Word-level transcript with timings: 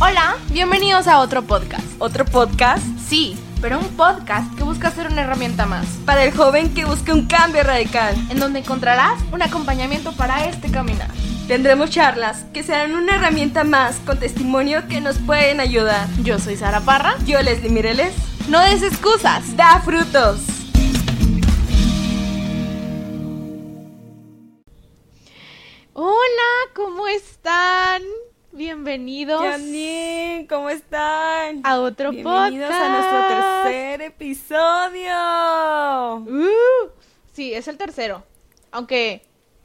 Hola, 0.00 0.36
bienvenidos 0.50 1.06
a 1.08 1.18
otro 1.20 1.42
podcast. 1.42 1.84
¿Otro 1.98 2.24
podcast? 2.24 2.82
Sí, 3.08 3.36
pero 3.60 3.78
un 3.78 3.88
podcast 3.96 4.54
que 4.56 4.62
busca 4.64 4.90
ser 4.90 5.08
una 5.08 5.22
herramienta 5.22 5.66
más, 5.66 5.86
Para 6.06 6.24
el 6.24 6.34
joven 6.34 6.72
que 6.74 6.84
busca 6.84 7.12
un 7.12 7.26
cambio 7.26 7.62
radical. 7.62 8.14
en 8.30 8.40
donde 8.40 8.60
encontrarás 8.60 9.20
un 9.32 9.42
acompañamiento 9.42 10.12
para 10.12 10.46
este 10.46 10.70
caminar. 10.70 11.08
Tendremos 11.48 11.90
charlas 11.90 12.44
que 12.54 12.62
serán 12.62 12.94
una 12.94 13.16
herramienta 13.16 13.64
más 13.64 13.96
con 14.06 14.18
testimonio 14.18 14.86
que 14.88 15.00
nos 15.00 15.18
pueden 15.18 15.60
ayudar. 15.60 16.06
Yo 16.22 16.38
soy 16.38 16.56
Sara 16.56 16.80
Parra. 16.80 17.16
Yo, 17.26 17.40
Leslie 17.42 17.70
Mireles, 17.70 18.14
No 18.48 18.60
des 18.60 18.82
excusas. 18.82 19.56
da 19.56 19.80
frutos. 19.80 20.40
Hola, 25.92 26.70
¿cómo 26.74 27.06
están? 27.08 28.02
Bienvenidos 28.52 29.40
Janine, 29.42 30.46
¿cómo 30.48 30.70
están? 30.70 31.60
a 31.64 31.78
otro 31.80 32.10
Bienvenidos 32.10 32.68
podcast. 32.68 32.82
a 32.82 32.88
nuestro 32.88 33.28
tercer 33.28 34.02
episodio. 34.02 35.14
Uh, 36.16 36.90
sí, 37.32 37.54
es 37.54 37.68
el 37.68 37.76
tercero. 37.76 38.24
Aunque 38.72 39.22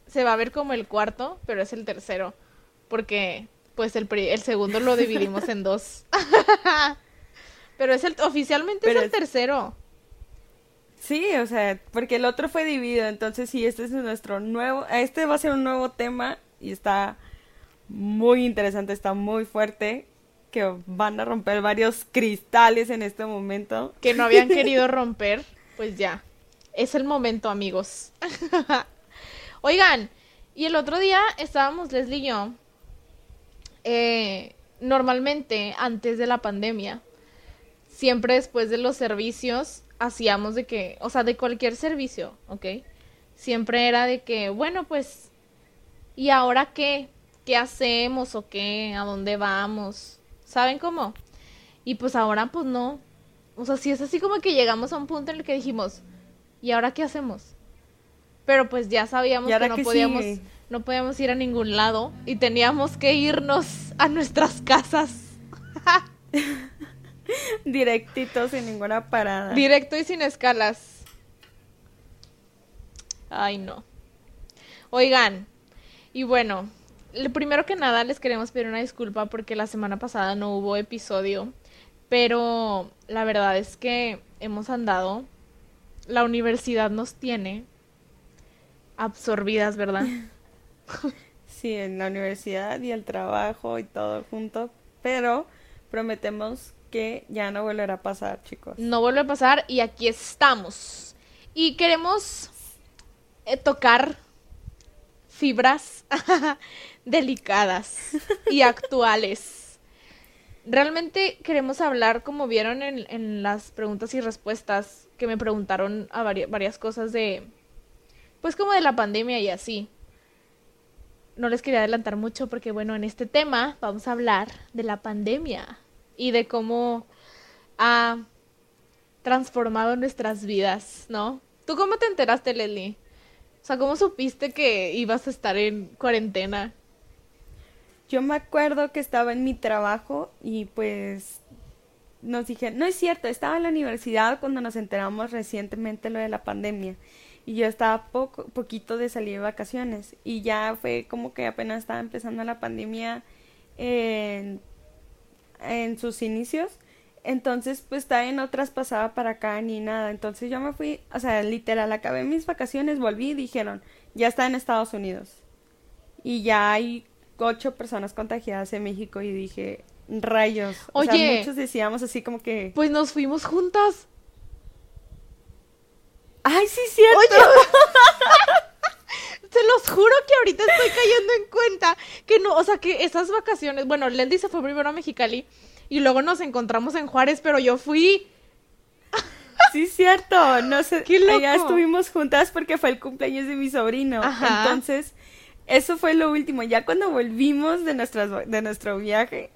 se 0.08 0.24
va 0.24 0.34
a 0.34 0.36
ver 0.36 0.52
como 0.52 0.74
el 0.74 0.88
cuarto, 0.88 1.40
pero 1.48 1.64
es 1.64 1.74
el 1.74 1.84
tercero. 1.84 2.36
Porque, 2.88 3.48
pues, 3.74 3.96
el, 3.96 4.06
pri- 4.06 4.30
el 4.30 4.42
segundo 4.42 4.80
lo 4.80 4.96
dividimos 4.96 5.50
en 5.50 5.64
dos. 5.64 6.06
pero 7.78 7.92
es 7.94 8.04
el, 8.04 8.16
oficialmente 8.22 8.86
Pero 8.86 9.00
es 9.00 9.06
el 9.06 9.12
tercero. 9.12 9.74
Sí, 11.00 11.36
o 11.38 11.48
sea, 11.48 11.80
porque 11.92 12.18
el 12.18 12.26
otro 12.26 12.50
fue 12.50 12.66
dividido, 12.66 13.08
entonces 13.08 13.50
sí, 13.50 13.66
este 13.66 13.84
es 13.84 13.92
nuestro 13.92 14.40
nuevo, 14.40 14.86
este 14.92 15.26
va 15.26 15.36
a 15.36 15.40
ser 15.40 15.52
un 15.52 15.64
nuevo 15.64 15.92
tema 15.92 16.40
y 16.60 16.72
está 16.72 17.18
muy 17.90 18.46
interesante, 18.46 18.94
está 18.94 19.14
muy 19.14 19.46
fuerte, 19.46 20.08
que 20.52 20.74
van 20.86 21.20
a 21.20 21.26
romper 21.26 21.62
varios 21.62 22.06
cristales 22.12 22.90
en 22.90 23.02
este 23.02 23.26
momento. 23.26 23.94
Que 24.02 24.14
no 24.14 24.24
habían 24.24 24.48
querido 24.50 24.88
romper. 24.88 25.44
Pues 25.78 25.98
ya. 25.98 26.24
Es 26.74 26.96
el 26.96 27.04
momento, 27.04 27.50
amigos. 27.50 28.12
Oigan, 29.62 30.10
y 30.56 30.66
el 30.66 30.76
otro 30.76 31.00
día 31.00 31.22
estábamos 31.38 31.92
Leslie 31.92 32.18
y 32.18 32.28
yo. 32.28 32.54
eh, 33.84 34.56
normalmente, 34.80 35.76
antes 35.78 36.18
de 36.18 36.28
la 36.28 36.40
pandemia, 36.40 37.02
siempre 37.88 38.36
después 38.36 38.70
de 38.70 38.78
los 38.78 38.98
servicios, 38.98 39.84
hacíamos 40.00 40.56
de 40.56 40.66
que, 40.66 40.98
o 41.02 41.10
sea, 41.10 41.24
de 41.24 41.38
cualquier 41.38 41.76
servicio, 41.76 42.38
¿ok? 42.48 42.66
Siempre 43.36 43.88
era 43.88 44.06
de 44.06 44.22
que, 44.22 44.50
bueno, 44.50 44.86
pues, 44.86 45.32
¿y 46.16 46.30
ahora 46.30 46.72
qué? 46.74 47.10
¿Qué 47.46 47.56
hacemos 47.56 48.36
o 48.36 48.48
qué? 48.50 48.96
¿A 48.96 49.04
dónde 49.04 49.38
vamos? 49.38 50.20
¿Saben 50.44 50.80
cómo? 50.80 51.14
Y 51.84 51.96
pues 51.96 52.16
ahora, 52.16 52.48
pues 52.48 52.66
no. 52.66 53.00
O 53.56 53.66
sea, 53.66 53.78
sí 53.78 53.92
es 53.92 54.02
así 54.02 54.20
como 54.20 54.40
que 54.42 54.54
llegamos 54.54 54.92
a 54.92 54.98
un 54.98 55.08
punto 55.08 55.32
en 55.32 55.38
el 55.38 55.44
que 55.44 55.54
dijimos, 55.54 56.02
¿y 56.62 56.72
ahora 56.72 56.94
qué 56.94 57.04
hacemos? 57.04 57.56
Pero 58.46 58.68
pues 58.70 58.90
ya 58.90 59.08
sabíamos 59.08 59.50
¿Y 59.50 59.54
ahora 59.54 59.70
que 59.70 59.82
no 59.82 59.84
podíamos, 59.84 60.24
sigue? 60.24 60.42
no 60.70 60.82
podíamos 60.82 61.20
ir 61.20 61.32
a 61.32 61.36
ningún 61.36 61.76
lado 61.76 62.12
y 62.26 62.36
teníamos 62.36 62.98
que 62.98 63.14
irnos 63.14 63.94
a 63.98 64.10
nuestras 64.10 64.62
casas. 64.62 65.12
Directito, 67.66 68.48
sin 68.50 68.66
ninguna 68.66 69.10
parada. 69.10 69.54
Directo 69.54 69.96
y 69.98 70.04
sin 70.04 70.22
escalas. 70.22 71.04
Ay, 73.30 73.58
no. 73.58 73.84
Oigan, 74.90 75.48
y 76.14 76.24
bueno, 76.24 76.70
primero 77.34 77.66
que 77.66 77.76
nada 77.76 78.04
les 78.04 78.20
queremos 78.20 78.52
pedir 78.52 78.68
una 78.68 78.80
disculpa 78.80 79.28
porque 79.28 79.56
la 79.56 79.68
semana 79.68 79.98
pasada 79.98 80.36
no 80.36 80.56
hubo 80.58 80.76
episodio, 80.76 81.54
pero 82.10 82.92
la 83.08 83.24
verdad 83.24 83.58
es 83.58 83.78
que 83.78 84.22
hemos 84.40 84.70
andado, 84.70 85.26
la 86.08 86.24
universidad 86.24 86.92
nos 86.92 87.14
tiene 87.16 87.66
absorbidas, 88.98 89.78
¿verdad? 89.78 90.06
Sí, 91.48 91.74
en 91.74 91.98
la 91.98 92.08
universidad 92.08 92.82
y 92.82 92.92
el 92.92 93.06
trabajo 93.06 93.80
y 93.80 93.86
todo 93.86 94.26
junto, 94.30 94.70
pero 95.02 95.48
prometemos 95.90 96.74
que 96.92 97.26
ya 97.30 97.50
no 97.50 97.64
volverá 97.64 97.96
a 97.96 98.02
pasar, 98.02 98.44
chicos. 98.44 98.78
No 98.78 99.00
vuelve 99.00 99.22
a 99.22 99.28
pasar 99.28 99.64
y 99.68 99.80
aquí 99.80 100.08
estamos. 100.08 101.16
Y 101.54 101.76
queremos 101.76 102.52
eh, 103.46 103.58
tocar 103.58 104.18
fibras 105.30 106.06
delicadas 107.06 108.18
y 108.50 108.62
actuales. 108.62 109.80
Realmente 110.66 111.38
queremos 111.44 111.80
hablar, 111.80 112.24
como 112.24 112.48
vieron 112.48 112.82
en, 112.82 113.44
las 113.44 113.72
preguntas 113.72 114.14
y 114.16 114.22
respuestas, 114.22 115.08
que 115.18 115.28
me 115.28 115.38
preguntaron 115.38 116.08
a 116.12 116.24
vari- 116.24 116.50
varias 116.50 116.80
cosas 116.80 117.12
de, 117.12 117.44
pues 118.42 118.56
como 118.56 118.72
de 118.74 118.82
la 118.82 118.96
pandemia 118.96 119.40
y 119.40 119.50
así. 119.50 119.88
No 121.36 121.50
les 121.50 121.62
quería 121.62 121.80
adelantar 121.80 122.16
mucho 122.16 122.48
porque, 122.48 122.72
bueno, 122.72 122.96
en 122.96 123.04
este 123.04 123.26
tema 123.26 123.78
vamos 123.80 124.08
a 124.08 124.14
hablar 124.14 124.48
de 124.74 124.84
la 124.84 125.02
pandemia 125.02 125.78
y 126.18 126.32
de 126.32 126.48
cómo 126.48 127.06
ha 127.78 128.18
transformado 129.22 129.96
nuestras 129.96 130.46
vidas, 130.46 131.06
¿no? 131.10 131.42
¿Tú 131.66 131.76
cómo 131.76 131.98
te 131.98 132.06
enteraste, 132.06 132.54
Leslie? 132.54 132.96
O 133.62 133.66
sea, 133.66 133.78
¿cómo 133.78 133.96
supiste 133.96 134.52
que 134.52 134.94
ibas 134.94 135.28
a 135.28 135.30
estar 135.30 135.58
en 135.58 135.88
cuarentena? 135.98 136.74
Yo 138.08 138.22
me 138.22 138.36
acuerdo 138.36 138.92
que 138.92 139.00
estaba 139.00 139.34
en 139.34 139.44
mi 139.44 139.54
trabajo 139.54 140.32
y 140.44 140.66
pues 140.66 141.42
nos 142.22 142.48
dije, 142.48 142.72
no 142.72 142.86
es 142.86 142.96
cierto, 142.96 143.28
estaba 143.28 143.58
en 143.58 143.64
la 143.64 143.70
universidad 143.70 144.40
cuando 144.40 144.62
nos 144.62 144.76
enteramos 144.76 145.32
recientemente 145.32 146.10
lo 146.10 146.20
de 146.20 146.30
la 146.30 146.44
pandemia 146.44 146.96
y 147.46 147.56
yo 147.56 147.68
estaba 147.68 148.08
poco, 148.08 148.46
poquito 148.46 148.98
de 148.98 149.10
salir 149.10 149.34
de 149.34 149.40
vacaciones 149.40 150.16
y 150.24 150.42
ya 150.42 150.78
fue 150.80 151.06
como 151.10 151.34
que 151.34 151.46
apenas 151.46 151.80
estaba 151.80 152.00
empezando 152.00 152.44
la 152.44 152.60
pandemia 152.60 153.24
en, 153.78 154.60
en 155.62 155.98
sus 156.00 156.22
inicios. 156.22 156.80
Entonces, 157.24 157.84
pues 157.88 158.06
todavía 158.06 158.32
no 158.34 158.50
traspasaba 158.50 159.16
para 159.16 159.32
acá 159.32 159.60
ni 159.62 159.80
nada. 159.80 160.12
Entonces 160.12 160.50
yo 160.52 160.60
me 160.60 160.74
fui, 160.74 161.02
o 161.12 161.20
sea, 161.20 161.42
literal, 161.44 161.92
acabé 161.92 162.24
mis 162.24 162.46
vacaciones, 162.46 163.00
volví 163.00 163.32
y 163.32 163.34
dijeron, 163.36 163.82
ya 164.14 164.28
está 164.28 164.46
en 164.46 164.56
Estados 164.56 164.94
Unidos. 164.94 165.42
Y 166.24 166.44
ya 166.44 166.72
hay 166.72 167.06
ocho 167.38 167.76
personas 167.76 168.14
contagiadas 168.14 168.72
en 168.74 168.84
México 168.84 169.22
y 169.22 169.32
dije, 169.32 169.84
rayos. 170.08 170.78
O 170.94 171.04
sea, 171.04 171.14
Oye. 171.14 171.40
muchos 171.40 171.56
decíamos 171.56 172.04
así 172.04 172.22
como 172.22 172.42
que, 172.42 172.72
Pues 172.76 172.92
nos 172.92 173.12
fuimos 173.12 173.46
juntas. 173.46 174.08
ay, 176.44 176.68
sí, 176.68 176.82
cierto. 176.90 177.20
Oye, 177.20 177.28
se 179.52 179.64
los 179.64 179.90
juro 179.90 180.14
que 180.28 180.34
ahorita 180.36 180.64
estoy 180.64 180.90
cayendo 180.90 181.34
en 181.34 181.46
cuenta 181.50 181.98
que 182.26 182.40
no, 182.40 182.56
o 182.56 182.64
sea, 182.64 182.78
que 182.78 183.04
esas 183.04 183.30
vacaciones, 183.32 183.86
bueno, 183.88 184.10
Lendy 184.10 184.38
se 184.38 184.50
fue 184.50 184.62
primero 184.62 184.90
a 184.90 184.92
Mexicali 184.92 185.48
y 185.90 186.00
luego 186.02 186.22
nos 186.22 186.42
encontramos 186.42 186.96
en 186.96 187.08
Juárez, 187.08 187.42
pero 187.42 187.60
yo 187.60 187.78
fui. 187.78 188.28
Sí, 189.72 189.88
cierto. 189.88 190.62
No 190.62 190.84
sé, 190.84 191.04
¡Qué 191.04 191.20
loco! 191.20 191.38
allá 191.38 191.56
estuvimos 191.56 192.10
juntas 192.10 192.52
porque 192.52 192.78
fue 192.78 192.90
el 192.90 193.00
cumpleaños 193.00 193.48
de 193.48 193.56
mi 193.56 193.70
sobrino. 193.70 194.22
Ajá. 194.24 194.64
Entonces, 194.64 195.14
eso 195.68 195.98
fue 195.98 196.14
lo 196.14 196.32
último. 196.32 196.64
Ya 196.64 196.86
cuando 196.86 197.10
volvimos 197.12 197.86
de 197.86 197.94
nuestras 197.96 198.48
de 198.50 198.62
nuestro 198.62 198.98
viaje, 198.98 199.52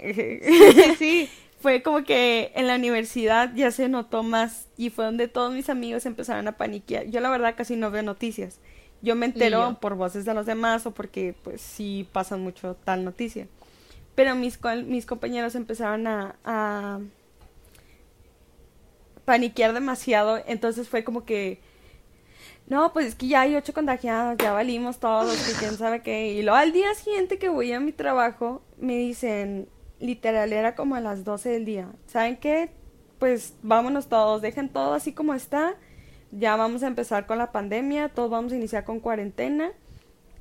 Sí, 0.76 0.96
sí. 0.98 1.30
fue 1.60 1.84
como 1.84 2.04
que 2.04 2.52
en 2.56 2.68
la 2.68 2.76
universidad 2.76 3.54
ya 3.56 3.72
se 3.72 3.90
notó 3.90 4.24
más 4.24 4.68
y 4.78 4.90
fue 4.90 5.06
donde 5.06 5.28
todos 5.28 5.54
mis 5.54 5.70
amigos 5.70 6.06
empezaron 6.06 6.48
a 6.48 6.54
paniquear. 6.58 7.08
Yo 7.08 7.20
la 7.22 7.30
verdad 7.30 7.56
casi 7.58 7.76
no 7.76 7.92
veo 7.92 8.04
noticias. 8.04 8.60
Yo 9.02 9.16
me 9.16 9.26
entero 9.28 9.72
yo. 9.72 9.80
por 9.80 9.96
voces 9.96 10.26
de 10.26 10.34
los 10.34 10.46
demás 10.46 10.86
o 10.86 10.92
porque 10.92 11.36
pues 11.44 11.62
sí 11.62 12.08
pasan 12.12 12.42
mucho 12.42 12.76
tal 12.84 13.06
noticia. 13.06 13.48
Pero 14.16 14.36
mis, 14.36 14.60
mis 14.86 15.06
compañeros 15.06 15.56
empezaron 15.56 16.08
a, 16.08 16.36
a 16.44 17.00
paniquear 19.26 19.74
demasiado, 19.74 20.42
entonces 20.48 20.90
fue 20.90 21.04
como 21.04 21.24
que 21.26 21.62
no, 22.70 22.94
pues 22.94 23.08
es 23.08 23.16
que 23.16 23.28
ya 23.28 23.42
hay 23.42 23.56
ocho 23.56 23.74
contagiados, 23.74 24.38
ya 24.38 24.54
valimos 24.54 25.00
todos, 25.00 25.36
que 25.36 25.54
quién 25.54 25.76
sabe 25.76 26.04
qué. 26.04 26.34
Y 26.34 26.44
luego 26.44 26.58
al 26.58 26.72
día 26.72 26.94
siguiente 26.94 27.40
que 27.40 27.50
voy 27.50 27.74
a 27.74 27.80
mi 27.80 27.92
trabajo, 27.92 28.62
me 28.78 28.96
dicen, 28.96 29.68
literal, 30.00 30.54
era 30.54 30.76
como 30.76 30.96
a 30.96 31.02
las 31.02 31.24
12 31.24 31.50
del 31.50 31.66
día. 31.66 31.90
¿Saben 32.06 32.38
qué? 32.38 32.70
Pues 33.18 33.56
vámonos 33.64 34.08
todos, 34.08 34.44
dejen 34.44 34.70
todo 34.70 34.94
así 34.94 35.14
como 35.14 35.34
está. 35.34 35.76
Ya 36.32 36.56
vamos 36.56 36.84
a 36.84 36.88
empezar 36.88 37.26
con 37.26 37.40
la 37.40 37.52
pandemia, 37.52 38.10
todos 38.10 38.30
vamos 38.30 38.54
a 38.54 38.56
iniciar 38.56 38.86
con 38.86 39.00
cuarentena 39.00 39.72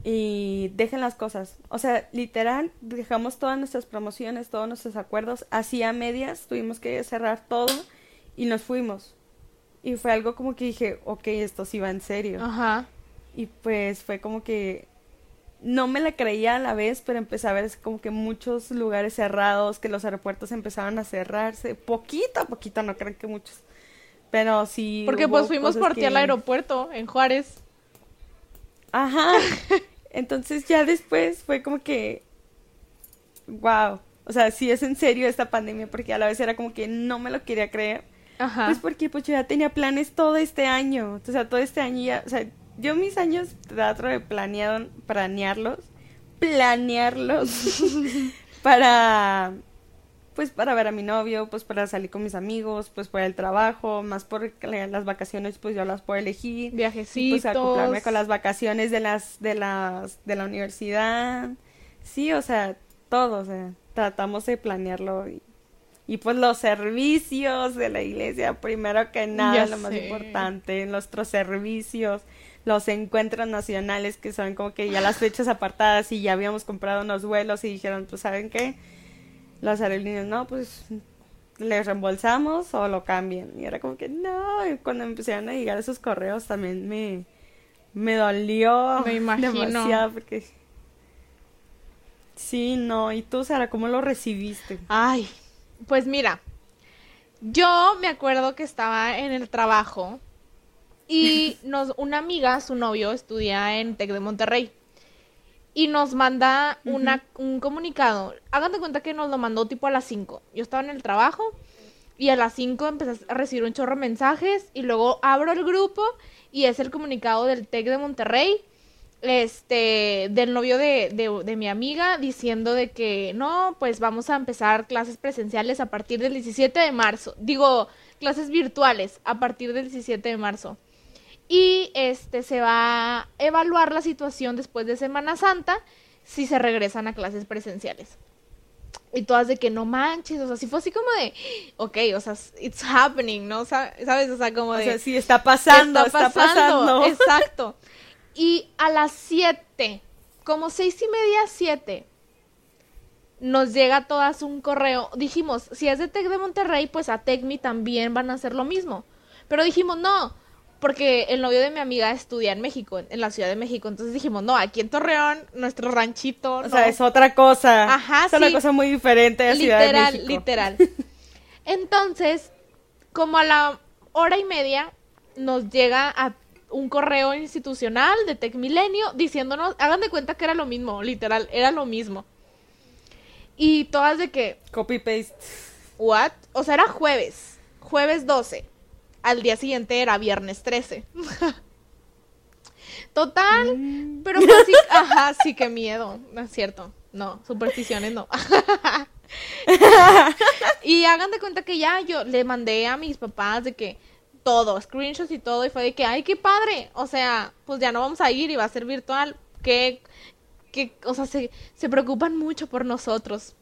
y 0.04 0.70
dejen 0.74 1.00
las 1.00 1.14
cosas. 1.14 1.58
O 1.70 1.78
sea, 1.78 2.10
literal, 2.12 2.72
dejamos 2.82 3.38
todas 3.38 3.58
nuestras 3.58 3.86
promociones, 3.86 4.50
todos 4.50 4.69
nuestros 4.69 4.96
acuerdos, 4.96 5.46
así 5.50 5.82
a 5.82 5.94
medias, 5.94 6.46
tuvimos 6.46 6.78
que 6.78 7.02
cerrar 7.04 7.46
todo 7.48 7.74
y 8.36 8.44
nos 8.44 8.62
fuimos. 8.62 9.18
Y 9.82 9.96
fue 9.96 10.12
algo 10.12 10.34
como 10.34 10.56
que 10.56 10.66
dije, 10.66 11.00
ok, 11.04 11.26
esto 11.28 11.64
sí 11.64 11.78
va 11.78 11.90
en 11.90 12.00
serio. 12.00 12.42
Ajá. 12.42 12.86
Y 13.34 13.46
pues 13.46 14.02
fue 14.02 14.20
como 14.20 14.42
que 14.42 14.86
no 15.60 15.88
me 15.88 16.00
la 16.00 16.12
creía 16.12 16.56
a 16.56 16.58
la 16.58 16.75
vez, 16.75 17.02
pero 17.04 17.19
empecé 17.19 17.48
a 17.48 17.52
ver 17.52 17.70
como 17.82 18.00
que 18.00 18.10
muchos 18.10 18.70
lugares 18.70 19.14
cerrados, 19.14 19.78
que 19.78 19.88
los 19.88 20.04
aeropuertos 20.04 20.52
empezaban 20.52 20.98
a 20.98 21.04
cerrarse, 21.04 21.75
poquito 21.75 22.40
a 22.40 22.44
poquito, 22.44 22.82
no 22.82 22.96
creo 22.96 23.16
que 23.16 23.26
muchos. 23.26 23.60
Pero 24.30 24.66
sí. 24.66 25.04
Porque 25.06 25.26
pues 25.26 25.46
fuimos 25.46 25.76
por 25.76 25.94
ti 25.94 26.04
al 26.04 26.16
aeropuerto 26.16 26.90
en 26.92 27.06
Juárez. 27.06 27.62
Ajá. 28.92 29.32
Entonces 30.10 30.66
ya 30.66 30.84
después 30.84 31.42
fue 31.42 31.62
como 31.62 31.82
que. 31.82 32.22
Wow. 33.46 34.00
O 34.24 34.32
sea, 34.32 34.50
sí 34.50 34.70
es 34.70 34.82
en 34.82 34.96
serio 34.96 35.26
esta 35.26 35.50
pandemia, 35.50 35.86
porque 35.86 36.12
a 36.12 36.19
la 36.19 36.26
vez 36.26 36.38
era 36.40 36.56
como 36.56 36.74
que 36.74 36.86
no 36.86 37.19
me 37.19 37.31
lo 37.31 37.42
quería 37.44 37.70
creer. 37.70 38.04
Ajá. 38.38 38.67
Pues 38.67 38.79
porque 38.79 39.11
pues 39.11 39.25
yo 39.25 39.32
ya 39.32 39.44
tenía 39.44 39.70
planes 39.70 40.12
todo 40.12 40.37
este 40.37 40.67
año. 40.67 41.20
O 41.26 41.32
sea, 41.32 41.49
todo 41.49 41.61
este 41.61 41.81
año 41.81 42.02
ya. 42.02 42.23
O 42.26 42.29
sea, 42.29 42.46
yo 42.79 42.94
mis 42.94 43.19
años 43.19 43.56
trato 43.67 44.06
de 44.06 44.20
planear, 44.20 44.88
planearlos. 45.06 45.81
Planearlos. 46.38 47.82
para 48.62 49.52
pues 50.38 50.50
para 50.50 50.73
ver 50.75 50.87
a 50.87 50.93
mi 50.93 51.02
novio, 51.02 51.50
pues 51.50 51.64
para 51.64 51.88
salir 51.88 52.11
con 52.11 52.23
mis 52.23 52.37
amigos, 52.37 52.93
pues 52.94 53.08
para 53.08 53.26
el 53.26 53.35
trabajo, 53.35 54.05
más 54.05 54.25
por 54.25 54.52
las 54.62 55.05
vacaciones, 55.05 55.58
pues 55.58 55.75
yo 55.75 55.84
las 55.84 56.00
puedo 56.00 56.20
elegir. 56.20 56.73
Viajecitos. 56.75 57.43
pues 57.43 57.56
acoplarme 57.56 58.02
con 58.02 58.14
las 58.14 58.29
vacaciones 58.29 58.93
de 58.93 59.00
las, 59.00 59.41
de 59.41 59.56
las, 59.56 60.25
de 60.26 60.37
la 60.37 60.44
universidad. 60.44 61.50
Sí, 62.05 62.32
o 62.32 62.41
sea, 62.41 62.76
todo, 63.08 63.41
o 63.41 63.44
sea, 63.44 63.73
tratamos 63.94 64.46
de 64.46 64.56
planearlo 64.56 65.29
y, 65.29 65.43
y 66.08 66.16
pues 66.16 66.37
los 66.37 66.56
servicios 66.56 67.75
de 67.75 67.90
la 67.90 68.00
iglesia, 68.00 68.62
primero 68.62 69.12
que 69.12 69.26
nada, 69.26 69.66
lo 69.66 69.76
más 69.76 69.93
importante, 69.93 70.87
nuestros 70.87 71.28
servicios, 71.28 72.22
los 72.64 72.88
encuentros 72.88 73.46
nacionales 73.46 74.16
que 74.16 74.32
son 74.32 74.55
como 74.55 74.72
que 74.72 74.88
ya 74.88 75.02
las 75.02 75.19
fechas 75.19 75.49
apartadas 75.49 76.10
y 76.10 76.22
ya 76.22 76.32
habíamos 76.32 76.64
comprado 76.64 77.02
unos 77.02 77.26
vuelos 77.26 77.62
y 77.64 77.69
dijeron, 77.69 78.06
pues, 78.08 78.22
¿saben 78.22 78.49
qué? 78.49 78.75
Las 79.60 79.82
aerolíneas, 79.82 80.25
no, 80.25 80.46
pues 80.46 80.87
les 81.58 81.84
reembolsamos 81.84 82.72
o 82.72 82.88
lo 82.88 83.05
cambian. 83.05 83.50
Y 83.60 83.66
era 83.66 83.78
como 83.78 83.99
que 83.99 84.08
no, 84.08 84.66
y 84.66 84.78
cuando 84.78 85.05
empezaron 85.05 85.50
a 85.50 85.52
llegar 85.52 85.76
esos 85.76 85.99
correos 85.99 86.46
también 86.46 86.88
me, 86.88 87.26
me 87.93 88.14
dolió 88.14 89.02
me 89.05 89.12
imagino. 89.12 89.52
demasiado 89.52 90.12
porque 90.12 90.43
sí, 92.34 92.76
no, 92.78 93.12
y 93.12 93.20
tú 93.20 93.44
Sara, 93.44 93.69
¿cómo 93.69 93.88
lo 93.88 94.00
recibiste? 94.00 94.78
Ay, 94.88 95.28
pues 95.86 96.06
mira, 96.06 96.40
yo 97.40 97.96
me 98.00 98.08
acuerdo 98.08 98.54
que 98.54 98.62
estaba 98.62 99.19
en 99.19 99.32
el 99.32 99.48
trabajo 99.48 100.19
y 101.06 101.56
nos 101.64 101.92
una 101.96 102.19
amiga, 102.19 102.60
su 102.60 102.75
novio 102.75 103.12
estudia 103.12 103.78
en 103.78 103.96
Tec 103.96 104.12
de 104.12 104.20
Monterrey 104.20 104.72
y 105.75 105.86
nos 105.86 106.14
manda 106.14 106.78
una, 106.84 107.25
un 107.36 107.60
comunicado. 107.60 108.34
Hagan 108.50 108.72
de 108.72 108.80
cuenta 108.80 109.00
que 109.00 109.14
nos 109.14 109.30
lo 109.30 109.38
mandó 109.38 109.69
tipo 109.69 109.86
a 109.86 109.90
las 109.92 110.04
5. 110.04 110.42
Yo 110.52 110.62
estaba 110.62 110.82
en 110.82 110.90
el 110.90 111.04
trabajo 111.04 111.52
y 112.16 112.31
a 112.31 112.36
las 112.36 112.54
5 112.54 112.88
empecé 112.88 113.24
a 113.28 113.34
recibir 113.34 113.62
un 113.62 113.72
chorro 113.72 113.94
de 113.94 114.00
mensajes 114.00 114.70
y 114.74 114.82
luego 114.82 115.20
abro 115.22 115.52
el 115.52 115.64
grupo 115.64 116.02
y 116.50 116.64
es 116.64 116.81
el 116.81 116.90
comunicado 116.90 117.44
del 117.44 117.69
TEC 117.69 117.86
de 117.86 117.98
Monterrey, 117.98 118.60
este, 119.23 120.29
del 120.31 120.53
novio 120.53 120.79
de, 120.79 121.11
de, 121.12 121.44
de, 121.44 121.56
mi 121.56 121.69
amiga, 121.69 122.19
diciendo 122.19 122.75
de 122.75 122.91
que 122.91 123.32
no, 123.35 123.76
pues 123.79 124.00
vamos 124.00 124.31
a 124.31 124.37
empezar 124.37 124.87
clases 124.87 125.17
presenciales 125.17 125.81
a 125.81 125.87
partir 125.87 126.20
del 126.20 126.35
17 126.35 126.79
de 126.79 126.93
marzo. 126.93 127.35
Digo, 127.38 127.88
clases 128.20 128.50
virtuales 128.50 129.20
a 129.25 129.38
partir 129.38 129.73
del 129.73 129.87
17 129.91 130.29
de 130.29 130.37
marzo 130.37 130.76
y 131.49 131.91
este 131.94 132.43
se 132.43 132.61
va 132.61 133.20
a 133.20 133.29
evaluar 133.38 133.93
la 133.93 134.03
situación 134.03 134.55
después 134.56 134.87
de 134.87 134.97
Semana 134.97 135.37
Santa 135.37 135.82
si 136.25 136.47
se 136.47 136.59
regresan 136.59 137.09
a 137.09 137.15
clases 137.15 137.47
presenciales. 137.47 138.19
Y 139.15 139.23
todas 139.23 139.49
de 139.49 139.56
que 139.56 139.70
no 139.70 139.87
manches, 139.87 140.41
o 140.41 140.47
sea, 140.47 140.56
si 140.59 140.67
fue 140.67 140.81
así 140.81 140.93
como 140.93 141.06
de, 141.19 141.32
ok, 141.79 141.97
o 142.15 142.20
sea, 142.20 142.35
it's 142.61 142.82
happening, 142.85 143.49
¿no? 143.49 143.65
¿Sabes? 143.65 144.31
O 144.31 144.37
sea, 144.37 144.53
como 144.53 144.75
de... 144.75 144.82
O 144.82 144.85
sea, 144.85 144.99
sí, 144.99 145.17
está 145.17 145.43
pasando, 145.43 146.05
está, 146.05 146.29
pasando. 146.29 147.06
Exacto. 147.06 147.76
Y 148.38 148.70
a 148.79 148.88
las 148.88 149.11
7, 149.11 150.00
como 150.44 150.70
seis 150.70 151.02
y 151.02 151.08
media, 151.08 151.40
7, 151.49 152.06
nos 153.40 153.75
llega 153.75 153.96
a 153.96 154.06
todas 154.06 154.43
un 154.43 154.61
correo. 154.61 155.11
Dijimos, 155.17 155.69
si 155.73 155.88
es 155.88 155.99
de 155.99 156.06
Tec 156.06 156.29
de 156.29 156.38
Monterrey, 156.38 156.87
pues 156.87 157.08
a 157.08 157.19
Tecmi 157.19 157.58
también 157.58 158.14
van 158.14 158.31
a 158.31 158.35
hacer 158.35 158.55
lo 158.55 158.62
mismo. 158.62 159.05
Pero 159.49 159.64
dijimos, 159.64 159.99
no, 159.99 160.37
porque 160.79 161.25
el 161.31 161.43
novio 161.43 161.58
de 161.58 161.73
mi 161.73 161.81
amiga 161.81 162.12
estudia 162.12 162.52
en 162.52 162.61
México, 162.61 163.00
en 163.00 163.20
la 163.20 163.32
Ciudad 163.32 163.49
de 163.49 163.56
México. 163.56 163.88
Entonces 163.88 164.14
dijimos, 164.14 164.44
no, 164.44 164.56
aquí 164.56 164.79
en 164.79 164.88
Torreón, 164.88 165.41
nuestro 165.55 165.91
ranchito. 165.91 166.58
O 166.58 166.69
sea, 166.69 166.87
es 166.87 167.00
otra 167.00 167.34
cosa. 167.34 167.93
Ajá, 167.93 168.26
Es 168.26 168.32
una 168.34 168.52
cosa 168.52 168.70
muy 168.70 168.88
diferente 168.88 169.43
de 169.43 169.56
Ciudad 169.56 169.81
de 169.81 169.93
México. 169.93 170.29
Literal, 170.29 170.76
literal. 170.76 170.91
Entonces, 171.64 172.52
como 173.12 173.37
a 173.37 173.43
la 173.43 173.81
hora 174.12 174.38
y 174.38 174.44
media, 174.44 174.93
nos 175.34 175.70
llega 175.70 176.08
a 176.17 176.37
un 176.70 176.88
correo 176.88 177.35
institucional 177.35 178.17
de 178.26 178.35
Tech 178.35 178.55
Milenio 178.55 179.12
diciéndonos, 179.15 179.75
hagan 179.79 180.00
de 180.00 180.11
cuenta 180.11 180.35
que 180.35 180.44
era 180.44 180.55
lo 180.55 180.67
mismo, 180.67 181.03
literal, 181.03 181.49
era 181.53 181.70
lo 181.70 181.87
mismo. 181.87 182.25
Y 183.56 183.85
todas 183.85 184.19
de 184.19 184.31
que... 184.31 184.59
Copy 184.70 184.99
paste. 184.99 185.35
¿What? 185.99 186.32
O 186.53 186.62
sea, 186.62 186.75
era 186.75 186.88
jueves. 186.88 187.59
Jueves 187.81 188.26
12 188.26 188.65
al 189.23 189.43
día 189.43 189.56
siguiente 189.56 190.00
era 190.00 190.19
viernes 190.19 190.62
13. 190.62 191.05
Total, 193.12 193.76
mm. 193.76 194.23
pero 194.23 194.38
así, 194.38 194.73
ajá, 194.91 195.35
sí, 195.43 195.55
qué 195.55 195.69
miedo, 195.69 196.19
no 196.32 196.41
es 196.41 196.50
cierto, 196.50 196.93
no, 197.12 197.41
supersticiones 197.47 198.12
no. 198.12 198.29
y 200.82 201.05
hagan 201.05 201.31
de 201.31 201.38
cuenta 201.38 201.62
que 201.62 201.79
ya 201.79 202.00
yo 202.00 202.25
le 202.25 202.44
mandé 202.44 202.87
a 202.87 202.97
mis 202.97 203.17
papás 203.17 203.65
de 203.65 203.73
que 203.73 203.99
todo, 204.48 204.80
screenshots 204.80 205.30
y 205.30 205.38
todo, 205.38 205.66
y 205.66 205.68
fue 205.68 205.82
de 205.82 205.92
que, 205.92 206.06
ay, 206.06 206.22
qué 206.22 206.34
padre, 206.34 206.90
o 206.94 207.06
sea, 207.06 207.52
pues 207.66 207.80
ya 207.80 207.92
no 207.92 208.00
vamos 208.00 208.22
a 208.22 208.30
ir 208.30 208.50
y 208.50 208.56
va 208.56 208.64
a 208.64 208.68
ser 208.70 208.86
virtual, 208.86 209.36
que, 209.62 210.00
que 210.72 210.96
o 211.04 211.12
sea, 211.12 211.26
se, 211.26 211.50
se 211.74 211.90
preocupan 211.90 212.34
mucho 212.34 212.66
por 212.66 212.86
nosotros. 212.86 213.56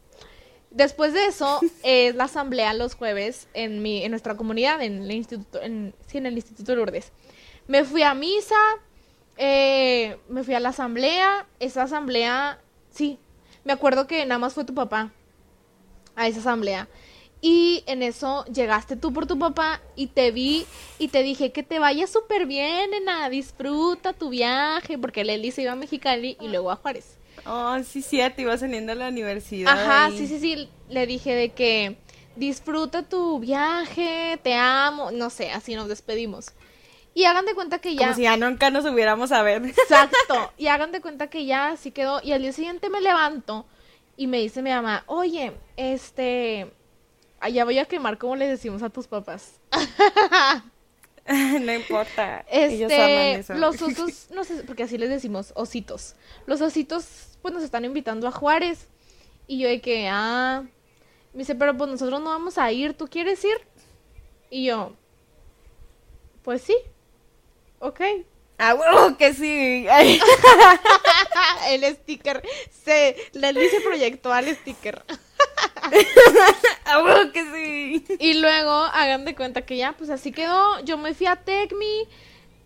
Después 0.71 1.13
de 1.13 1.27
eso, 1.27 1.59
es 1.83 2.15
la 2.15 2.25
asamblea 2.25 2.73
los 2.73 2.95
jueves 2.95 3.49
en, 3.53 3.83
mi, 3.83 4.05
en 4.05 4.13
nuestra 4.13 4.37
comunidad, 4.37 4.81
en 4.81 5.03
el 5.03 5.11
instituto, 5.11 5.61
en, 5.61 5.93
sí, 6.07 6.19
en 6.19 6.27
el 6.27 6.35
Instituto 6.35 6.77
Lourdes. 6.77 7.11
Me 7.67 7.83
fui 7.83 8.05
a 8.05 8.15
misa, 8.15 8.55
eh, 9.39 10.17
me 10.29 10.45
fui 10.45 10.55
a 10.55 10.61
la 10.61 10.69
asamblea, 10.69 11.49
esa 11.59 11.83
asamblea, 11.83 12.61
sí, 12.93 13.19
me 13.65 13.73
acuerdo 13.73 14.07
que 14.07 14.25
nada 14.25 14.39
más 14.39 14.55
fue 14.55 14.65
tu 14.65 14.73
papá 14.73 15.11
a 16.15 16.29
esa 16.29 16.39
asamblea. 16.39 16.87
Y 17.49 17.85
en 17.87 18.03
eso 18.03 18.45
llegaste 18.47 18.97
tú 18.97 19.13
por 19.13 19.29
tu 19.29 19.39
papá 19.39 19.81
y 19.95 20.09
te 20.09 20.33
vi 20.33 20.67
y 20.99 21.07
te 21.07 21.23
dije 21.23 21.53
que 21.53 21.63
te 21.63 21.79
vaya 21.79 22.09
súper 22.09 22.45
bien, 22.45 22.91
nena, 22.91 23.31
disfruta 23.31 24.13
tu 24.13 24.31
viaje, 24.31 24.99
porque 24.99 25.23
Leli 25.23 25.53
se 25.53 25.63
iba 25.63 25.71
a 25.71 25.77
Mexicali 25.77 26.37
y 26.41 26.49
luego 26.49 26.73
a 26.73 26.75
Juárez. 26.75 27.19
Oh, 27.45 27.79
sí, 27.85 28.03
sí, 28.03 28.19
te 28.35 28.43
iba 28.43 28.59
saliendo 28.59 28.91
a 28.91 28.95
la 28.97 29.11
universidad. 29.11 29.73
Ajá, 29.73 30.11
sí, 30.11 30.27
sí, 30.27 30.41
sí. 30.41 30.69
Le 30.89 31.07
dije 31.07 31.37
de 31.37 31.51
que 31.51 31.97
disfruta 32.35 33.05
tu 33.05 33.39
viaje, 33.39 34.41
te 34.43 34.55
amo, 34.55 35.13
no 35.13 35.31
sé, 35.31 35.53
así 35.53 35.77
nos 35.77 35.87
despedimos. 35.87 36.47
Y 37.15 37.27
hagan 37.27 37.47
de 37.47 37.55
cuenta 37.55 37.79
que 37.79 37.95
ya. 37.95 38.07
Como 38.07 38.15
si 38.15 38.23
ya 38.23 38.37
nunca 38.37 38.71
nos 38.71 38.85
hubiéramos 38.87 39.31
a 39.31 39.45
ver. 39.45 39.65
Exacto. 39.65 40.51
Y 40.59 40.67
hagan 40.67 40.91
de 40.91 41.01
cuenta 41.01 41.29
que 41.29 41.47
ya 41.47 41.69
así 41.69 41.93
quedó. 41.93 42.21
Y 42.25 42.33
al 42.33 42.43
día 42.43 42.53
siguiente 42.53 42.91
me 42.91 43.01
levanto 43.01 43.67
y 44.17 44.27
me 44.27 44.39
dice 44.39 44.63
mi 44.63 44.71
mamá, 44.71 45.05
oye, 45.07 45.53
este. 45.77 46.73
Allá 47.41 47.65
voy 47.65 47.79
a 47.79 47.85
quemar 47.85 48.19
como 48.19 48.37
le 48.37 48.47
decimos 48.47 48.83
a 48.83 48.91
tus 48.91 49.07
papás. 49.07 49.61
no 51.29 51.73
importa. 51.73 52.45
Este, 52.51 53.45
los 53.55 53.81
osos, 53.83 54.29
no 54.31 54.45
sé, 54.45 54.63
porque 54.65 54.85
así 54.85 54.99
les 54.99 55.09
decimos, 55.09 55.53
ositos. 55.55 56.15
Los 56.47 56.61
ositos, 56.61 57.39
pues 57.43 57.53
nos 57.53 57.63
están 57.63 57.85
invitando 57.85 58.27
a 58.27 58.33
Juárez. 58.33 58.87
Y 59.47 59.59
yo 59.59 59.69
de 59.69 59.81
que, 59.81 60.09
ah, 60.09 60.65
me 61.33 61.41
dice, 61.41 61.55
pero 61.55 61.77
pues 61.77 61.91
nosotros 61.91 62.21
no 62.21 62.31
vamos 62.31 62.59
a 62.59 62.73
ir, 62.73 62.95
¿tú 62.95 63.07
quieres 63.07 63.45
ir? 63.45 63.59
Y 64.51 64.67
yo, 64.67 64.95
pues 66.43 66.63
sí, 66.63 66.77
ok. 67.81 68.01
Ah, 68.59 68.75
huevo 68.75 69.17
que 69.19 69.35
sí. 69.35 69.87
el 71.69 71.97
sticker, 71.97 72.43
se, 72.85 73.17
le 73.33 73.53
dice 73.53 73.81
proyectó 73.83 74.33
al 74.33 74.47
sticker. 74.55 75.05
Y 78.19 78.35
luego 78.35 78.73
hagan 78.73 79.25
de 79.25 79.35
cuenta 79.35 79.63
que 79.63 79.77
ya, 79.77 79.93
pues 79.93 80.11
así 80.11 80.33
quedó. 80.33 80.81
Yo 80.85 80.99
me 80.99 81.15
fui 81.15 81.27
a 81.27 81.37
Tecmi. 81.37 82.09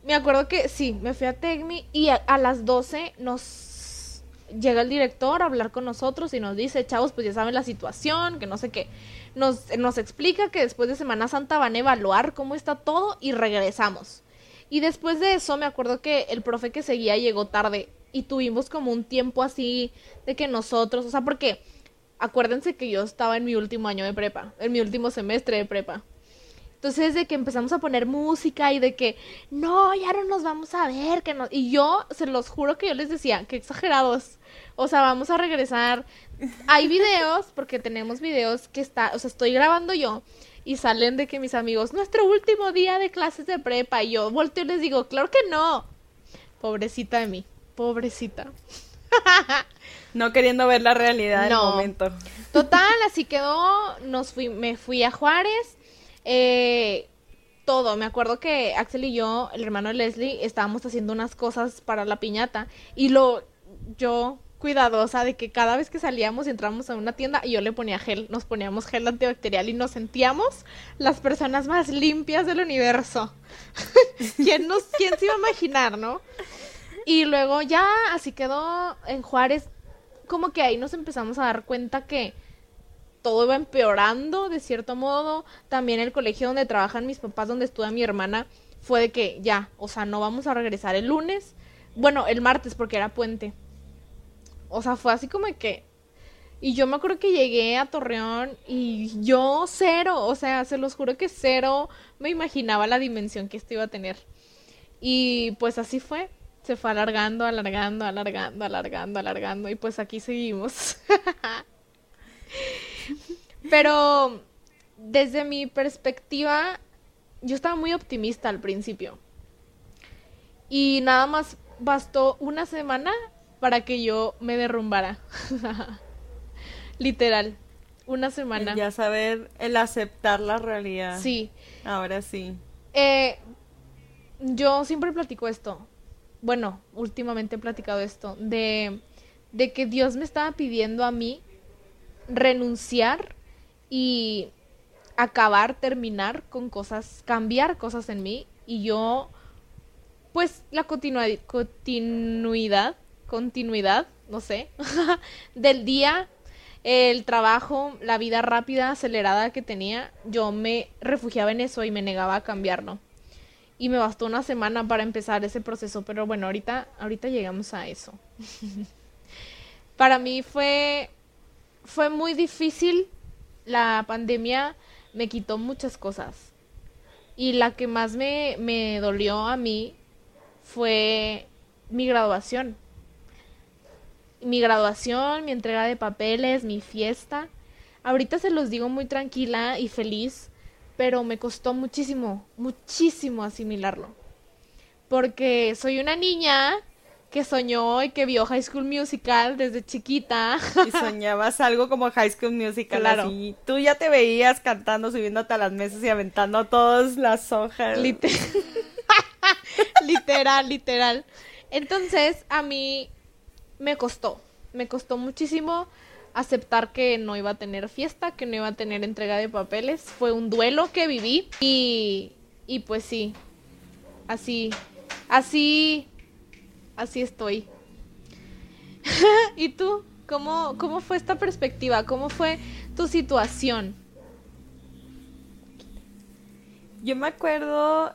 Me 0.05 0.15
acuerdo 0.15 0.49
que 0.49 0.69
sí, 0.69 0.93
me 0.93 1.15
fui 1.15 1.27
a 1.27 1.39
Tecmi 1.39 1.87
y 1.93 2.09
a, 2.09 2.39
las 2.39 2.65
12 2.65 3.15
nos 3.19 4.23
llega 4.59 4.81
el 4.81 4.89
director 4.89 5.43
a 5.43 5.47
hablar 5.47 5.71
con 5.71 5.85
nosotros 5.85 6.33
y 6.33 6.41
nos 6.41 6.57
dice, 6.57 6.87
chavos, 6.87 7.13
pues 7.13 7.27
ya 7.27 7.35
saben 7.35 7.55
la 7.55 7.63
situación, 7.63 8.39
que 8.39 8.47
no 8.47 8.57
sé 8.57 8.71
qué. 8.71 8.89
Nos, 9.35 9.77
nos 9.77 9.99
explica 9.99 10.51
que 10.51 10.61
después 10.61 10.89
de 10.89 10.97
Semana 10.97 11.29
Santa 11.29 11.59
van 11.59 11.75
a 11.75 11.79
evaluar 11.79 12.33
cómo 12.33 12.55
está 12.55 12.77
todo 12.77 13.19
y 13.21 13.33
regresamos. 13.33 14.23
Y 14.71 14.81
después 14.81 15.21
de 15.21 15.35
eso 15.35 15.57
me 15.57 15.67
acuerdo 15.67 16.01
que 16.01 16.23
el 16.31 16.43
profe 16.43 16.71
que 16.71 16.83
seguía 16.83 17.17
llegó 17.17 17.47
tarde 17.47 17.89
y 18.13 18.23
tuvimos 18.23 18.71
como 18.71 18.93
un 18.93 19.05
tiempo 19.05 19.43
así 19.43 19.93
de 20.27 20.35
que 20.35 20.49
nosotros, 20.49 21.05
o 21.05 21.11
sea, 21.11 21.21
porque 21.21 21.61
acuérdense 22.21 22.77
que 22.77 22.91
yo 22.91 23.03
estaba 23.03 23.37
en 23.37 23.45
mi 23.45 23.57
último 23.57 23.89
año 23.89 24.05
de 24.05 24.15
prepa, 24.15 24.55
en 24.61 24.73
mi 24.73 24.81
último 24.81 25.11
semestre 25.11 25.57
de 25.57 25.65
prepa. 25.65 26.05
Entonces, 26.75 27.13
de 27.13 27.27
que 27.27 27.35
empezamos 27.35 27.73
a 27.73 27.79
poner 27.79 28.07
música 28.07 28.73
y 28.73 28.79
de 28.79 28.95
que, 28.95 29.17
no, 29.51 29.95
ya 29.95 30.15
no 30.15 30.25
nos 30.25 30.43
vamos 30.43 30.75
a 30.75 30.87
ver, 30.87 31.23
que 31.23 31.35
no. 31.35 31.47
Y 31.51 31.71
yo, 31.71 32.07
se 32.11 32.25
los 32.25 32.49
juro 32.49 32.79
que 32.79 32.89
yo 32.89 32.95
les 32.95 33.11
decía, 33.11 33.45
que 33.45 33.57
exagerados. 33.57 34.39
O 34.77 34.89
sea, 34.89 35.03
vamos 35.03 35.29
a 35.29 35.37
regresar. 35.37 36.07
Hay 36.69 36.89
videos, 36.89 37.47
porque 37.55 37.81
tenemos 37.81 38.21
videos 38.21 38.69
que 38.69 38.81
está, 38.81 39.11
o 39.15 39.19
sea, 39.19 39.29
estoy 39.29 39.53
grabando 39.53 39.93
yo 39.93 40.23
y 40.65 40.79
salen 40.79 41.19
de 41.19 41.27
que 41.27 41.39
mis 41.39 41.53
amigos, 41.53 41.93
nuestro 41.93 42.25
último 42.25 42.73
día 42.73 42.99
de 42.99 43.11
clases 43.11 43.45
de 43.45 43.59
prepa, 43.59 44.03
y 44.03 44.13
yo 44.13 44.31
volteo 44.31 44.65
y 44.65 44.69
les 44.69 44.81
digo, 44.81 45.07
claro 45.09 45.31
que 45.31 45.51
no. 45.51 45.85
Pobrecita 46.63 47.19
de 47.19 47.27
mí, 47.27 47.45
pobrecita. 47.75 48.53
no 50.15 50.33
queriendo 50.33 50.67
ver 50.67 50.83
la 50.83 50.95
realidad 50.95 51.45
del 51.45 51.57
momento. 51.57 52.11
Total, 52.53 52.95
así 53.07 53.25
quedó, 53.25 53.99
nos 54.01 54.33
fui, 54.33 54.49
me 54.49 54.77
fui 54.77 55.03
a 55.03 55.11
Juárez, 55.11 55.77
eh, 56.25 57.09
todo, 57.65 57.97
me 57.97 58.05
acuerdo 58.05 58.41
que 58.41 58.75
Axel 58.75 59.05
y 59.05 59.15
yo, 59.15 59.51
el 59.53 59.63
hermano 59.63 59.89
de 59.89 59.95
Leslie, 59.95 60.45
estábamos 60.45 60.85
haciendo 60.85 61.13
unas 61.13 61.37
cosas 61.37 61.81
para 61.81 62.05
la 62.05 62.19
piñata 62.19 62.67
y 62.97 63.11
lo, 63.11 63.45
yo 63.97 64.39
cuidadosa 64.59 65.25
de 65.25 65.37
que 65.37 65.51
cada 65.51 65.77
vez 65.77 65.89
que 65.89 65.99
salíamos 65.99 66.47
y 66.47 66.51
entramos 66.51 66.91
a 66.91 66.97
una 66.97 67.13
tienda 67.13 67.43
yo 67.43 67.61
le 67.63 67.73
ponía 67.73 67.99
gel, 67.99 68.27
nos 68.29 68.45
poníamos 68.45 68.87
gel 68.87 69.09
antibacterial 69.09 69.69
y 69.69 69.73
nos 69.73 69.93
sentíamos 69.93 70.67
las 70.99 71.21
personas 71.21 71.67
más 71.67 71.89
limpias 71.89 72.47
del 72.47 72.61
universo. 72.61 73.33
¿Quién, 74.37 74.69
nos, 74.69 74.85
¿Quién 74.99 75.19
se 75.19 75.25
iba 75.25 75.35
a 75.35 75.39
imaginar, 75.39 75.99
no? 75.99 76.21
Y 77.11 77.25
luego 77.25 77.61
ya 77.61 77.85
así 78.13 78.31
quedó 78.31 78.97
en 79.05 79.23
Juárez, 79.23 79.69
como 80.29 80.51
que 80.51 80.63
ahí 80.63 80.77
nos 80.77 80.95
empezamos 80.95 81.41
a 81.41 81.47
dar 81.47 81.65
cuenta 81.65 82.07
que 82.07 82.35
todo 83.21 83.47
iba 83.47 83.57
empeorando 83.57 84.49
de 84.49 84.61
cierto 84.61 84.95
modo. 84.95 85.45
También 85.69 85.99
el 85.99 86.13
colegio 86.13 86.47
donde 86.47 86.67
trabajan 86.67 87.09
mis 87.09 87.19
papás, 87.19 87.49
donde 87.49 87.65
estudia 87.65 87.91
mi 87.91 88.05
hermana, 88.05 88.47
fue 88.81 89.01
de 89.01 89.11
que 89.11 89.41
ya, 89.43 89.71
o 89.77 89.89
sea, 89.89 90.05
no 90.05 90.21
vamos 90.21 90.47
a 90.47 90.55
regresar 90.55 90.95
el 90.95 91.09
lunes. 91.09 91.57
Bueno, 91.97 92.29
el 92.29 92.41
martes 92.43 92.77
porque 92.77 92.99
era 92.99 93.09
puente. 93.09 93.55
O 94.69 94.81
sea, 94.81 94.95
fue 94.95 95.13
así 95.13 95.27
como 95.27 95.47
que... 95.59 95.83
Y 96.61 96.75
yo 96.75 96.87
me 96.87 96.95
acuerdo 96.95 97.19
que 97.19 97.33
llegué 97.33 97.77
a 97.77 97.87
Torreón 97.87 98.57
y 98.69 99.21
yo 99.21 99.65
cero, 99.67 100.27
o 100.27 100.37
sea, 100.37 100.65
se 100.65 100.79
los 100.79 100.95
juro 100.95 101.17
que 101.17 101.29
cero 101.29 101.89
me 102.21 102.31
imaginaba 102.31 102.87
la 102.87 103.01
dimensión 103.01 103.49
que 103.49 103.57
esto 103.57 103.75
iba 103.75 103.83
a 103.83 103.89
tener. 103.89 104.17
Y 105.01 105.57
pues 105.59 105.77
así 105.77 105.99
fue. 105.99 106.31
Se 106.71 106.77
fue 106.77 106.93
alargando, 106.93 107.45
alargando, 107.45 108.05
alargando, 108.05 108.65
alargando, 108.65 109.19
alargando. 109.19 109.69
Y 109.69 109.75
pues 109.75 109.99
aquí 109.99 110.21
seguimos. 110.21 110.99
Pero 113.69 114.41
desde 114.97 115.45
mi 115.45 115.67
perspectiva, 115.67 116.79
yo 117.43 117.57
estaba 117.57 117.75
muy 117.75 117.93
optimista 117.93 118.49
al 118.49 118.61
principio. 118.61 119.19
Y 120.69 121.01
nada 121.03 121.27
más 121.27 121.57
bastó 121.81 122.37
una 122.39 122.67
semana 122.67 123.11
para 123.59 123.85
que 123.85 124.05
yo 124.05 124.37
me 124.39 124.57
derrumbara. 124.57 125.19
Literal, 126.99 127.57
una 128.07 128.31
semana. 128.31 128.77
ya 128.77 128.93
saber 128.93 129.51
el 129.59 129.77
aceptar 129.77 130.39
la 130.39 130.59
realidad. 130.59 131.19
Sí. 131.19 131.51
Ahora 131.85 132.23
sí. 132.23 132.55
Eh, 132.93 133.41
yo 134.39 134.85
siempre 134.85 135.13
platico 135.13 135.49
esto. 135.49 135.89
Bueno, 136.43 136.81
últimamente 136.95 137.57
he 137.57 137.59
platicado 137.59 138.01
esto. 138.01 138.37
De, 138.39 139.01
de 139.53 139.73
que 139.73 139.87
Dios 139.87 140.17
me 140.17 140.25
estaba 140.25 140.53
pidiendo 140.53 141.05
a 141.05 141.11
mí 141.11 141.43
renunciar 142.29 143.35
y 143.89 144.49
acabar, 145.17 145.75
terminar 145.79 146.45
con 146.49 146.71
cosas, 146.71 147.23
cambiar 147.27 147.77
cosas 147.77 148.09
en 148.09 148.23
mí 148.23 148.47
y 148.67 148.83
yo, 148.83 149.29
pues 150.33 150.63
la 150.71 150.85
continuidad, 150.85 151.37
continuidad, 153.27 154.07
no 154.29 154.41
sé, 154.41 154.71
del 155.55 155.85
día, 155.85 156.29
el 156.85 157.25
trabajo, 157.25 157.99
la 158.01 158.17
vida 158.17 158.41
rápida, 158.41 158.91
acelerada 158.91 159.51
que 159.51 159.61
tenía, 159.61 160.13
yo 160.25 160.53
me 160.53 160.89
refugiaba 161.01 161.53
en 161.53 161.61
eso 161.61 161.85
y 161.85 161.91
me 161.91 162.01
negaba 162.01 162.37
a 162.37 162.43
cambiarlo. 162.43 162.99
Y 163.81 163.89
me 163.89 163.97
bastó 163.97 164.27
una 164.27 164.43
semana 164.43 164.87
para 164.87 165.03
empezar 165.03 165.43
ese 165.43 165.63
proceso, 165.63 166.03
pero 166.03 166.27
bueno, 166.27 166.45
ahorita, 166.47 166.87
ahorita 166.99 167.29
llegamos 167.29 167.73
a 167.73 167.89
eso. 167.89 168.13
para 169.97 170.19
mí 170.19 170.43
fue, 170.43 171.09
fue 171.85 172.11
muy 172.11 172.35
difícil 172.35 173.09
la 173.65 174.05
pandemia 174.07 174.77
me 175.15 175.29
quitó 175.29 175.57
muchas 175.57 175.97
cosas. 175.97 176.53
Y 177.37 177.55
la 177.55 177.71
que 177.75 177.87
más 177.87 178.17
me, 178.17 178.57
me 178.59 179.01
dolió 179.01 179.47
a 179.47 179.57
mí 179.57 179.95
fue 180.63 181.47
mi 181.89 182.07
graduación. 182.07 182.77
Mi 184.43 184.61
graduación, 184.61 185.47
mi 185.47 185.53
entrega 185.53 185.85
de 185.85 185.97
papeles, 185.97 186.65
mi 186.65 186.83
fiesta. 186.83 187.49
Ahorita 188.03 188.39
se 188.39 188.51
los 188.51 188.69
digo 188.69 188.91
muy 188.91 189.07
tranquila 189.07 189.79
y 189.79 189.89
feliz, 189.89 190.51
pero 191.01 191.25
me 191.25 191.39
costó 191.39 191.73
muchísimo, 191.73 192.47
muchísimo 192.59 193.43
asimilarlo. 193.43 194.09
Porque 195.09 195.75
soy 195.75 195.99
una 195.99 196.15
niña 196.15 196.75
que 197.31 197.43
soñó 197.43 198.03
y 198.03 198.11
que 198.11 198.27
vio 198.27 198.45
High 198.45 198.63
School 198.63 198.85
Musical 198.85 199.57
desde 199.57 199.83
chiquita. 199.83 200.59
Y 200.87 200.91
soñabas 200.91 201.63
algo 201.63 201.89
como 201.89 202.11
High 202.11 202.33
School 202.33 202.53
Musical. 202.53 203.01
Claro. 203.01 203.33
Tú 203.65 203.79
ya 203.79 203.95
te 203.95 204.11
veías 204.11 204.61
cantando, 204.61 205.11
subiéndote 205.11 205.55
a 205.55 205.57
las 205.57 205.73
mesas 205.73 206.05
y 206.05 206.11
aventando 206.11 206.67
todas 206.67 207.17
las 207.17 207.51
hojas. 207.51 207.99
literal, 210.07 210.69
literal. 210.69 211.25
Entonces, 211.71 212.45
a 212.51 212.61
mí 212.61 213.09
me 213.79 213.97
costó. 213.97 214.39
Me 214.75 214.87
costó 214.87 215.17
muchísimo 215.17 215.89
aceptar 216.35 216.93
que 216.93 217.19
no 217.19 217.37
iba 217.37 217.51
a 217.51 217.55
tener 217.55 217.89
fiesta, 217.89 218.33
que 218.33 218.47
no 218.47 218.57
iba 218.57 218.69
a 218.69 218.77
tener 218.77 219.05
entrega 219.05 219.37
de 219.37 219.49
papeles. 219.49 220.03
Fue 220.03 220.33
un 220.33 220.51
duelo 220.51 220.91
que 220.93 221.07
viví 221.07 221.49
y, 221.61 222.33
y 222.67 222.81
pues 222.81 223.05
sí, 223.05 223.35
así, 224.29 224.71
así 225.29 226.07
así 227.01 227.23
estoy. 227.23 227.67
¿Y 229.57 229.71
tú? 229.71 230.05
¿Cómo, 230.27 230.77
¿Cómo 230.79 231.01
fue 231.01 231.17
esta 231.17 231.39
perspectiva? 231.39 232.05
¿Cómo 232.05 232.29
fue 232.29 232.59
tu 232.95 233.09
situación? 233.09 233.97
Yo 237.03 237.17
me 237.17 237.29
acuerdo, 237.29 238.15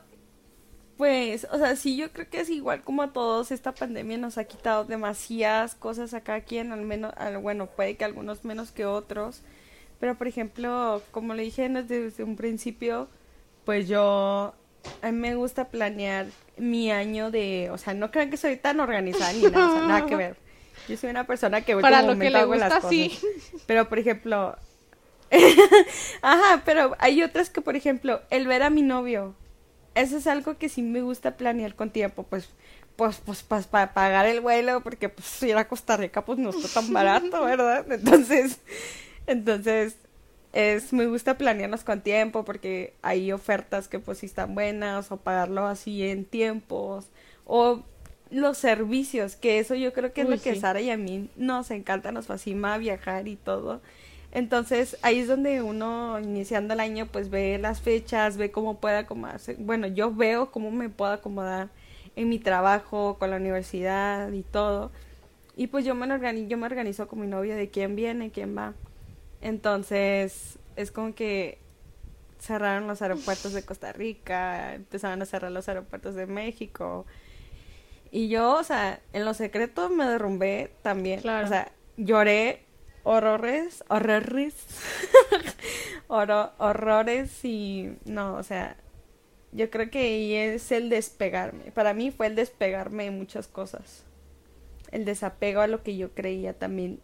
pues, 0.96 1.46
o 1.50 1.58
sea, 1.58 1.76
sí, 1.76 1.96
yo 1.96 2.10
creo 2.12 2.28
que 2.28 2.40
es 2.40 2.50
igual 2.50 2.82
como 2.82 3.02
a 3.02 3.12
todos, 3.12 3.50
esta 3.50 3.72
pandemia 3.72 4.16
nos 4.18 4.38
ha 4.38 4.44
quitado 4.44 4.84
demasiadas 4.84 5.74
cosas 5.74 6.14
a 6.14 6.22
cada 6.22 6.40
quien, 6.40 6.72
al 6.72 6.82
menos, 6.82 7.12
bueno, 7.42 7.66
puede 7.66 7.96
que 7.96 8.04
algunos 8.04 8.44
menos 8.44 8.72
que 8.72 8.86
otros, 8.86 9.42
pero 10.00 10.16
por 10.16 10.26
ejemplo, 10.26 11.02
como 11.10 11.34
le 11.34 11.42
dije 11.42 11.68
desde 11.68 12.24
un 12.24 12.36
principio, 12.36 13.08
pues 13.64 13.88
yo 13.88 14.54
a 15.02 15.12
mí 15.12 15.18
me 15.18 15.34
gusta 15.34 15.68
planear 15.68 16.26
mi 16.56 16.90
año 16.90 17.30
de, 17.30 17.68
o 17.70 17.78
sea, 17.78 17.94
no 17.94 18.10
crean 18.10 18.30
que 18.30 18.36
soy 18.36 18.56
tan 18.56 18.80
organizada 18.80 19.32
ni 19.32 19.42
nada, 19.42 19.68
o 19.68 19.72
sea, 19.72 19.86
nada 19.86 20.06
que 20.06 20.16
ver. 20.16 20.36
Yo 20.88 20.96
soy 20.96 21.10
una 21.10 21.26
persona 21.26 21.62
que 21.62 21.76
para 21.76 22.02
lo 22.02 22.18
que 22.18 22.30
le 22.30 22.44
gusta 22.44 22.80
sí. 22.82 23.18
Pero 23.66 23.88
por 23.88 23.98
ejemplo, 23.98 24.56
ajá, 26.22 26.62
pero 26.64 26.94
hay 26.98 27.22
otras 27.22 27.50
que 27.50 27.60
por 27.60 27.76
ejemplo, 27.76 28.20
el 28.30 28.46
ver 28.46 28.62
a 28.62 28.70
mi 28.70 28.82
novio, 28.82 29.34
eso 29.96 30.18
es 30.18 30.26
algo 30.26 30.56
que 30.58 30.68
sí 30.68 30.82
me 30.82 31.02
gusta 31.02 31.36
planear 31.36 31.74
con 31.74 31.90
tiempo, 31.90 32.22
pues 32.22 32.48
pues, 32.96 33.20
pues, 33.24 33.42
pues 33.42 33.66
para 33.66 33.92
pagar 33.92 34.26
el 34.26 34.40
vuelo, 34.40 34.80
porque 34.82 35.08
pues 35.08 35.42
ir 35.42 35.56
a 35.56 35.68
Costa 35.68 35.96
Rica 35.96 36.24
pues 36.24 36.38
no 36.38 36.50
está 36.50 36.80
tan 36.80 36.92
barato, 36.92 37.44
¿verdad? 37.44 37.84
Entonces, 37.92 38.58
entonces, 39.26 39.96
es 40.52 40.92
me 40.92 41.06
gusta 41.06 41.36
planearlos 41.36 41.84
con 41.84 42.00
tiempo 42.00 42.44
porque 42.44 42.94
hay 43.02 43.32
ofertas 43.32 43.88
que 43.88 43.98
pues 43.98 44.18
sí 44.18 44.26
están 44.26 44.54
buenas 44.54 45.12
o 45.12 45.18
pagarlo 45.18 45.66
así 45.66 46.02
en 46.04 46.24
tiempos 46.24 47.08
o 47.44 47.82
los 48.30 48.56
servicios 48.56 49.36
que 49.36 49.58
eso 49.58 49.74
yo 49.74 49.92
creo 49.92 50.12
que 50.12 50.22
es 50.22 50.28
lo 50.28 50.40
que 50.40 50.58
Sara 50.58 50.80
y 50.80 50.90
a 50.90 50.96
mí 50.96 51.28
nos 51.36 51.70
encanta 51.70 52.10
nos 52.10 52.26
fascina 52.26 52.78
viajar 52.78 53.28
y 53.28 53.36
todo 53.36 53.82
entonces 54.32 54.96
ahí 55.02 55.20
es 55.20 55.28
donde 55.28 55.62
uno 55.62 56.18
iniciando 56.20 56.74
el 56.74 56.80
año 56.80 57.06
pues 57.06 57.30
ve 57.30 57.58
las 57.58 57.80
fechas 57.80 58.36
ve 58.36 58.50
cómo 58.50 58.78
puede 58.78 58.98
acomodarse 58.98 59.56
bueno 59.58 59.86
yo 59.86 60.14
veo 60.14 60.50
cómo 60.50 60.70
me 60.70 60.88
puedo 60.88 61.12
acomodar 61.12 61.68
en 62.16 62.28
mi 62.28 62.38
trabajo 62.38 63.16
con 63.18 63.30
la 63.30 63.36
universidad 63.36 64.32
y 64.32 64.42
todo 64.42 64.90
y 65.56 65.68
pues 65.68 65.84
yo 65.84 65.94
me 65.94 66.12
organizo 66.12 66.48
yo 66.48 66.58
me 66.58 66.66
organizo 66.66 67.08
con 67.08 67.20
mi 67.20 67.26
novia 67.26 67.56
de 67.56 67.70
quién 67.70 67.96
viene 67.96 68.30
quién 68.30 68.56
va 68.56 68.74
entonces, 69.40 70.58
es 70.76 70.90
como 70.90 71.14
que 71.14 71.58
cerraron 72.38 72.86
los 72.86 73.02
aeropuertos 73.02 73.52
de 73.52 73.64
Costa 73.64 73.92
Rica, 73.92 74.74
empezaron 74.74 75.22
a 75.22 75.26
cerrar 75.26 75.52
los 75.52 75.68
aeropuertos 75.68 76.14
de 76.14 76.26
México. 76.26 77.06
Y 78.10 78.28
yo, 78.28 78.54
o 78.54 78.64
sea, 78.64 79.00
en 79.12 79.24
lo 79.24 79.34
secreto 79.34 79.88
me 79.88 80.04
derrumbé 80.04 80.72
también. 80.82 81.20
Claro. 81.20 81.46
O 81.46 81.48
sea, 81.48 81.72
lloré 81.96 82.64
horrores, 83.06 83.84
horrores, 83.88 84.54
Horro- 86.08 86.52
horrores 86.58 87.44
y 87.44 87.96
no, 88.04 88.34
o 88.34 88.42
sea, 88.42 88.76
yo 89.52 89.70
creo 89.70 89.90
que 89.90 90.54
es 90.54 90.70
el 90.72 90.88
despegarme. 90.88 91.70
Para 91.72 91.94
mí 91.94 92.10
fue 92.10 92.26
el 92.26 92.34
despegarme 92.36 93.04
de 93.04 93.10
muchas 93.10 93.48
cosas. 93.48 94.04
El 94.92 95.04
desapego 95.04 95.60
a 95.62 95.66
lo 95.66 95.82
que 95.82 95.96
yo 95.96 96.10
creía 96.10 96.52
también 96.52 97.00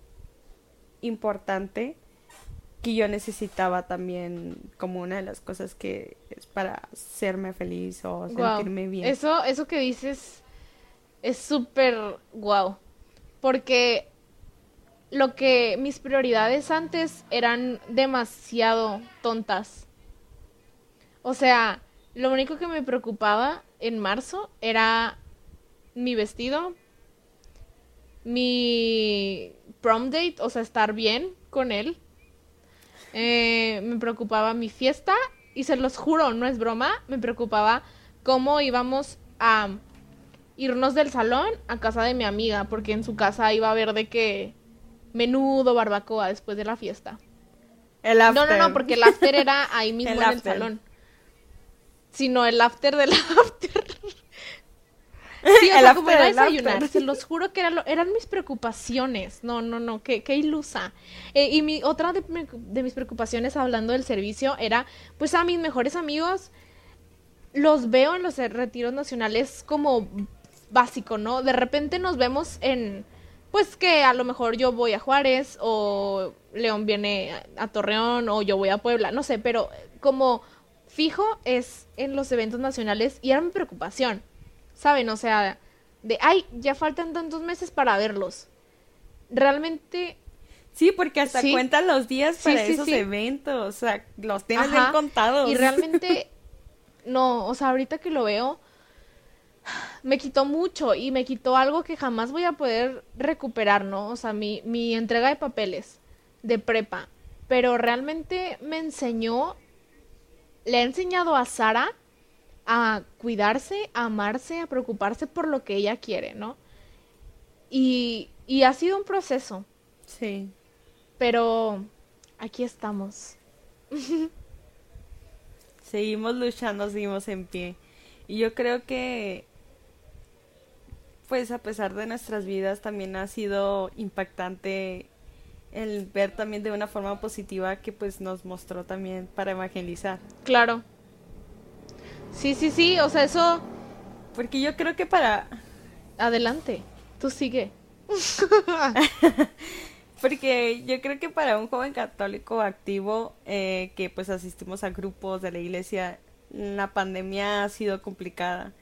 importante, 1.00 1.97
que 2.82 2.94
yo 2.94 3.09
necesitaba 3.09 3.87
también 3.87 4.56
como 4.76 5.00
una 5.00 5.16
de 5.16 5.23
las 5.23 5.40
cosas 5.40 5.75
que 5.75 6.16
es 6.30 6.47
para 6.47 6.82
hacerme 6.92 7.52
feliz 7.52 8.04
o 8.04 8.28
sentirme 8.28 8.88
bien. 8.88 9.06
Eso, 9.06 9.42
eso 9.44 9.66
que 9.66 9.78
dices 9.78 10.42
es 11.23 11.38
súper 11.38 11.97
guau. 12.32 12.76
Porque 13.40 14.09
lo 15.12 15.35
que 15.35 15.76
mis 15.78 15.99
prioridades 15.99 16.71
antes 16.71 17.26
eran 17.31 17.81
demasiado 17.88 19.02
tontas. 19.21 19.87
O 21.21 21.35
sea, 21.35 21.83
lo 22.14 22.33
único 22.33 22.57
que 22.57 22.66
me 22.66 22.83
preocupaba 22.83 23.62
en 23.78 23.99
marzo 23.99 24.50
era 24.62 25.19
mi 25.95 26.14
vestido, 26.14 26.75
mi 28.25 29.52
prom 29.83 30.09
date, 30.09 30.37
o 30.40 30.49
sea, 30.49 30.62
estar 30.62 30.95
bien 30.95 31.35
con 31.50 31.73
él. 31.73 31.99
Eh, 33.12 33.83
me 33.85 33.99
preocupaba 33.99 34.54
mi 34.54 34.71
fiesta 34.71 35.12
y 35.54 35.64
se 35.64 35.76
los 35.76 35.99
juro, 35.99 36.33
no 36.33 36.47
es 36.47 36.57
broma, 36.57 37.04
me 37.07 37.19
preocupaba 37.19 37.83
cómo 38.23 38.62
íbamos 38.62 39.19
a 39.38 39.69
irnos 40.57 40.95
del 40.95 41.11
salón 41.11 41.50
a 41.69 41.81
casa 41.81 42.02
de 42.02 42.14
mi 42.14 42.25
amiga, 42.25 42.64
porque 42.71 42.92
en 42.92 43.04
su 43.04 43.14
casa 43.14 43.52
iba 43.52 43.69
a 43.69 43.73
haber 43.73 43.92
de 43.92 44.09
que 44.09 44.62
menudo 45.12 45.75
barbacoa 45.75 46.28
después 46.28 46.57
de 46.57 46.64
la 46.64 46.76
fiesta. 46.76 47.19
El 48.02 48.19
No, 48.19 48.33
no, 48.33 48.40
after. 48.42 48.59
no, 48.59 48.73
porque 48.73 48.95
el 48.95 49.02
after 49.02 49.35
era 49.35 49.69
ahí 49.76 49.92
mismo 49.92 50.12
El 50.12 50.19
en 50.19 50.23
el 50.25 50.37
after. 50.37 50.52
salón. 50.54 50.81
Sino 52.11 52.45
el 52.47 52.61
after 52.61 52.97
del 52.97 53.12
after. 53.47 53.85
Sí, 55.61 55.71
o 55.71 55.75
El 55.76 55.81
sea, 55.81 55.95
como 55.95 56.09
after 56.09 56.14
era 56.14 56.25
del 56.26 56.35
desayunar, 56.37 56.73
after. 56.75 56.88
se 56.88 57.00
los 57.00 57.25
juro 57.25 57.52
que 57.52 57.61
era 57.61 57.71
lo- 57.71 57.85
eran 57.87 58.12
mis 58.12 58.26
preocupaciones. 58.26 59.40
No, 59.42 59.61
no, 59.61 59.81
no, 59.81 60.02
qué, 60.02 60.23
qué 60.23 60.37
ilusa. 60.37 60.92
Eh, 61.35 61.49
y 61.50 61.62
mi, 61.62 61.83
otra 61.83 62.12
de 62.12 62.83
mis 62.83 62.92
preocupaciones 62.92 63.57
hablando 63.57 63.92
del 63.92 64.04
servicio 64.04 64.57
era, 64.59 64.87
pues 65.19 65.35
a 65.35 65.42
mis 65.45 65.59
mejores 65.59 65.97
amigos 65.97 66.52
los 67.54 67.90
veo 67.90 68.14
en 68.14 68.23
los 68.23 68.37
retiros 68.37 68.92
nacionales 68.92 69.64
como 69.66 70.09
básico, 70.71 71.19
¿no? 71.19 71.42
De 71.42 71.52
repente 71.52 71.99
nos 71.99 72.16
vemos 72.16 72.59
en, 72.61 73.04
pues 73.52 73.76
que 73.76 74.02
a 74.02 74.14
lo 74.14 74.25
mejor 74.25 74.56
yo 74.56 74.73
voy 74.73 74.94
a 74.94 74.99
Juárez 74.99 75.59
o 75.61 76.32
León 76.54 76.87
viene 76.87 77.35
a, 77.56 77.68
Torreón 77.68 78.28
o 78.30 78.42
yo 78.42 78.56
voy 78.56 78.71
a 78.71 78.78
Puebla, 78.78 79.12
no 79.12 79.23
sé, 79.23 79.38
pero 79.38 79.68
como 80.00 80.42
fijo 80.88 81.25
es 81.44 81.87
en 81.97 82.16
los 82.16 82.32
eventos 82.32 82.59
nacionales 82.59 83.18
y 83.21 83.30
era 83.30 83.42
mi 83.42 83.50
preocupación, 83.50 84.23
¿saben? 84.75 85.09
O 85.11 85.16
sea, 85.18 85.59
de, 86.02 86.18
ay, 86.23 86.47
ya 86.52 86.75
faltan 86.75 87.12
tantos 87.12 87.42
meses 87.42 87.71
para 87.71 87.97
verlos. 87.99 88.49
Realmente 89.30 90.16
Sí, 90.75 90.90
porque 90.90 91.21
hasta 91.21 91.42
Sí. 91.42 91.52
cuentan 91.52 91.87
los 91.87 92.09
días 92.09 92.38
para 92.42 92.64
sí, 92.64 92.73
esos 92.73 92.88
eventos, 92.88 93.76
o 93.76 93.78
sea, 93.78 94.06
los 94.16 94.47
tienes 94.47 94.71
bien 94.73 94.87
contados. 94.90 95.50
Y 95.50 95.54
realmente, 95.54 96.28
no, 97.04 97.47
o 97.47 97.54
sea, 97.54 97.68
ahorita 97.68 97.99
que 97.99 98.11
lo 98.11 98.25
veo, 98.25 98.59
me 100.02 100.18
quitó 100.18 100.44
mucho 100.44 100.94
y 100.94 101.11
me 101.11 101.25
quitó 101.25 101.56
algo 101.56 101.85
que 101.85 101.97
jamás 101.97 102.32
voy 102.32 102.44
a 102.44 102.52
poder 102.52 103.04
recuperar, 103.16 103.85
¿no? 103.85 104.09
O 104.09 104.16
sea, 104.16 104.32
mi, 104.32 104.62
mi 104.64 104.94
entrega 104.94 105.28
de 105.28 105.37
papeles 105.37 106.00
de 106.42 106.59
prepa. 106.59 107.09
Pero 107.49 107.78
realmente 107.78 108.59
me 108.62 108.78
enseñó, 108.78 109.56
le 110.64 110.78
ha 110.78 110.82
enseñado 110.82 111.37
a 111.37 111.44
Sara 111.44 111.88
a 112.66 113.03
cuidarse, 113.18 113.90
a 113.94 114.07
amarse, 114.07 114.61
a 114.61 114.66
preocuparse 114.68 115.27
por 115.27 115.48
lo 115.48 115.64
que 115.64 115.77
ella 115.77 115.96
quiere, 115.98 116.35
¿no? 116.35 116.57
Y, 117.70 118.31
y 118.46 118.62
ha 118.64 118.72
sido 118.72 118.98
un 118.98 119.05
proceso, 119.05 119.64
Sí. 120.07 120.53
pero 121.18 121.85
aquí 122.38 122.64
estamos. 122.64 123.37
Seguimos 125.83 126.35
luchando, 126.37 126.88
seguimos 126.90 127.29
en 127.29 127.46
pie. 127.46 127.77
Y 128.27 128.38
yo 128.38 128.55
creo 128.55 128.85
que, 128.87 129.46
pues 131.33 131.51
a 131.51 131.57
pesar 131.57 131.95
de 131.95 132.05
nuestras 132.05 132.45
vidas, 132.45 132.83
también 132.83 133.16
ha 133.16 133.27
sido 133.27 133.90
impactante 133.97 135.07
el 135.73 136.05
ver 136.05 136.37
también 136.37 136.62
de 136.62 136.73
una 136.73 136.87
forma 136.87 137.23
positiva 137.23 137.77
que 137.77 137.90
pues 137.90 138.21
nos 138.21 138.45
mostró 138.45 138.85
también 138.85 139.27
para 139.35 139.53
evangelizar. 139.53 140.18
Claro. 140.45 140.83
Sí, 142.35 142.55
sí, 142.55 142.71
sí, 142.71 143.01
o 143.01 143.09
sea, 143.09 143.25
eso, 143.25 143.62
Porque 144.35 144.61
yo 144.61 144.77
creo 144.77 144.95
que 144.95 145.07
para, 145.07 145.47
adelante, 146.18 146.83
tú 147.18 147.31
sigue. 147.31 147.71
porque 150.21 150.85
yo 150.85 151.01
creo 151.01 151.18
que 151.18 151.31
para 151.31 151.57
un 151.57 151.66
joven 151.66 151.95
católico 151.95 152.61
activo 152.61 153.35
eh, 153.47 153.92
que 153.97 154.11
pues 154.11 154.29
asistimos 154.29 154.85
a 154.85 154.90
grupos 154.90 155.40
de 155.40 155.51
la 155.51 155.61
iglesia, 155.61 156.18
la 156.51 156.92
pandemia 156.92 157.64
ha 157.64 157.71
sido 157.71 158.03
complicada. 158.03 158.75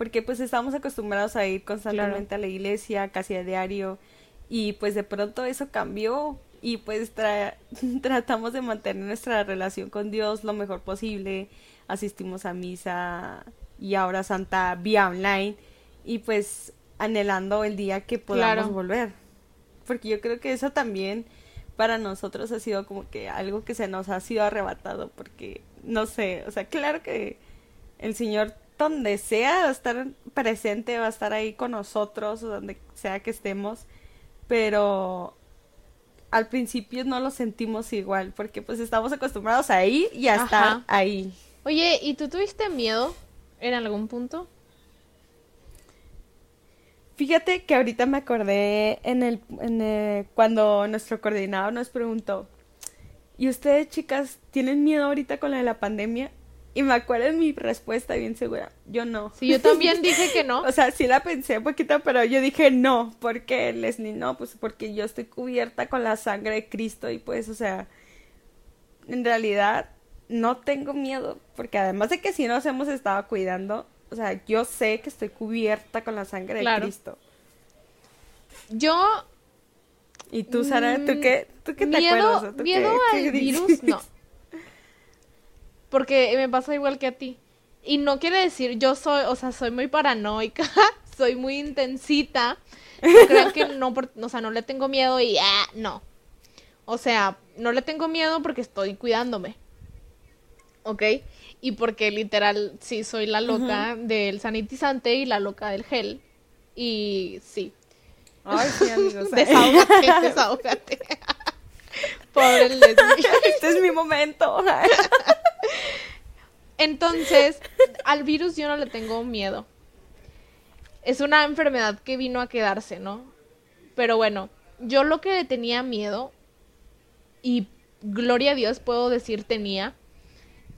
Porque 0.00 0.22
pues 0.22 0.40
estamos 0.40 0.72
acostumbrados 0.72 1.36
a 1.36 1.46
ir 1.46 1.62
constantemente 1.62 2.34
a 2.34 2.38
la 2.38 2.46
iglesia, 2.46 3.08
casi 3.08 3.34
a 3.34 3.44
diario, 3.44 3.98
y 4.48 4.72
pues 4.72 4.94
de 4.94 5.04
pronto 5.04 5.44
eso 5.44 5.68
cambió 5.70 6.38
y 6.62 6.78
pues 6.78 7.14
tra- 7.14 7.54
tratamos 8.00 8.54
de 8.54 8.62
mantener 8.62 9.04
nuestra 9.04 9.44
relación 9.44 9.90
con 9.90 10.10
Dios 10.10 10.42
lo 10.42 10.54
mejor 10.54 10.80
posible. 10.80 11.48
Asistimos 11.86 12.46
a 12.46 12.54
misa 12.54 13.44
y 13.78 13.94
ahora 13.94 14.22
Santa 14.22 14.74
vía 14.74 15.06
online 15.08 15.56
y 16.06 16.20
pues 16.20 16.72
anhelando 16.98 17.62
el 17.64 17.76
día 17.76 18.00
que 18.06 18.18
podamos 18.18 18.54
Claro. 18.54 18.68
volver. 18.70 19.12
Porque 19.86 20.08
yo 20.08 20.22
creo 20.22 20.40
que 20.40 20.52
eso 20.54 20.70
también 20.70 21.26
para 21.76 21.98
nosotros 21.98 22.50
ha 22.52 22.58
sido 22.60 22.86
como 22.86 23.10
que 23.10 23.28
algo 23.28 23.64
que 23.66 23.74
se 23.74 23.86
nos 23.86 24.08
ha 24.08 24.20
sido 24.20 24.44
arrebatado 24.44 25.10
porque 25.14 25.60
no 25.84 26.06
sé, 26.06 26.42
o 26.46 26.50
sea, 26.52 26.64
claro 26.64 27.02
que 27.02 27.36
el 27.98 28.14
Señor 28.14 28.54
donde 28.80 29.18
sea 29.18 29.62
va 29.62 29.68
a 29.68 29.72
estar 29.72 30.06
presente, 30.34 30.98
va 30.98 31.06
a 31.06 31.10
estar 31.10 31.32
ahí 31.32 31.52
con 31.52 31.70
nosotros, 31.72 32.40
donde 32.40 32.78
sea 32.94 33.20
que 33.20 33.30
estemos, 33.30 33.80
pero 34.48 35.34
al 36.30 36.48
principio 36.48 37.04
no 37.04 37.20
lo 37.20 37.30
sentimos 37.30 37.92
igual, 37.92 38.32
porque 38.34 38.62
pues 38.62 38.80
estamos 38.80 39.12
acostumbrados 39.12 39.70
a 39.70 39.84
ir 39.84 40.08
y 40.12 40.28
a 40.28 40.34
Ajá. 40.34 40.44
estar 40.44 40.84
ahí. 40.86 41.32
Oye, 41.64 41.98
¿y 42.02 42.14
tú 42.14 42.28
tuviste 42.28 42.68
miedo 42.68 43.14
en 43.60 43.74
algún 43.74 44.08
punto? 44.08 44.48
Fíjate 47.16 47.64
que 47.64 47.74
ahorita 47.74 48.06
me 48.06 48.16
acordé 48.18 48.98
en 49.02 49.22
el, 49.22 49.40
en 49.60 49.80
el- 49.82 50.26
cuando 50.34 50.86
nuestro 50.88 51.20
coordinador 51.20 51.72
nos 51.72 51.90
preguntó, 51.90 52.48
¿y 53.36 53.48
ustedes 53.48 53.90
chicas 53.90 54.38
tienen 54.50 54.84
miedo 54.84 55.04
ahorita 55.04 55.38
con 55.38 55.50
la 55.50 55.58
de 55.58 55.64
la 55.64 55.78
pandemia? 55.80 56.30
Y 56.72 56.82
me 56.82 56.94
acuerdo 56.94 57.26
de 57.26 57.32
mi 57.32 57.52
respuesta 57.52 58.14
bien 58.14 58.36
segura, 58.36 58.70
yo 58.86 59.04
no. 59.04 59.32
Sí, 59.38 59.48
yo 59.48 59.60
también 59.60 60.00
dije 60.02 60.30
que 60.32 60.44
no. 60.44 60.62
O 60.62 60.70
sea, 60.72 60.90
sí 60.92 61.06
la 61.08 61.20
pensé 61.22 61.58
un 61.58 61.64
poquito, 61.64 61.98
pero 62.00 62.22
yo 62.24 62.40
dije 62.40 62.70
no. 62.70 63.12
¿Por 63.18 63.42
qué, 63.42 63.72
Leslie? 63.72 64.12
No, 64.12 64.36
pues 64.36 64.56
porque 64.58 64.94
yo 64.94 65.04
estoy 65.04 65.24
cubierta 65.24 65.88
con 65.88 66.04
la 66.04 66.16
sangre 66.16 66.52
de 66.54 66.68
Cristo 66.68 67.10
y 67.10 67.18
pues, 67.18 67.48
o 67.48 67.54
sea, 67.54 67.88
en 69.08 69.24
realidad 69.24 69.90
no 70.28 70.58
tengo 70.58 70.92
miedo, 70.94 71.40
porque 71.56 71.78
además 71.78 72.10
de 72.10 72.20
que 72.20 72.32
sí 72.32 72.46
nos 72.46 72.64
hemos 72.66 72.86
estado 72.86 73.26
cuidando, 73.26 73.88
o 74.12 74.14
sea, 74.14 74.40
yo 74.46 74.64
sé 74.64 75.00
que 75.00 75.08
estoy 75.08 75.28
cubierta 75.28 76.04
con 76.04 76.14
la 76.14 76.24
sangre 76.24 76.62
de. 76.64 76.80
Cristo. 76.80 77.18
Yo, 78.68 79.04
¿Y 80.30 80.44
tú, 80.44 80.62
Sara, 80.62 80.96
tú 81.04 81.12
Mm, 81.14 81.20
qué, 81.20 81.48
tú 81.64 81.74
qué 81.74 81.86
te 81.86 81.98
miedo, 81.98 82.14
acuerdas? 82.16 82.52
¿O 82.52 82.56
tú 82.56 82.62
miedo 82.62 82.88
qué- 83.10 83.16
al 83.16 83.22
qué 83.24 83.30
virus, 83.32 83.82
no. 83.82 84.00
Porque 85.90 86.32
me 86.36 86.48
pasa 86.48 86.74
igual 86.74 86.98
que 86.98 87.08
a 87.08 87.12
ti. 87.12 87.38
Y 87.82 87.98
no 87.98 88.18
quiere 88.18 88.40
decir, 88.40 88.78
yo 88.78 88.94
soy, 88.94 89.24
o 89.26 89.34
sea, 89.36 89.52
soy 89.52 89.70
muy 89.70 89.86
paranoica, 89.88 90.64
soy 91.16 91.34
muy 91.36 91.58
intensita. 91.58 92.56
Creo 93.00 93.52
que 93.52 93.64
no, 93.66 93.94
por- 93.94 94.10
o 94.20 94.28
sea, 94.28 94.40
no 94.40 94.50
le 94.50 94.62
tengo 94.62 94.88
miedo 94.88 95.18
y 95.20 95.36
ah, 95.38 95.66
no. 95.74 96.02
O 96.84 96.98
sea, 96.98 97.38
no 97.56 97.72
le 97.72 97.82
tengo 97.82 98.08
miedo 98.08 98.42
porque 98.42 98.60
estoy 98.60 98.94
cuidándome. 98.94 99.56
¿Ok? 100.82 101.02
Y 101.62 101.72
porque 101.72 102.10
literal, 102.10 102.72
sí, 102.80 103.04
soy 103.04 103.26
la 103.26 103.40
loca 103.40 103.96
del 103.96 104.40
sanitizante 104.40 105.14
y 105.14 105.26
la 105.26 105.40
loca 105.40 105.70
del 105.70 105.84
gel. 105.84 106.20
Y 106.74 107.40
sí. 107.44 107.72
Ay, 108.44 108.68
sí, 108.78 108.90
amigos. 108.90 109.30
Desahógate, 109.32 110.12
desahógate. 110.22 110.98
Pobre 112.32 112.68
Leslie. 112.68 113.26
este 113.44 113.68
es 113.68 113.82
mi 113.82 113.90
momento. 113.90 114.62
Entonces, 116.78 117.60
al 118.04 118.24
virus 118.24 118.56
yo 118.56 118.68
no 118.68 118.76
le 118.76 118.86
tengo 118.86 119.22
miedo. 119.24 119.66
es 121.02 121.20
una 121.20 121.44
enfermedad 121.44 121.98
que 122.00 122.16
vino 122.16 122.40
a 122.40 122.48
quedarse, 122.48 123.00
¿no? 123.00 123.22
Pero 123.94 124.16
bueno, 124.16 124.48
yo 124.78 125.04
lo 125.04 125.20
que 125.20 125.44
tenía 125.44 125.82
miedo, 125.82 126.32
y 127.42 127.66
gloria 128.02 128.52
a 128.52 128.54
Dios 128.54 128.80
puedo 128.80 129.08
decir 129.08 129.44
tenía, 129.44 129.94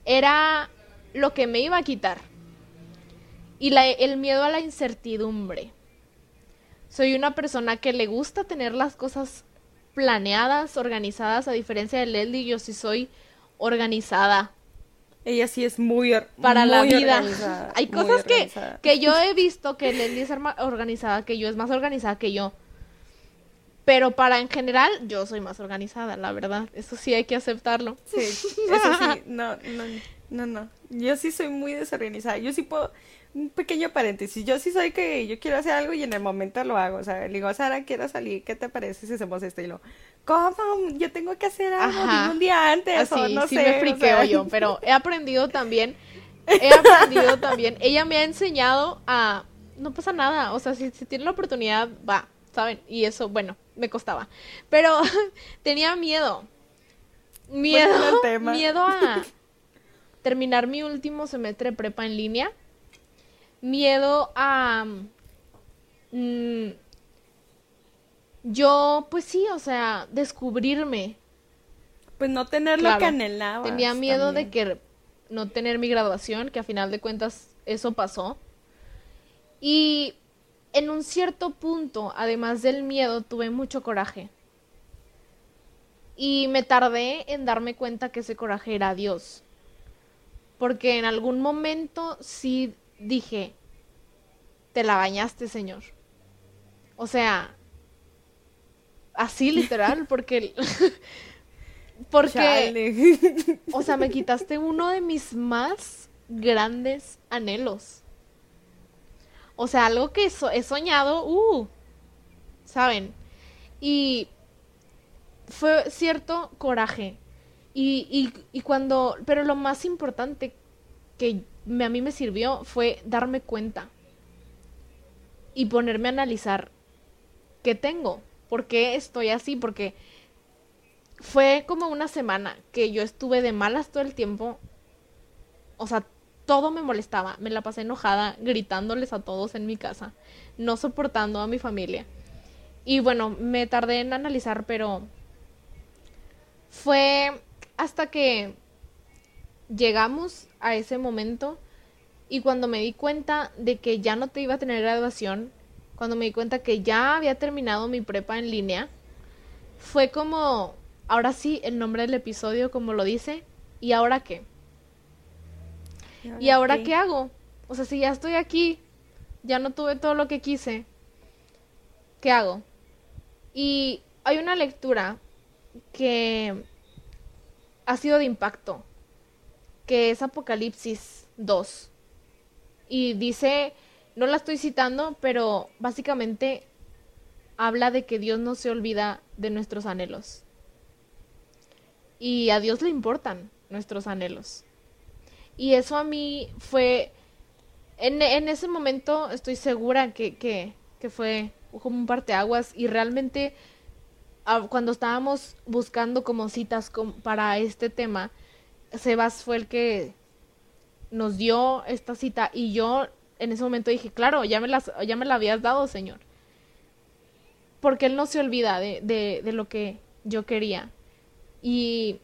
era 0.04 0.70
lo 1.12 1.34
que 1.34 1.46
me 1.46 1.60
iba 1.60 1.76
a 1.76 1.82
quitar. 1.82 2.18
Y 3.58 3.72
el 3.76 4.16
miedo 4.16 4.42
a 4.42 4.48
la 4.48 4.60
incertidumbre. 4.60 5.70
Soy 6.88 7.14
una 7.14 7.34
persona 7.34 7.76
que 7.76 7.92
le 7.92 8.06
gusta 8.06 8.44
tener 8.44 8.74
las 8.74 8.96
cosas 8.96 9.44
planeadas, 9.94 10.76
organizadas, 10.76 11.46
a 11.46 11.52
diferencia 11.52 12.00
de 12.00 12.06
Leslie, 12.06 12.44
yo 12.44 12.58
sí 12.58 12.72
soy 12.72 13.08
organizada. 13.58 14.50
Ella 15.24 15.46
sí 15.46 15.64
es 15.64 15.78
muy 15.78 16.14
para 16.40 16.66
la 16.66 16.82
vida. 16.82 17.72
Hay 17.74 17.86
cosas 17.88 18.24
que, 18.24 18.50
que 18.82 18.98
yo 18.98 19.16
he 19.20 19.34
visto 19.34 19.76
que 19.76 19.92
Leslie 19.92 20.22
es 20.22 20.30
organizada, 20.58 21.24
que 21.24 21.38
yo 21.38 21.48
es 21.48 21.56
más 21.56 21.70
organizada 21.70 22.18
que 22.18 22.32
yo. 22.32 22.52
Pero 23.84 24.12
para 24.12 24.38
en 24.38 24.48
general, 24.48 24.90
yo 25.06 25.26
soy 25.26 25.40
más 25.40 25.58
organizada, 25.60 26.16
la 26.16 26.32
verdad. 26.32 26.68
Eso 26.72 26.96
sí 26.96 27.14
hay 27.14 27.24
que 27.24 27.34
aceptarlo. 27.34 27.96
Sí, 28.04 28.20
eso 28.20 28.54
sí. 28.68 29.22
No, 29.26 29.56
no, 29.56 29.84
no, 30.30 30.46
no. 30.46 30.68
Yo 30.90 31.16
sí 31.16 31.32
soy 31.32 31.48
muy 31.48 31.74
desorganizada. 31.74 32.38
Yo 32.38 32.52
sí 32.52 32.62
puedo 32.62 32.92
un 33.34 33.50
pequeño 33.50 33.90
paréntesis. 33.90 34.44
Yo 34.44 34.58
sí 34.58 34.70
soy 34.70 34.92
que 34.92 35.26
yo 35.26 35.40
quiero 35.40 35.56
hacer 35.56 35.72
algo 35.72 35.92
y 35.94 36.02
en 36.02 36.12
el 36.12 36.20
momento 36.20 36.62
lo 36.64 36.76
hago. 36.76 36.98
O 36.98 37.04
sea, 37.04 37.26
le 37.26 37.34
digo, 37.34 37.52
Sara, 37.54 37.84
quiero 37.84 38.08
salir. 38.08 38.44
¿Qué 38.44 38.54
te 38.54 38.68
parece 38.68 39.06
si 39.06 39.14
hacemos 39.14 39.42
esto? 39.42 39.62
Y 39.62 39.66
lo, 39.66 39.80
¿cómo? 40.24 40.88
Yo 40.96 41.10
tengo 41.12 41.36
que 41.36 41.46
hacer 41.46 41.72
algo 41.72 42.30
un 42.30 42.38
día 42.38 42.72
antes. 42.72 43.10
o 43.12 43.28
no 43.28 43.46
sí 43.46 43.56
sé, 43.56 43.62
me 43.62 43.80
friqueo 43.80 44.24
yo, 44.24 44.46
pero 44.48 44.78
he 44.82 44.92
aprendido 44.92 45.48
también. 45.48 45.96
He 46.46 46.72
aprendido 46.72 47.38
también. 47.38 47.76
Ella 47.80 48.04
me 48.04 48.16
ha 48.16 48.24
enseñado 48.24 49.00
a. 49.06 49.44
No 49.76 49.92
pasa 49.92 50.12
nada. 50.12 50.52
O 50.52 50.58
sea, 50.58 50.74
si, 50.74 50.90
si 50.90 51.04
tiene 51.04 51.24
la 51.24 51.30
oportunidad, 51.32 51.88
va. 52.08 52.28
¿Saben? 52.52 52.80
Y 52.86 53.04
eso, 53.04 53.28
bueno, 53.28 53.56
me 53.76 53.88
costaba. 53.88 54.28
Pero 54.68 55.00
tenía 55.62 55.96
miedo. 55.96 56.44
Miedo. 57.48 58.20
Miedo 58.40 58.82
a 58.84 59.22
terminar 60.22 60.66
mi 60.66 60.82
último 60.82 61.26
semestre 61.26 61.70
de 61.70 61.76
prepa 61.76 62.06
en 62.06 62.16
línea 62.16 62.52
miedo 63.62 64.30
a... 64.34 64.84
Mm, 66.10 66.68
yo, 68.42 69.06
pues 69.10 69.24
sí, 69.24 69.46
o 69.52 69.58
sea, 69.58 70.06
descubrirme. 70.10 71.16
Pues 72.18 72.30
no 72.30 72.46
tener 72.46 72.80
lo 72.80 72.98
que 72.98 73.04
anhelaba. 73.04 73.64
Tenía 73.64 73.94
miedo 73.94 74.32
de 74.32 74.50
que 74.50 74.80
no 75.30 75.48
tener 75.48 75.78
mi 75.78 75.88
graduación, 75.88 76.50
que 76.50 76.60
a 76.60 76.64
final 76.64 76.90
de 76.90 77.00
cuentas 77.00 77.48
eso 77.66 77.92
pasó. 77.92 78.36
Y 79.60 80.14
en 80.72 80.90
un 80.90 81.02
cierto 81.02 81.50
punto, 81.50 82.12
además 82.16 82.62
del 82.62 82.82
miedo, 82.82 83.22
tuve 83.22 83.50
mucho 83.50 83.82
coraje. 83.82 84.28
Y 86.16 86.48
me 86.48 86.62
tardé 86.62 87.32
en 87.32 87.44
darme 87.44 87.74
cuenta 87.74 88.10
que 88.10 88.20
ese 88.20 88.36
coraje 88.36 88.74
era 88.74 88.94
Dios. 88.94 89.42
Porque 90.58 90.98
en 90.98 91.04
algún 91.04 91.40
momento 91.40 92.16
sí 92.20 92.74
dije, 92.98 93.54
te 94.72 94.84
la 94.84 94.96
bañaste, 94.96 95.48
Señor. 95.48 95.82
O 96.96 97.06
sea, 97.06 97.56
así 99.14 99.50
literal, 99.50 100.06
porque... 100.08 100.54
porque... 102.10 103.58
O 103.72 103.82
sea, 103.82 103.96
me 103.96 104.10
quitaste 104.10 104.58
uno 104.58 104.88
de 104.88 105.00
mis 105.00 105.34
más 105.34 106.08
grandes 106.28 107.18
anhelos. 107.30 108.02
O 109.56 109.66
sea, 109.66 109.86
algo 109.86 110.12
que 110.12 110.26
he 110.26 110.62
soñado, 110.62 111.26
uh, 111.26 111.68
¿saben? 112.64 113.14
Y 113.80 114.28
fue 115.48 115.90
cierto 115.90 116.50
coraje. 116.58 117.18
Y, 117.74 118.06
y, 118.10 118.32
y, 118.52 118.60
cuando, 118.62 119.16
pero 119.24 119.44
lo 119.44 119.56
más 119.56 119.84
importante 119.84 120.54
que 121.18 121.42
a 121.68 121.88
mí 121.88 122.02
me 122.02 122.12
sirvió 122.12 122.64
fue 122.64 123.00
darme 123.04 123.40
cuenta 123.40 123.88
y 125.54 125.66
ponerme 125.66 126.08
a 126.08 126.12
analizar 126.12 126.70
qué 127.62 127.74
tengo, 127.74 128.20
por 128.52 128.66
qué 128.66 128.96
estoy 128.96 129.30
así, 129.30 129.56
porque 129.56 129.94
fue 131.16 131.64
como 131.66 131.88
una 131.88 132.06
semana 132.06 132.58
que 132.70 132.92
yo 132.92 133.00
estuve 133.00 133.40
de 133.40 133.50
malas 133.50 133.88
todo 133.88 134.02
el 134.02 134.14
tiempo. 134.14 134.58
O 135.78 135.86
sea, 135.86 136.04
todo 136.44 136.70
me 136.70 136.82
molestaba, 136.82 137.38
me 137.40 137.48
la 137.48 137.62
pasé 137.62 137.80
enojada, 137.80 138.36
gritándoles 138.40 139.14
a 139.14 139.20
todos 139.20 139.54
en 139.54 139.64
mi 139.64 139.78
casa, 139.78 140.12
no 140.58 140.76
soportando 140.76 141.40
a 141.40 141.46
mi 141.46 141.58
familia. 141.58 142.04
Y 142.84 143.00
bueno, 143.00 143.30
me 143.30 143.66
tardé 143.66 144.00
en 144.00 144.12
analizar, 144.12 144.66
pero 144.66 145.00
fue 146.68 147.40
hasta 147.78 148.08
que 148.08 148.54
llegamos 149.74 150.46
a 150.60 150.74
ese 150.74 150.98
momento 150.98 151.58
y 152.28 152.42
cuando 152.42 152.68
me 152.68 152.80
di 152.80 152.92
cuenta 152.92 153.50
de 153.56 153.78
que 153.78 154.00
ya 154.00 154.14
no 154.14 154.28
te 154.28 154.42
iba 154.42 154.52
a 154.52 154.58
tener 154.58 154.82
graduación, 154.82 155.50
cuando 155.96 156.16
me 156.16 156.24
di 156.24 156.32
cuenta 156.32 156.60
que 156.60 156.82
ya 156.82 157.16
había 157.16 157.34
terminado 157.36 157.88
mi 157.88 158.00
prepa 158.00 158.38
en 158.38 158.50
línea, 158.50 158.88
fue 159.78 160.10
como, 160.10 160.74
ahora 161.08 161.32
sí, 161.32 161.60
el 161.64 161.78
nombre 161.78 162.02
del 162.02 162.14
episodio 162.14 162.70
como 162.70 162.92
lo 162.92 163.04
dice, 163.04 163.44
¿y 163.80 163.92
ahora 163.92 164.20
qué? 164.20 164.42
¿Y 166.38 166.50
ahora, 166.50 166.82
qué? 166.82 166.94
hago? 166.94 167.30
O 167.68 167.74
sea, 167.74 167.84
si 167.84 167.98
ya 167.98 168.10
estoy 168.10 168.34
aquí, 168.34 168.78
ya 169.42 169.58
no 169.58 169.70
tuve 169.70 169.96
todo 169.96 170.14
lo 170.14 170.28
que 170.28 170.40
quise, 170.40 170.84
¿qué 172.20 172.30
hago? 172.30 172.62
Y 173.52 174.02
hay 174.24 174.38
una 174.38 174.54
lectura 174.54 175.18
que 175.92 176.62
ha 177.86 177.96
sido 177.96 178.18
de 178.18 178.24
impacto, 178.24 178.84
que 179.86 180.10
es 180.10 180.22
Apocalipsis 180.22 181.26
2 181.36 181.90
y 182.88 183.14
dice, 183.14 183.72
no 184.14 184.26
la 184.26 184.36
estoy 184.36 184.58
citando, 184.58 185.16
pero 185.20 185.70
básicamente 185.78 186.64
habla 187.56 187.90
de 187.90 188.04
que 188.04 188.18
Dios 188.18 188.38
no 188.38 188.54
se 188.54 188.70
olvida 188.70 189.22
de 189.36 189.50
nuestros 189.50 189.86
anhelos. 189.86 190.42
Y 192.18 192.50
a 192.50 192.60
Dios 192.60 192.82
le 192.82 192.88
importan 192.88 193.50
nuestros 193.70 194.06
anhelos. 194.06 194.64
Y 195.56 195.74
eso 195.74 195.96
a 195.96 196.04
mí 196.04 196.48
fue, 196.58 197.12
en, 197.98 198.22
en 198.22 198.48
ese 198.48 198.68
momento 198.68 199.30
estoy 199.30 199.56
segura 199.56 200.12
que, 200.12 200.36
que, 200.36 200.72
que 200.98 201.10
fue 201.10 201.52
como 201.80 201.96
un 201.98 202.06
parteaguas 202.06 202.72
y 202.76 202.86
realmente 202.86 203.54
ah, 204.44 204.66
cuando 204.68 204.92
estábamos 204.92 205.56
buscando 205.66 206.24
como 206.24 206.48
citas 206.48 206.90
para 207.22 207.58
este 207.58 207.90
tema, 207.90 208.30
Sebas 208.92 209.42
fue 209.42 209.56
el 209.56 209.66
que 209.68 210.14
nos 211.10 211.36
dio 211.36 211.84
esta 211.84 212.14
cita 212.14 212.50
y 212.52 212.72
yo 212.72 213.06
en 213.42 213.50
ese 213.50 213.64
momento 213.64 213.90
dije, 213.90 214.10
claro, 214.10 214.44
ya 214.44 214.60
me, 214.60 214.68
las, 214.68 214.92
ya 215.04 215.16
me 215.16 215.26
la 215.26 215.34
habías 215.34 215.60
dado, 215.60 215.88
Señor. 215.88 216.20
Porque 217.80 218.06
Él 218.06 218.14
no 218.14 218.26
se 218.26 218.38
olvida 218.38 218.78
de, 218.78 219.00
de, 219.02 219.40
de 219.42 219.52
lo 219.52 219.68
que 219.68 219.98
yo 220.22 220.46
quería. 220.46 220.90
Y 221.60 222.20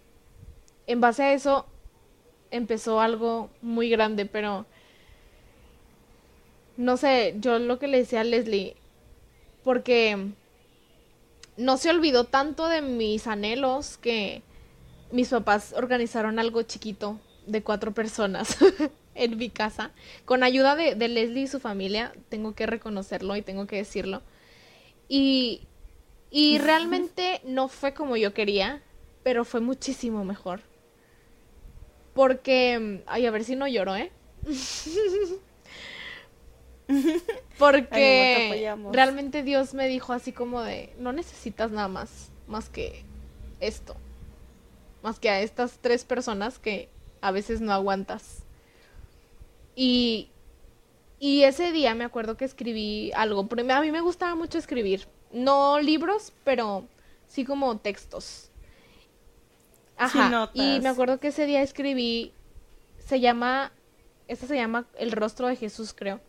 en 0.87 1.01
base 1.01 1.25
a 1.25 1.33
eso 1.33 1.67
empezó 2.53 3.01
algo 3.01 3.51
muy 3.63 3.91
grande, 3.91 4.27
pero 4.27 4.65
no 6.77 6.97
sé, 6.97 7.35
yo 7.41 7.59
lo 7.59 7.81
que 7.81 7.89
le 7.89 7.99
decía 7.99 8.21
a 8.21 8.25
Leslie, 8.25 8.77
porque 9.65 10.29
no 11.57 11.77
se 11.79 11.91
olvidó 11.91 12.25
tanto 12.25 12.69
de 12.69 12.81
mis 12.81 13.27
anhelos 13.27 13.99
que 13.99 14.43
mis 15.11 15.31
papás 15.31 15.75
organizaron 15.77 16.39
algo 16.39 16.63
chiquito 16.63 17.19
de 17.49 17.63
cuatro 17.63 17.93
personas 17.93 18.57
en 19.15 19.37
mi 19.37 19.51
casa, 19.51 19.91
con 20.25 20.43
ayuda 20.43 20.77
de, 20.77 20.95
Leslie 20.97 21.43
y 21.43 21.47
su 21.49 21.61
familia, 21.61 22.13
tengo 22.29 22.55
que 22.55 22.67
reconocerlo 22.67 23.37
y 23.37 23.43
tengo 23.43 23.67
que 23.67 23.77
decirlo. 23.77 24.23
Y, 25.09 25.67
y 26.31 26.59
realmente 26.59 27.41
no 27.45 27.69
fue 27.69 27.95
como 27.95 28.17
yo 28.17 28.35
quería, 28.35 28.83
pero 29.23 29.45
fue 29.45 29.61
muchísimo 29.61 30.25
mejor. 30.25 30.61
Porque, 32.15 33.03
ay, 33.07 33.27
a 33.27 33.31
ver 33.31 33.45
si 33.45 33.57
no 33.57 33.67
lloro, 33.67 33.97
¿eh? 33.97 34.13
Porque 37.59 38.75
realmente 38.93 39.43
Dios 39.43 39.75
me 39.75 39.89
dijo 39.89 40.13
así 40.13 40.33
como 40.33 40.63
de, 40.63 40.95
no 40.99 41.13
necesitas 41.13 41.71
nada 41.71 41.89
más, 41.89 42.31
más 42.47 42.69
que 42.69 43.05
esto. 43.61 43.97
Más 45.03 45.19
que 45.19 45.31
a 45.31 45.41
estas 45.41 45.79
tres 45.81 46.05
personas 46.05 46.59
que 46.59 46.89
a 47.21 47.31
veces 47.31 47.61
no 47.61 47.73
aguantas. 47.73 48.43
Y, 49.75 50.29
y 51.21 51.43
ese 51.45 51.73
día 51.73 51.95
me 51.95 52.05
acuerdo 52.05 52.37
que 52.37 52.45
escribí 52.45 53.13
algo. 53.15 53.49
A 53.71 53.81
mí 53.81 53.93
me 53.93 54.01
gustaba 54.01 54.35
mucho 54.35 54.59
escribir. 54.59 55.07
No 55.33 55.79
libros, 55.81 56.33
pero 56.45 56.87
sí 57.27 57.45
como 57.45 57.77
textos. 57.79 58.51
Ajá. 59.97 60.51
y 60.55 60.81
me 60.81 60.89
acuerdo 60.89 61.19
que 61.21 61.29
ese 61.29 61.47
día 61.47 61.63
escribí. 61.63 62.33
Se 62.99 63.21
llama. 63.21 63.73
Esta 64.27 64.47
se 64.47 64.57
llama 64.57 64.87
El 64.99 65.13
rostro 65.13 65.47
de 65.49 65.57
Jesús, 65.57 65.95
creo. 65.95 66.21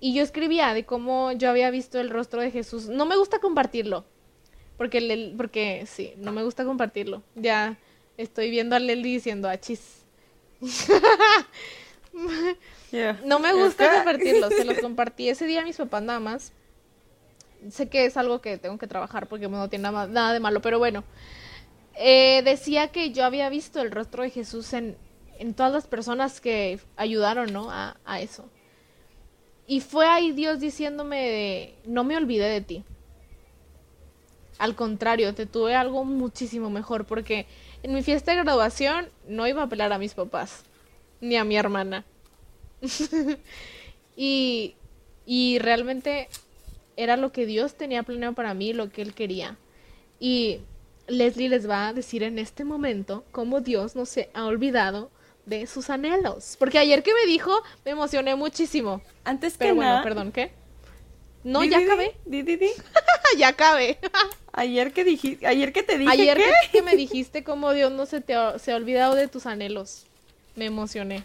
Y 0.00 0.14
yo 0.14 0.22
escribía 0.22 0.74
de 0.74 0.84
cómo 0.84 1.32
yo 1.32 1.48
había 1.48 1.70
visto 1.70 2.00
el 2.00 2.10
rostro 2.10 2.40
de 2.42 2.50
Jesús. 2.50 2.88
No 2.88 3.06
me 3.06 3.16
gusta 3.16 3.38
compartirlo. 3.38 4.04
Porque, 4.76 5.00
le- 5.00 5.32
porque 5.36 5.84
sí, 5.86 6.12
no 6.16 6.32
me 6.32 6.42
gusta 6.42 6.64
compartirlo. 6.64 7.22
Ya 7.36 7.78
estoy 8.16 8.50
viendo 8.50 8.76
a 8.76 8.78
Leli 8.78 9.14
diciendo 9.14 9.48
achis. 9.48 10.04
Ya. 12.92 13.20
No 13.24 13.40
me 13.40 13.52
gusta 13.52 13.90
compartirlo. 13.92 14.48
Se 14.50 14.64
los 14.64 14.78
compartí 14.80 15.28
ese 15.28 15.46
día 15.46 15.62
a 15.62 15.64
mis 15.64 15.76
papás 15.76 16.00
nada 16.02 16.20
más. 16.20 16.52
Sé 17.68 17.88
que 17.88 18.04
es 18.04 18.16
algo 18.16 18.40
que 18.40 18.56
tengo 18.56 18.78
que 18.78 18.86
trabajar 18.86 19.26
porque 19.26 19.48
no 19.48 19.68
tiene 19.68 19.82
nada, 19.82 20.06
nada 20.06 20.32
de 20.32 20.38
malo, 20.38 20.62
pero 20.62 20.78
bueno. 20.78 21.02
Eh, 21.96 22.42
decía 22.44 22.92
que 22.92 23.10
yo 23.10 23.24
había 23.24 23.48
visto 23.48 23.80
el 23.80 23.90
rostro 23.90 24.22
de 24.22 24.30
Jesús 24.30 24.72
en, 24.74 24.96
en 25.38 25.54
todas 25.54 25.72
las 25.72 25.88
personas 25.88 26.40
que 26.40 26.78
ayudaron, 26.96 27.52
¿no? 27.52 27.70
A, 27.70 27.96
a 28.04 28.20
eso. 28.20 28.48
Y 29.66 29.80
fue 29.80 30.06
ahí 30.06 30.32
Dios 30.32 30.60
diciéndome 30.60 31.16
de, 31.16 31.74
no 31.86 32.04
me 32.04 32.16
olvidé 32.16 32.48
de 32.48 32.60
ti. 32.60 32.84
Al 34.58 34.76
contrario, 34.76 35.34
te 35.34 35.46
tuve 35.46 35.74
algo 35.74 36.04
muchísimo 36.04 36.70
mejor 36.70 37.06
porque 37.06 37.46
en 37.84 37.92
mi 37.92 38.02
fiesta 38.02 38.32
de 38.32 38.38
graduación 38.42 39.10
no 39.28 39.46
iba 39.46 39.60
a 39.60 39.66
apelar 39.66 39.92
a 39.92 39.98
mis 39.98 40.14
papás, 40.14 40.64
ni 41.20 41.36
a 41.36 41.44
mi 41.44 41.54
hermana. 41.58 42.06
y, 44.16 44.74
y 45.26 45.58
realmente 45.58 46.28
era 46.96 47.18
lo 47.18 47.30
que 47.30 47.44
Dios 47.44 47.74
tenía 47.74 48.02
planeado 48.02 48.34
para 48.34 48.54
mí, 48.54 48.72
lo 48.72 48.90
que 48.90 49.02
Él 49.02 49.12
quería. 49.12 49.58
Y 50.18 50.60
Leslie 51.08 51.50
les 51.50 51.68
va 51.68 51.88
a 51.88 51.92
decir 51.92 52.22
en 52.22 52.38
este 52.38 52.64
momento 52.64 53.26
cómo 53.32 53.60
Dios 53.60 53.94
no 53.96 54.06
se 54.06 54.30
ha 54.32 54.46
olvidado 54.46 55.10
de 55.44 55.66
sus 55.66 55.90
anhelos. 55.90 56.56
Porque 56.58 56.78
ayer 56.78 57.02
que 57.02 57.12
me 57.12 57.26
dijo, 57.30 57.52
me 57.84 57.90
emocioné 57.90 58.34
muchísimo. 58.34 59.02
Antes 59.24 59.58
que 59.58 59.58
Pero 59.58 59.74
bueno, 59.74 59.90
nada. 59.90 60.02
perdón, 60.02 60.32
¿qué? 60.32 60.52
No, 61.44 61.60
di, 61.60 61.68
ya 61.70 61.78
di, 61.78 61.84
acabé. 61.84 62.16
di, 62.24 62.42
di, 62.42 62.56
di. 62.56 62.70
ya 63.38 63.48
acabé. 63.48 63.98
Ayer 64.56 64.92
que 64.92 65.04
dijiste, 65.04 65.46
ayer 65.48 65.72
que 65.72 65.82
te 65.82 65.98
dije 65.98 66.10
Ayer 66.12 66.36
que 66.36 66.44
que, 66.44 66.70
que 66.72 66.82
me 66.82 66.94
dijiste 66.96 67.42
cómo 67.42 67.72
Dios 67.72 67.90
no 67.92 68.06
se 68.06 68.20
te 68.20 68.34
ha, 68.34 68.58
se 68.58 68.70
ha 68.72 68.76
olvidado 68.76 69.14
de 69.16 69.26
tus 69.28 69.46
anhelos. 69.46 70.06
Me 70.54 70.66
emocioné. 70.66 71.24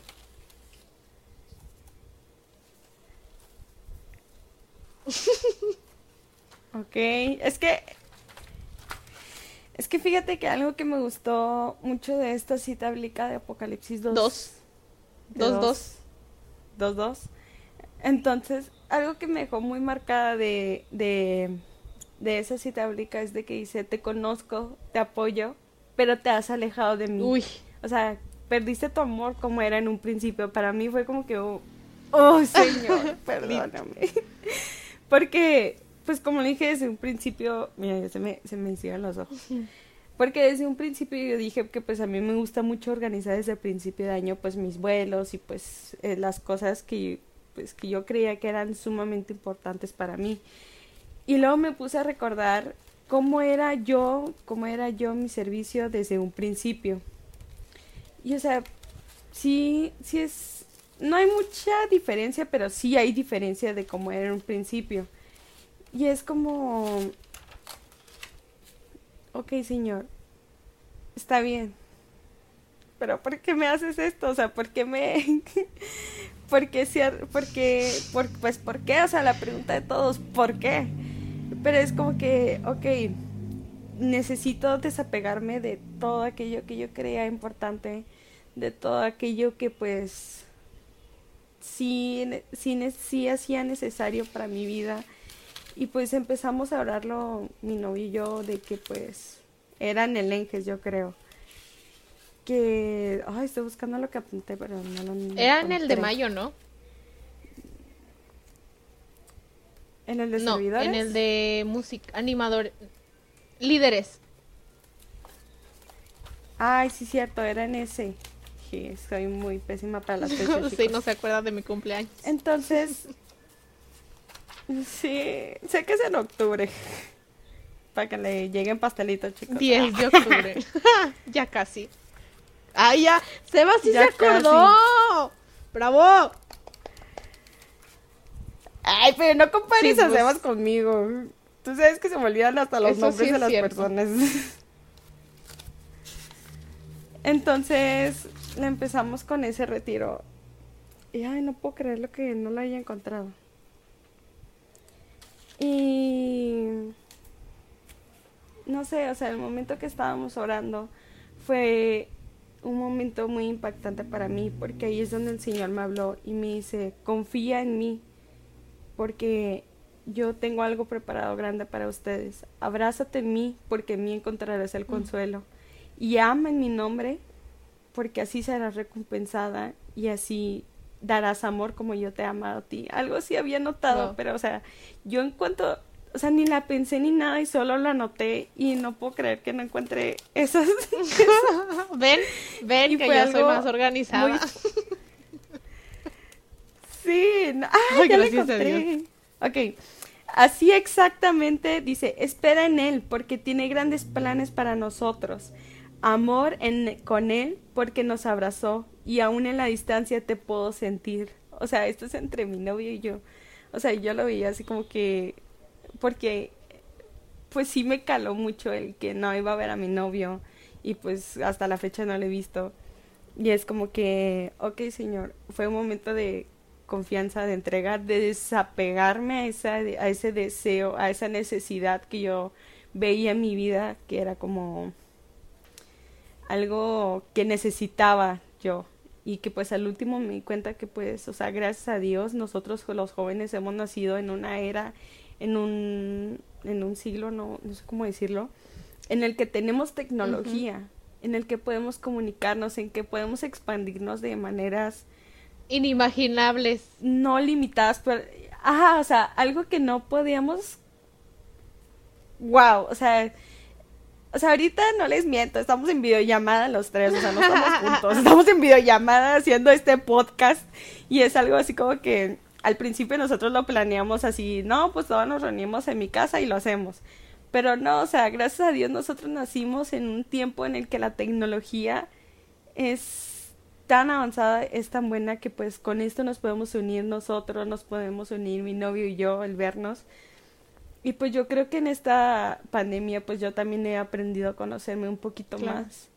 Ok, 6.73 6.95
es 6.95 7.57
que 7.57 7.81
es 9.75 9.87
que 9.87 9.97
fíjate 9.99 10.39
que 10.39 10.47
algo 10.47 10.75
que 10.75 10.83
me 10.85 10.99
gustó 10.99 11.77
mucho 11.81 12.17
de 12.17 12.33
esta 12.33 12.57
cita 12.57 12.91
bíblica 12.91 13.27
de 13.27 13.35
Apocalipsis 13.35 14.01
2 14.01 14.13
Dos. 14.13 14.51
de 15.29 15.45
Dos, 15.45 15.61
dos. 15.61 15.95
dos, 16.77 16.95
dos. 16.95 17.19
Entonces, 18.03 18.71
algo 18.89 19.17
que 19.17 19.27
me 19.27 19.41
dejó 19.41 19.61
muy 19.61 19.79
marcada 19.79 20.35
de, 20.35 20.85
de, 20.91 21.57
de 22.19 22.39
esa 22.39 22.57
cita 22.57 22.87
bíblica 22.87 23.21
es 23.21 23.33
de 23.33 23.45
que 23.45 23.53
dice, 23.53 23.83
te 23.83 23.99
conozco, 24.01 24.77
te 24.91 24.99
apoyo, 24.99 25.55
pero 25.95 26.19
te 26.19 26.29
has 26.29 26.49
alejado 26.49 26.97
de 26.97 27.07
mí. 27.07 27.21
Uy. 27.23 27.43
O 27.81 27.87
sea, 27.87 28.17
perdiste 28.49 28.89
tu 28.89 29.01
amor 29.01 29.35
como 29.39 29.61
era 29.61 29.77
en 29.77 29.87
un 29.87 29.99
principio. 29.99 30.51
Para 30.51 30.73
mí 30.73 30.89
fue 30.89 31.05
como 31.05 31.25
que, 31.25 31.37
oh, 31.37 31.61
oh, 32.11 32.43
Señor, 32.45 33.15
perdóname. 33.25 34.09
Porque, 35.09 35.77
pues 36.05 36.19
como 36.19 36.41
le 36.41 36.49
dije 36.49 36.67
desde 36.67 36.89
un 36.89 36.97
principio, 36.97 37.69
mira, 37.77 37.99
ya 37.99 38.09
se 38.09 38.19
me, 38.19 38.41
se 38.43 38.57
me 38.57 38.71
hicieron 38.71 39.01
los 39.01 39.17
ojos. 39.17 39.47
Porque 40.17 40.43
desde 40.43 40.67
un 40.67 40.75
principio 40.75 41.17
yo 41.17 41.37
dije 41.37 41.69
que 41.69 41.79
pues 41.79 42.01
a 42.01 42.05
mí 42.05 42.19
me 42.19 42.33
gusta 42.33 42.61
mucho 42.61 42.91
organizar 42.91 43.37
desde 43.37 43.53
el 43.53 43.57
principio 43.57 44.05
de 44.05 44.11
año 44.11 44.35
pues 44.35 44.57
mis 44.57 44.77
vuelos 44.77 45.33
y 45.33 45.37
pues 45.37 45.95
eh, 46.01 46.17
las 46.17 46.41
cosas 46.41 46.83
que 46.83 47.19
pues 47.59 47.73
que 47.73 47.89
yo 47.89 48.05
creía 48.05 48.39
que 48.39 48.47
eran 48.47 48.73
sumamente 48.73 49.33
importantes 49.33 49.91
para 49.91 50.15
mí. 50.15 50.39
Y 51.27 51.39
luego 51.39 51.57
me 51.57 51.73
puse 51.73 51.97
a 51.97 52.03
recordar 52.03 52.73
cómo 53.09 53.41
era 53.41 53.73
yo, 53.73 54.33
cómo 54.45 54.65
era 54.65 54.87
yo 54.87 55.13
mi 55.13 55.27
servicio 55.27 55.89
desde 55.89 56.19
un 56.19 56.31
principio. 56.31 57.01
Y 58.23 58.33
o 58.33 58.39
sea, 58.39 58.63
sí, 59.33 59.91
sí 60.01 60.19
es, 60.19 60.63
no 61.01 61.17
hay 61.17 61.25
mucha 61.25 61.71
diferencia, 61.91 62.45
pero 62.45 62.69
sí 62.69 62.95
hay 62.95 63.11
diferencia 63.11 63.73
de 63.73 63.85
cómo 63.85 64.09
era 64.09 64.27
en 64.27 64.31
un 64.31 64.41
principio. 64.41 65.05
Y 65.91 66.05
es 66.05 66.23
como, 66.23 67.11
ok, 69.33 69.51
señor, 69.65 70.05
está 71.13 71.41
bien, 71.41 71.73
pero 72.99 73.21
¿por 73.21 73.37
qué 73.39 73.53
me 73.53 73.67
haces 73.67 73.99
esto? 73.99 74.29
O 74.29 74.35
sea, 74.35 74.53
¿por 74.53 74.69
qué 74.69 74.85
me... 74.85 75.41
¿Por 76.49 76.69
qué, 76.69 76.85
cier- 76.85 77.27
por 77.27 77.45
qué? 77.47 77.91
Por, 78.11 78.27
pues, 78.39 78.57
¿por 78.57 78.79
qué? 78.79 79.01
O 79.03 79.07
sea, 79.07 79.21
la 79.23 79.33
pregunta 79.35 79.73
de 79.73 79.81
todos, 79.81 80.17
¿por 80.19 80.59
qué? 80.59 80.87
Pero 81.63 81.77
es 81.77 81.93
como 81.93 82.17
que, 82.17 82.59
ok, 82.65 83.11
necesito 83.99 84.77
desapegarme 84.77 85.59
de 85.59 85.79
todo 85.99 86.23
aquello 86.23 86.65
que 86.65 86.77
yo 86.77 86.89
creía 86.93 87.25
importante, 87.27 88.03
de 88.55 88.71
todo 88.71 89.01
aquello 89.03 89.57
que 89.57 89.69
pues 89.69 90.43
sí, 91.61 92.29
sí, 92.53 92.91
sí 92.91 93.27
hacía 93.27 93.63
necesario 93.63 94.25
para 94.25 94.47
mi 94.47 94.65
vida. 94.65 95.03
Y 95.75 95.87
pues 95.87 96.13
empezamos 96.13 96.73
a 96.73 96.79
hablarlo 96.81 97.49
mi 97.61 97.75
novio 97.77 98.05
y 98.05 98.11
yo 98.11 98.43
de 98.43 98.59
que 98.59 98.77
pues 98.77 99.37
eran 99.79 100.17
elenjes, 100.17 100.65
yo 100.65 100.81
creo. 100.81 101.15
Que, 102.45 103.23
ay, 103.27 103.45
estoy 103.45 103.63
buscando 103.63 103.97
lo 103.97 104.09
que 104.09 104.17
apunté, 104.17 104.57
pero 104.57 104.75
no 104.77 105.03
lo 105.03 105.39
Era 105.39 105.61
en 105.61 105.71
el 105.71 105.87
de 105.87 105.97
mayo, 105.97 106.29
¿no? 106.29 106.53
¿En 110.07 110.19
el 110.19 110.31
de 110.31 110.39
No, 110.39 110.55
servidores? 110.55 110.87
en 110.87 110.95
el 110.95 111.13
de 111.13 111.63
música, 111.67 112.17
animador, 112.17 112.71
líderes. 113.59 114.19
Ay, 116.57 116.89
sí, 116.89 117.05
cierto, 117.05 117.43
era 117.43 117.63
en 117.63 117.75
ese. 117.75 118.15
Sí, 118.69 118.95
soy 119.07 119.27
muy 119.27 119.59
pésima 119.59 120.01
para 120.01 120.17
las 120.17 120.33
fechas. 120.33 120.73
sí, 120.77 120.87
no 120.87 121.01
se 121.01 121.11
acuerda 121.11 121.41
de 121.41 121.51
mi 121.51 121.61
cumpleaños. 121.61 122.11
Entonces, 122.23 123.07
sí, 124.67 125.23
sé 125.67 125.85
que 125.85 125.93
es 125.93 126.01
en 126.05 126.15
octubre. 126.15 126.69
Para 127.93 128.07
que 128.07 128.17
le 128.17 128.49
lleguen 128.49 128.77
pastelitos, 128.77 129.33
chicos. 129.33 129.57
10 129.57 129.97
de 129.97 130.07
octubre. 130.07 130.55
ya 131.25 131.45
casi. 131.47 131.89
¡Ay, 132.81 133.01
ya! 133.03 133.21
¡Seba 133.43 133.73
sí 133.83 133.91
Ya 133.91 134.07
se 134.07 134.13
acordó! 134.13 135.31
¡Bravo! 135.73 136.31
Ay, 138.83 139.13
pero 139.17 139.35
no 139.35 139.51
compares 139.51 139.97
Sí, 139.97 140.01
a 140.01 140.05
pues. 140.05 140.17
Sebas 140.17 140.37
conmigo. 140.39 141.09
Tú 141.61 141.75
sabes 141.75 141.99
que 141.99 142.07
se 142.07 142.17
me 142.17 142.23
olvidan 142.25 142.57
hasta 142.57 142.79
los 142.79 142.91
Eso 142.91 143.01
nombres 143.01 143.27
sí 143.27 143.33
de 143.33 143.37
las 143.39 143.49
cierto. 143.49 143.75
personas. 143.75 144.07
Entonces, 147.23 148.29
empezamos 148.57 149.25
con 149.25 149.43
ese 149.43 149.65
retiro. 149.65 150.23
Y 151.11 151.23
ay, 151.23 151.41
no 151.41 151.51
puedo 151.51 151.75
creer 151.75 151.99
lo 151.99 152.09
que 152.11 152.33
no 152.33 152.49
lo 152.49 152.61
haya 152.61 152.77
encontrado. 152.77 153.27
Y 155.59 156.63
no 158.65 158.85
sé, 158.85 159.09
o 159.09 159.15
sea, 159.15 159.27
el 159.27 159.37
momento 159.37 159.77
que 159.77 159.85
estábamos 159.85 160.37
orando 160.37 160.87
fue 161.45 162.07
un 162.63 162.77
momento 162.77 163.27
muy 163.27 163.47
impactante 163.47 164.03
para 164.03 164.27
mí, 164.27 164.51
porque 164.57 164.87
ahí 164.87 164.99
es 165.01 165.11
donde 165.11 165.31
el 165.31 165.39
Señor 165.39 165.69
me 165.69 165.81
habló 165.81 166.17
y 166.25 166.33
me 166.33 166.47
dice, 166.55 166.93
confía 167.03 167.61
en 167.61 167.77
mí, 167.77 168.01
porque 168.95 169.63
yo 170.05 170.35
tengo 170.35 170.63
algo 170.63 170.85
preparado 170.85 171.35
grande 171.35 171.65
para 171.65 171.87
ustedes. 171.87 172.45
Abrázate 172.59 173.19
en 173.19 173.33
mí, 173.33 173.55
porque 173.69 173.93
en 173.93 174.03
mí 174.03 174.13
encontrarás 174.13 174.75
el 174.75 174.85
consuelo. 174.85 175.43
Y 175.97 176.17
ama 176.17 176.49
en 176.49 176.59
mi 176.59 176.69
nombre, 176.69 177.19
porque 177.93 178.21
así 178.21 178.43
serás 178.43 178.75
recompensada 178.75 179.73
y 179.95 180.07
así 180.07 180.65
darás 181.01 181.43
amor 181.43 181.75
como 181.75 181.93
yo 181.93 182.11
te 182.13 182.23
he 182.23 182.25
amado 182.25 182.59
a 182.59 182.61
ti. 182.63 182.87
Algo 182.91 183.15
así 183.15 183.35
había 183.37 183.59
notado, 183.59 184.07
Wow. 184.07 184.15
pero 184.17 184.35
o 184.35 184.39
sea, 184.39 184.63
yo 185.05 185.21
en 185.21 185.31
cuanto, 185.31 185.79
o 186.13 186.17
sea, 186.17 186.31
ni 186.31 186.45
la 186.45 186.65
pensé 186.67 186.99
ni 186.99 187.11
nada 187.11 187.39
y 187.41 187.45
solo 187.45 187.77
la 187.77 187.91
anoté 187.91 188.49
y 188.55 188.75
no 188.75 188.93
puedo 188.93 189.13
creer 189.13 189.41
que 189.41 189.53
no 189.53 189.61
encuentré 189.63 190.17
esas. 190.33 190.67
ven, 191.97 192.19
ven 192.63 192.91
Y 192.91 192.97
que 192.97 193.07
yo 193.07 193.31
soy 193.31 193.43
más 193.43 193.65
organizada. 193.65 194.27
muy- 194.27 194.39
Sí, 197.03 197.51
no- 197.55 197.67
¡ay, 197.71 198.01
Ay, 198.01 198.09
ya 198.09 198.17
la 198.17 198.25
encontré! 198.25 199.03
Ok, 199.41 199.75
así 200.27 200.71
exactamente 200.71 201.81
dice, 201.81 202.15
espera 202.19 202.65
en 202.65 202.77
Él 202.79 203.01
porque 203.07 203.37
tiene 203.37 203.67
grandes 203.67 204.03
planes 204.05 204.51
para 204.51 204.75
nosotros. 204.75 205.51
Amor 206.01 206.57
en, 206.59 206.99
con 207.03 207.31
Él 207.31 207.57
porque 207.73 208.03
nos 208.03 208.25
abrazó 208.25 208.85
y 209.05 209.21
aún 209.21 209.45
en 209.45 209.57
la 209.57 209.65
distancia 209.65 210.21
te 210.21 210.35
puedo 210.35 210.71
sentir. 210.71 211.31
O 211.51 211.67
sea, 211.67 211.87
esto 211.87 212.05
es 212.05 212.13
entre 212.13 212.45
mi 212.45 212.57
novio 212.57 212.91
y 212.91 212.99
yo. 212.99 213.19
O 213.71 213.79
sea, 213.79 213.93
yo 213.93 214.13
lo 214.13 214.25
veía 214.25 214.49
así 214.49 214.63
como 214.63 214.87
que, 214.87 215.35
porque 215.99 216.51
pues 217.49 217.67
sí 217.67 217.83
me 217.83 218.03
caló 218.03 218.35
mucho 218.35 218.71
el 218.71 218.95
que 218.95 219.13
no 219.13 219.35
iba 219.35 219.53
a 219.53 219.55
ver 219.55 219.69
a 219.69 219.75
mi 219.75 219.87
novio 219.87 220.41
y 220.83 220.93
pues 220.95 221.37
hasta 221.37 221.67
la 221.67 221.77
fecha 221.77 222.05
no 222.05 222.17
lo 222.17 222.25
he 222.25 222.29
visto. 222.29 222.71
Y 223.37 223.51
es 223.51 223.65
como 223.65 223.91
que, 223.91 224.53
ok, 224.59 224.81
señor, 224.91 225.33
fue 225.49 225.67
un 225.67 225.73
momento 225.73 226.13
de 226.13 226.45
confianza, 226.85 227.45
de 227.45 227.53
entrega, 227.53 227.97
de 227.97 228.19
desapegarme 228.19 229.39
a, 229.39 229.45
esa, 229.47 229.75
a 229.75 230.09
ese 230.09 230.31
deseo, 230.31 230.97
a 230.97 231.09
esa 231.09 231.27
necesidad 231.27 232.01
que 232.01 232.21
yo 232.21 232.51
veía 232.93 233.31
en 233.31 233.41
mi 233.41 233.55
vida, 233.55 233.95
que 234.07 234.19
era 234.19 234.35
como 234.35 234.93
algo 236.49 237.23
que 237.33 237.45
necesitaba 237.45 238.41
yo 238.61 238.85
y 239.23 239.37
que 239.37 239.51
pues 239.51 239.71
al 239.71 239.85
último 239.85 240.19
me 240.19 240.33
di 240.33 240.41
cuenta 240.41 240.73
que 240.73 240.87
pues, 240.87 241.27
o 241.27 241.33
sea, 241.33 241.51
gracias 241.51 241.87
a 241.87 241.99
Dios 241.99 242.33
nosotros 242.33 242.83
los 242.87 243.11
jóvenes 243.11 243.53
hemos 243.53 243.73
nacido 243.73 244.17
en 244.17 244.31
una 244.31 244.59
era, 244.59 244.93
en 245.39 245.57
un, 245.57 246.39
en 246.63 246.83
un 246.83 246.95
siglo, 246.95 247.31
no, 247.31 247.59
no 247.63 247.73
sé 247.73 247.83
cómo 247.85 248.05
decirlo, 248.05 248.49
en 249.09 249.23
el 249.23 249.35
que 249.35 249.45
tenemos 249.45 249.93
tecnología, 249.93 250.87
en 251.21 251.35
el 251.35 251.47
que 251.47 251.57
podemos 251.57 251.97
comunicarnos, 251.97 252.77
en 252.77 252.89
que 252.89 253.03
podemos 253.03 253.43
expandirnos 253.43 254.21
de 254.21 254.35
maneras 254.35 255.05
inimaginables, 255.67 256.83
no 256.99 257.39
limitadas, 257.39 258.01
pero, 258.03 258.21
ajá, 258.61 258.99
o 258.99 259.03
sea, 259.03 259.23
algo 259.23 259.67
que 259.67 259.79
no 259.79 260.07
podíamos, 260.07 260.77
wow, 262.39 262.85
o 262.89 262.95
sea, 262.95 263.33
o 264.31 264.37
sea, 264.37 264.51
ahorita 264.51 264.83
no 264.99 265.07
les 265.07 265.25
miento, 265.25 265.59
estamos 265.59 265.89
en 265.89 266.01
videollamada 266.01 266.67
los 266.67 266.91
tres, 266.91 267.13
o 267.13 267.19
sea, 267.19 267.31
no 267.31 267.41
estamos 267.41 267.69
juntos, 267.81 268.17
estamos 268.17 268.47
en 268.47 268.61
videollamada 268.61 269.35
haciendo 269.35 269.71
este 269.71 269.97
podcast 269.97 270.61
y 271.09 271.21
es 271.21 271.35
algo 271.35 271.55
así 271.55 271.73
como 271.73 271.99
que 272.01 272.37
al 272.63 272.77
principio 272.77 273.17
nosotros 273.17 273.51
lo 273.51 273.65
planeamos 273.65 274.23
así, 274.23 274.63
no, 274.63 274.91
pues 274.91 275.07
todos 275.07 275.27
nos 275.27 275.41
reunimos 275.41 275.87
en 275.87 275.97
mi 275.97 276.09
casa 276.09 276.41
y 276.41 276.45
lo 276.45 276.55
hacemos. 276.55 277.01
Pero 277.51 277.75
no, 277.75 278.01
o 278.01 278.05
sea, 278.05 278.29
gracias 278.29 278.67
a 278.67 278.71
Dios 278.71 278.91
nosotros 278.91 279.29
nacimos 279.29 279.93
en 279.93 280.07
un 280.07 280.23
tiempo 280.23 280.65
en 280.65 280.75
el 280.75 280.87
que 280.87 280.99
la 280.99 281.15
tecnología 281.15 282.07
es 282.75 283.53
tan 283.87 284.11
avanzada, 284.11 284.61
es 284.63 284.89
tan 284.89 285.09
buena 285.09 285.37
que 285.37 285.49
pues 285.49 285.79
con 285.79 285.99
esto 285.99 286.23
nos 286.23 286.37
podemos 286.37 286.75
unir 286.75 287.03
nosotros, 287.03 287.65
nos 287.65 287.83
podemos 287.83 288.29
unir 288.29 288.61
mi 288.61 288.73
novio 288.73 289.07
y 289.07 289.15
yo, 289.15 289.43
el 289.43 289.55
vernos. 289.55 290.03
Y 291.01 291.13
pues 291.13 291.31
yo 291.31 291.47
creo 291.47 291.69
que 291.69 291.77
en 291.77 291.87
esta 291.87 292.61
pandemia 292.69 293.25
pues 293.25 293.39
yo 293.39 293.53
también 293.53 293.85
he 293.87 293.97
aprendido 293.97 294.49
a 294.49 294.55
conocerme 294.55 295.09
un 295.09 295.17
poquito 295.17 295.57
más, 295.57 296.09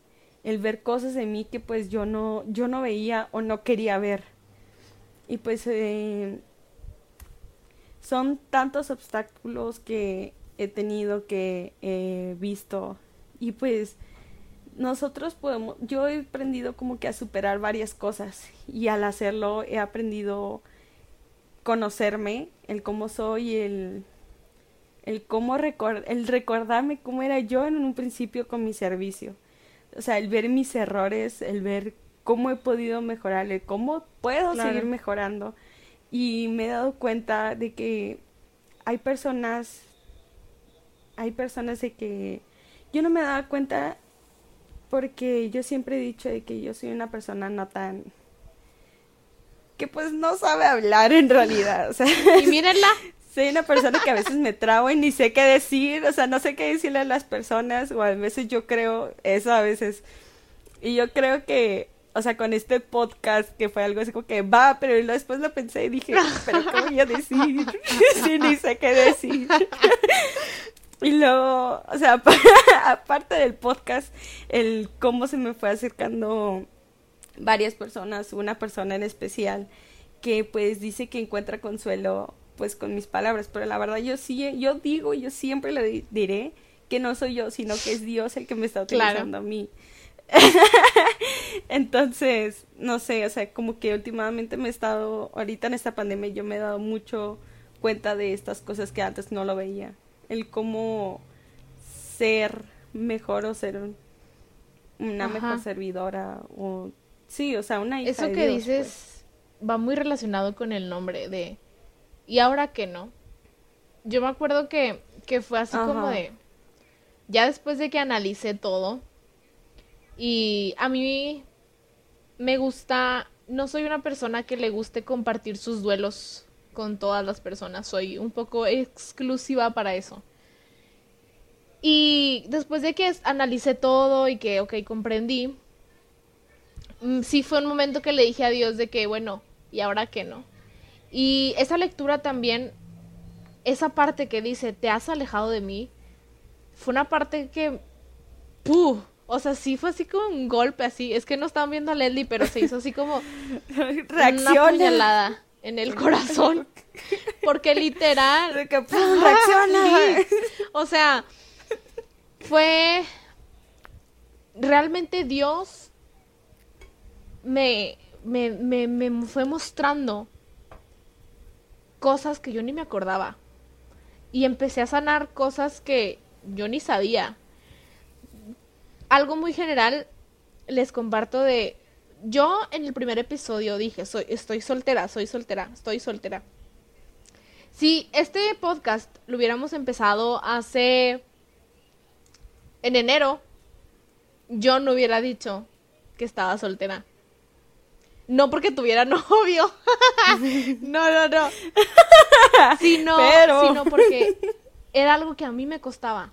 el 0.45 0.59
ver 0.59 0.83
cosas 0.83 1.17
en 1.17 1.33
mí 1.33 1.45
que 1.45 1.61
pues 1.61 1.89
yo 1.89 2.05
no 2.05 2.45
yo 2.49 2.69
no 2.69 2.83
veía 2.83 3.29
o 3.33 3.41
no 3.41 3.63
quería 3.63 3.97
ver. 3.99 4.25
Y 5.33 5.39
pues 5.39 5.67
eh, 5.67 6.41
son 8.03 8.39
tantos 8.51 8.91
obstáculos 8.91 9.81
que 9.81 10.35
he 10.59 10.69
tenido, 10.69 11.27
que 11.27 11.73
he 11.81 12.37
visto. 12.39 12.99
Y 13.41 13.53
pues 13.53 13.97
nosotros 14.77 15.35
podemos, 15.35 15.77
yo 15.81 16.07
he 16.07 16.21
aprendido 16.21 16.77
como 16.77 16.99
que 16.99 17.09
a 17.09 17.15
superar 17.15 17.61
varias 17.61 17.95
cosas 17.95 18.51
y 18.71 18.89
al 18.89 19.05
hacerlo 19.05 19.63
he 19.63 19.79
aprendido 19.79 20.61
conocerme, 21.63 22.51
el 22.69 22.83
cómo 22.83 23.09
soy, 23.09 23.57
el, 23.57 24.05
el 25.05 25.23
cómo 25.23 25.57
record, 25.57 26.05
el 26.09 26.27
recordarme 26.27 27.01
cómo 27.01 27.23
era 27.23 27.39
yo 27.39 27.67
en 27.67 27.77
un 27.77 27.95
principio 27.95 28.49
con 28.49 28.65
mi 28.65 28.75
servicio. 28.75 29.35
O 29.97 30.03
sea, 30.03 30.19
el 30.19 30.29
ver 30.29 30.51
mis 30.51 30.75
errores, 30.75 31.41
el 31.41 31.63
ver 31.63 31.95
cómo 32.25 32.51
he 32.51 32.57
podido 32.57 33.01
mejorar, 33.01 33.51
el 33.51 33.63
cómo 33.63 34.05
puedo 34.21 34.55
seguir 34.55 34.85
mejorando. 34.85 35.55
Y 36.11 36.49
me 36.49 36.67
he 36.67 36.69
dado 36.69 36.93
cuenta 36.93 37.55
de 37.55 37.73
que 37.73 38.19
hay 38.85 38.99
personas 38.99 39.83
hay 41.17 41.31
personas 41.31 41.81
de 41.81 41.93
que 41.93 42.41
yo 42.93 43.03
no 43.03 43.11
me 43.11 43.23
daba 43.23 43.47
cuenta 43.49 43.97
porque 44.91 45.51
yo 45.51 45.63
siempre 45.63 45.97
he 45.97 46.01
dicho 46.01 46.29
de 46.29 46.43
que 46.43 46.61
yo 46.61 46.75
soy 46.75 46.91
una 46.91 47.11
persona 47.11 47.49
no 47.49 47.69
tan 47.69 48.05
que 49.77 49.89
pues 49.89 50.13
no 50.13 50.37
sabe 50.37 50.65
hablar 50.65 51.13
en 51.13 51.29
realidad, 51.29 51.91
o 51.91 51.93
sea, 51.93 52.07
y 52.43 52.47
mírenla. 52.47 52.89
soy 53.35 53.49
una 53.49 53.63
persona 53.63 53.99
que 54.05 54.11
a 54.11 54.15
veces 54.15 54.37
me 54.37 54.53
trago 54.53 54.91
y 54.91 54.97
ni 54.97 55.11
sé 55.11 55.33
qué 55.33 55.43
decir, 55.43 56.05
o 56.05 56.13
sea, 56.13 56.27
no 56.27 56.39
sé 56.39 56.55
qué 56.55 56.73
decirle 56.73 56.99
a 56.99 57.05
las 57.05 57.25
personas 57.25 57.91
o 57.91 58.03
a 58.03 58.11
veces 58.15 58.49
yo 58.49 58.67
creo 58.67 59.15
eso 59.23 59.53
a 59.53 59.63
veces. 59.63 60.03
Y 60.83 60.95
yo 60.95 61.11
creo 61.13 61.45
que 61.47 61.89
o 62.15 62.23
sea, 62.23 62.37
con 62.37 62.53
este 62.53 62.81
podcast 62.81 63.57
que 63.57 63.69
fue 63.69 63.83
algo 63.83 64.01
así 64.01 64.13
como 64.13 64.27
que 64.27 64.43
va, 64.43 64.79
pero 64.81 64.95
después 65.13 65.41
lo 65.41 65.53
pensé 65.55 65.85
y 65.87 65.89
dije, 65.89 66.15
pero 66.45 66.61
¿qué 66.71 66.81
voy 66.83 67.01
a 67.01 67.07
decir? 67.07 67.67
sí, 68.25 68.39
ni 68.39 68.57
sé 68.57 68.77
qué 68.77 68.93
decir. 68.93 69.49
Y 71.01 71.13
luego, 71.13 71.83
o 71.89 71.99
sea, 71.99 72.23
aparte 72.87 73.35
del 73.35 73.55
podcast, 73.55 74.15
el 74.49 74.89
cómo 74.99 75.27
se 75.27 75.37
me 75.37 75.55
fue 75.55 75.71
acercando 75.71 76.67
varias 77.39 77.75
personas, 77.75 78.33
una 78.33 78.59
persona 78.59 78.95
en 78.95 79.03
especial 79.03 79.69
que 80.21 80.45
pues 80.45 80.81
dice 80.81 81.09
que 81.09 81.19
encuentra 81.19 81.61
consuelo 81.61 82.35
pues 82.57 82.77
con 82.77 82.95
mis 82.95 83.07
palabras, 83.07 83.49
pero 83.53 83.67
la 83.67 83.79
verdad 83.79 83.97
yo 83.97 84.17
sí, 84.17 84.59
yo 84.59 84.75
digo, 84.75 85.15
yo 85.15 85.31
siempre 85.31 85.73
le 85.73 86.05
diré 86.11 86.53
que 86.89 87.01
no 87.01 87.15
soy 87.15 87.35
yo, 87.35 87.51
sino 87.51 87.75
que 87.83 87.93
es 87.93 88.03
Dios 88.03 88.37
el 88.37 88.47
que 88.47 88.55
me 88.55 88.67
está 88.67 88.83
utilizando 88.83 89.39
a 89.39 89.41
mí. 89.41 89.71
Entonces, 91.69 92.67
no 92.77 92.99
sé, 92.99 93.27
o 93.27 93.31
sea, 93.31 93.53
como 93.53 93.79
que 93.79 93.95
últimamente 93.95 94.57
me 94.57 94.69
he 94.69 94.71
estado, 94.71 95.31
ahorita 95.35 95.67
en 95.67 95.75
esta 95.75 95.95
pandemia 95.95 96.31
yo 96.31 96.45
me 96.45 96.57
he 96.57 96.59
dado 96.59 96.79
mucho 96.79 97.39
cuenta 97.81 98.17
de 98.17 98.33
estas 98.33 98.61
cosas 98.61 98.93
que 98.93 99.03
antes 99.03 99.33
no 99.33 99.45
lo 99.45 99.57
veía 99.57 99.95
el 100.33 100.49
cómo 100.49 101.21
ser 102.17 102.65
mejor 102.93 103.45
o 103.45 103.55
ser 103.55 103.91
una 104.99 105.29
mejor 105.29 105.59
servidora 105.59 106.41
o 106.57 106.91
sí, 107.27 107.57
o 107.57 107.63
sea, 107.63 107.81
una 107.81 108.01
hija 108.01 108.11
Eso 108.11 108.33
que 108.33 108.49
dices 108.49 109.25
pues. 109.59 109.69
va 109.69 109.77
muy 109.77 109.95
relacionado 109.95 110.55
con 110.55 110.73
el 110.73 110.89
nombre 110.89 111.29
de 111.29 111.59
¿y 112.27 112.39
ahora 112.39 112.69
qué 112.69 112.87
no? 112.87 113.11
Yo 114.05 114.21
me 114.21 114.29
acuerdo 114.29 114.69
que, 114.69 115.03
que 115.27 115.43
fue 115.43 115.59
así 115.59 115.77
como 115.77 116.09
de 116.09 116.33
ya 117.29 117.47
después 117.47 117.79
de 117.79 117.91
que 117.91 117.99
analicé 117.99 118.55
todo 118.55 119.01
y 120.17 120.75
a 120.79 120.89
mí 120.89 121.45
me 122.39 122.57
gusta, 122.57 123.31
no 123.49 123.69
soy 123.69 123.85
una 123.85 124.03
persona 124.03 124.43
que 124.43 124.57
le 124.57 124.71
guste 124.71 125.05
compartir 125.05 125.57
sus 125.57 125.83
duelos 125.83 126.47
con 126.73 126.99
todas 126.99 127.25
las 127.25 127.41
personas. 127.41 127.87
Soy 127.87 128.19
un 128.19 128.31
poco 128.31 128.67
exclusiva 128.67 129.71
para 129.71 129.95
eso. 129.95 130.23
Y 131.81 132.45
después 132.49 132.83
de 132.83 132.95
que 132.95 133.13
analicé 133.25 133.75
todo 133.75 134.29
y 134.29 134.37
que, 134.37 134.61
ok, 134.61 134.75
comprendí, 134.85 135.57
mm, 137.01 137.23
sí 137.23 137.43
fue 137.43 137.59
un 137.59 137.67
momento 137.67 138.03
que 138.03 138.13
le 138.13 138.23
dije 138.23 138.45
a 138.45 138.51
Dios 138.51 138.77
de 138.77 138.89
que, 138.89 139.07
bueno, 139.07 139.43
¿y 139.73 139.81
ahora 139.81 140.07
qué 140.07 140.25
no? 140.25 140.45
Y 141.11 141.55
esa 141.59 141.77
lectura 141.77 142.23
también, 142.23 142.73
esa 143.65 143.91
parte 143.91 144.29
que 144.29 144.43
dice, 144.43 144.73
te 144.73 144.89
has 144.89 145.09
alejado 145.09 145.51
de 145.51 145.61
mí, 145.61 145.91
fue 146.73 146.93
una 146.93 147.09
parte 147.09 147.51
que, 147.51 147.81
¡puh! 148.63 149.03
O 149.35 149.39
sea, 149.39 149.55
sí 149.55 149.79
fue 149.79 149.89
así 149.89 150.05
como 150.05 150.29
un 150.29 150.47
golpe, 150.47 150.85
así. 150.85 151.15
Es 151.15 151.25
que 151.25 151.39
no 151.39 151.47
estaban 151.47 151.71
viendo 151.71 151.91
a 151.91 151.95
Leslie, 151.95 152.27
pero 152.27 152.47
se 152.47 152.61
hizo 152.61 152.77
así 152.77 152.93
como 152.93 153.23
Reacciona. 153.71 154.91
una 154.95 155.43
en 155.63 155.79
el 155.79 155.95
corazón. 155.95 156.69
Porque 157.43 157.75
literal. 157.75 158.53
reacciona. 158.53 160.19
O 160.73 160.85
sea, 160.85 161.25
fue. 162.41 163.05
Realmente 164.55 165.25
Dios 165.25 165.93
me, 167.43 167.97
me, 168.25 168.51
me, 168.51 168.87
me 168.87 169.27
fue 169.27 169.47
mostrando 169.47 170.29
cosas 172.01 172.39
que 172.39 172.53
yo 172.53 172.63
ni 172.63 172.75
me 172.75 172.83
acordaba. 172.83 173.39
Y 174.31 174.45
empecé 174.45 174.83
a 174.83 174.87
sanar 174.87 175.31
cosas 175.33 175.81
que 175.81 176.19
yo 176.55 176.69
ni 176.69 176.81
sabía. 176.81 177.39
Algo 179.13 179.37
muy 179.37 179.53
general 179.53 180.07
les 180.67 180.91
comparto 180.91 181.43
de 181.43 181.77
yo 182.25 182.61
en 182.71 182.87
el 182.87 182.95
primer 182.95 183.19
episodio 183.19 183.77
dije, 183.77 184.07
soy, 184.07 184.25
estoy 184.27 184.63
soltera, 184.63 185.07
soy 185.07 185.27
soltera, 185.27 185.69
estoy 185.71 186.01
soltera. 186.01 186.43
Si 187.73 188.09
este 188.15 188.55
podcast 188.55 189.15
lo 189.27 189.37
hubiéramos 189.37 189.75
empezado 189.75 190.43
hace... 190.43 191.23
en 192.81 192.97
enero, 192.97 193.43
yo 194.49 194.81
no 194.81 194.93
hubiera 194.93 195.21
dicho 195.21 195.67
que 196.17 196.25
estaba 196.25 196.57
soltera. 196.57 197.05
No 198.29 198.49
porque 198.49 198.71
tuviera 198.71 199.05
novio. 199.05 199.71
no, 200.81 201.11
no, 201.11 201.29
no. 201.29 201.51
Sino, 202.81 203.19
sino 203.69 203.85
porque 203.85 204.39
era 204.95 205.13
algo 205.13 205.37
que 205.37 205.45
a 205.45 205.53
mí 205.53 205.67
me 205.67 205.83
costaba 205.83 206.33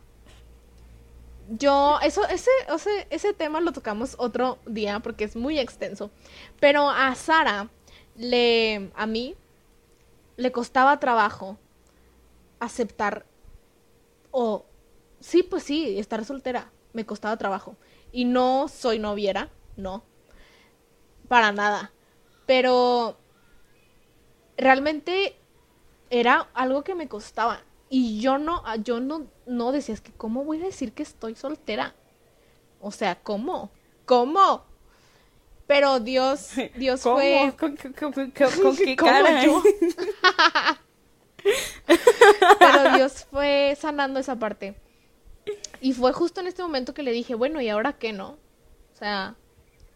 yo, 1.50 2.00
eso, 2.02 2.26
ese, 2.28 2.52
ese, 2.74 3.08
ese 3.10 3.34
tema 3.34 3.62
lo 3.62 3.72
tocamos 3.72 4.16
otro 4.20 4.60
día 4.66 5.00
porque 5.00 5.24
es 5.24 5.36
muy 5.36 5.60
extenso. 5.60 6.12
Pero 6.60 6.90
a 6.90 7.14
Sara, 7.16 7.70
le, 8.16 8.92
a 8.96 9.06
mí, 9.08 9.36
le 10.38 10.52
costaba 10.52 11.00
trabajo 11.00 11.58
aceptar, 12.60 13.26
o, 14.32 14.66
sí, 15.20 15.44
pues 15.44 15.64
sí, 15.64 16.00
estar 16.00 16.24
soltera, 16.26 16.72
me 16.94 17.06
costaba 17.06 17.38
trabajo. 17.38 17.78
Y 18.12 18.26
no 18.26 18.68
soy 18.68 19.00
noviera, 19.00 19.50
no, 19.78 20.04
para 21.28 21.52
nada. 21.52 21.92
Pero 22.46 23.18
realmente 24.58 25.36
era 26.10 26.50
algo 26.54 26.84
que 26.84 26.96
me 26.96 27.08
costaba. 27.08 27.64
Y 27.90 28.20
yo 28.22 28.38
no, 28.38 28.64
yo 28.84 29.00
no, 29.00 29.28
no 29.46 29.72
decía, 29.72 29.96
es 29.96 30.02
que 30.02 30.12
¿cómo 30.12 30.44
voy 30.44 30.62
a 30.62 30.66
decir 30.66 30.94
que 30.94 31.04
estoy 31.04 31.36
soltera? 31.36 31.96
O 32.80 32.92
sea, 32.92 33.16
¿cómo? 33.16 33.72
¿Cómo? 34.06 34.64
Pero 35.66 36.00
Dios, 36.00 36.52
Dios 36.76 37.02
fue... 37.02 37.54
¿Con, 37.60 37.76
qué 37.76 37.92
cara? 38.96 39.44
Pero 42.60 42.96
Dios 42.96 43.26
fue 43.30 43.78
sanando 43.80 44.20
esa 44.20 44.36
parte. 44.38 44.76
Y 45.82 45.94
fue 45.94 46.12
justo 46.14 46.42
en 46.42 46.48
este 46.48 46.62
momento 46.62 46.94
que 46.94 47.04
le 47.04 47.12
dije, 47.12 47.36
bueno, 47.36 47.62
¿y 47.62 47.70
ahora 47.70 47.94
qué 47.94 48.14
no? 48.14 48.38
O 48.94 48.98
sea, 48.98 49.36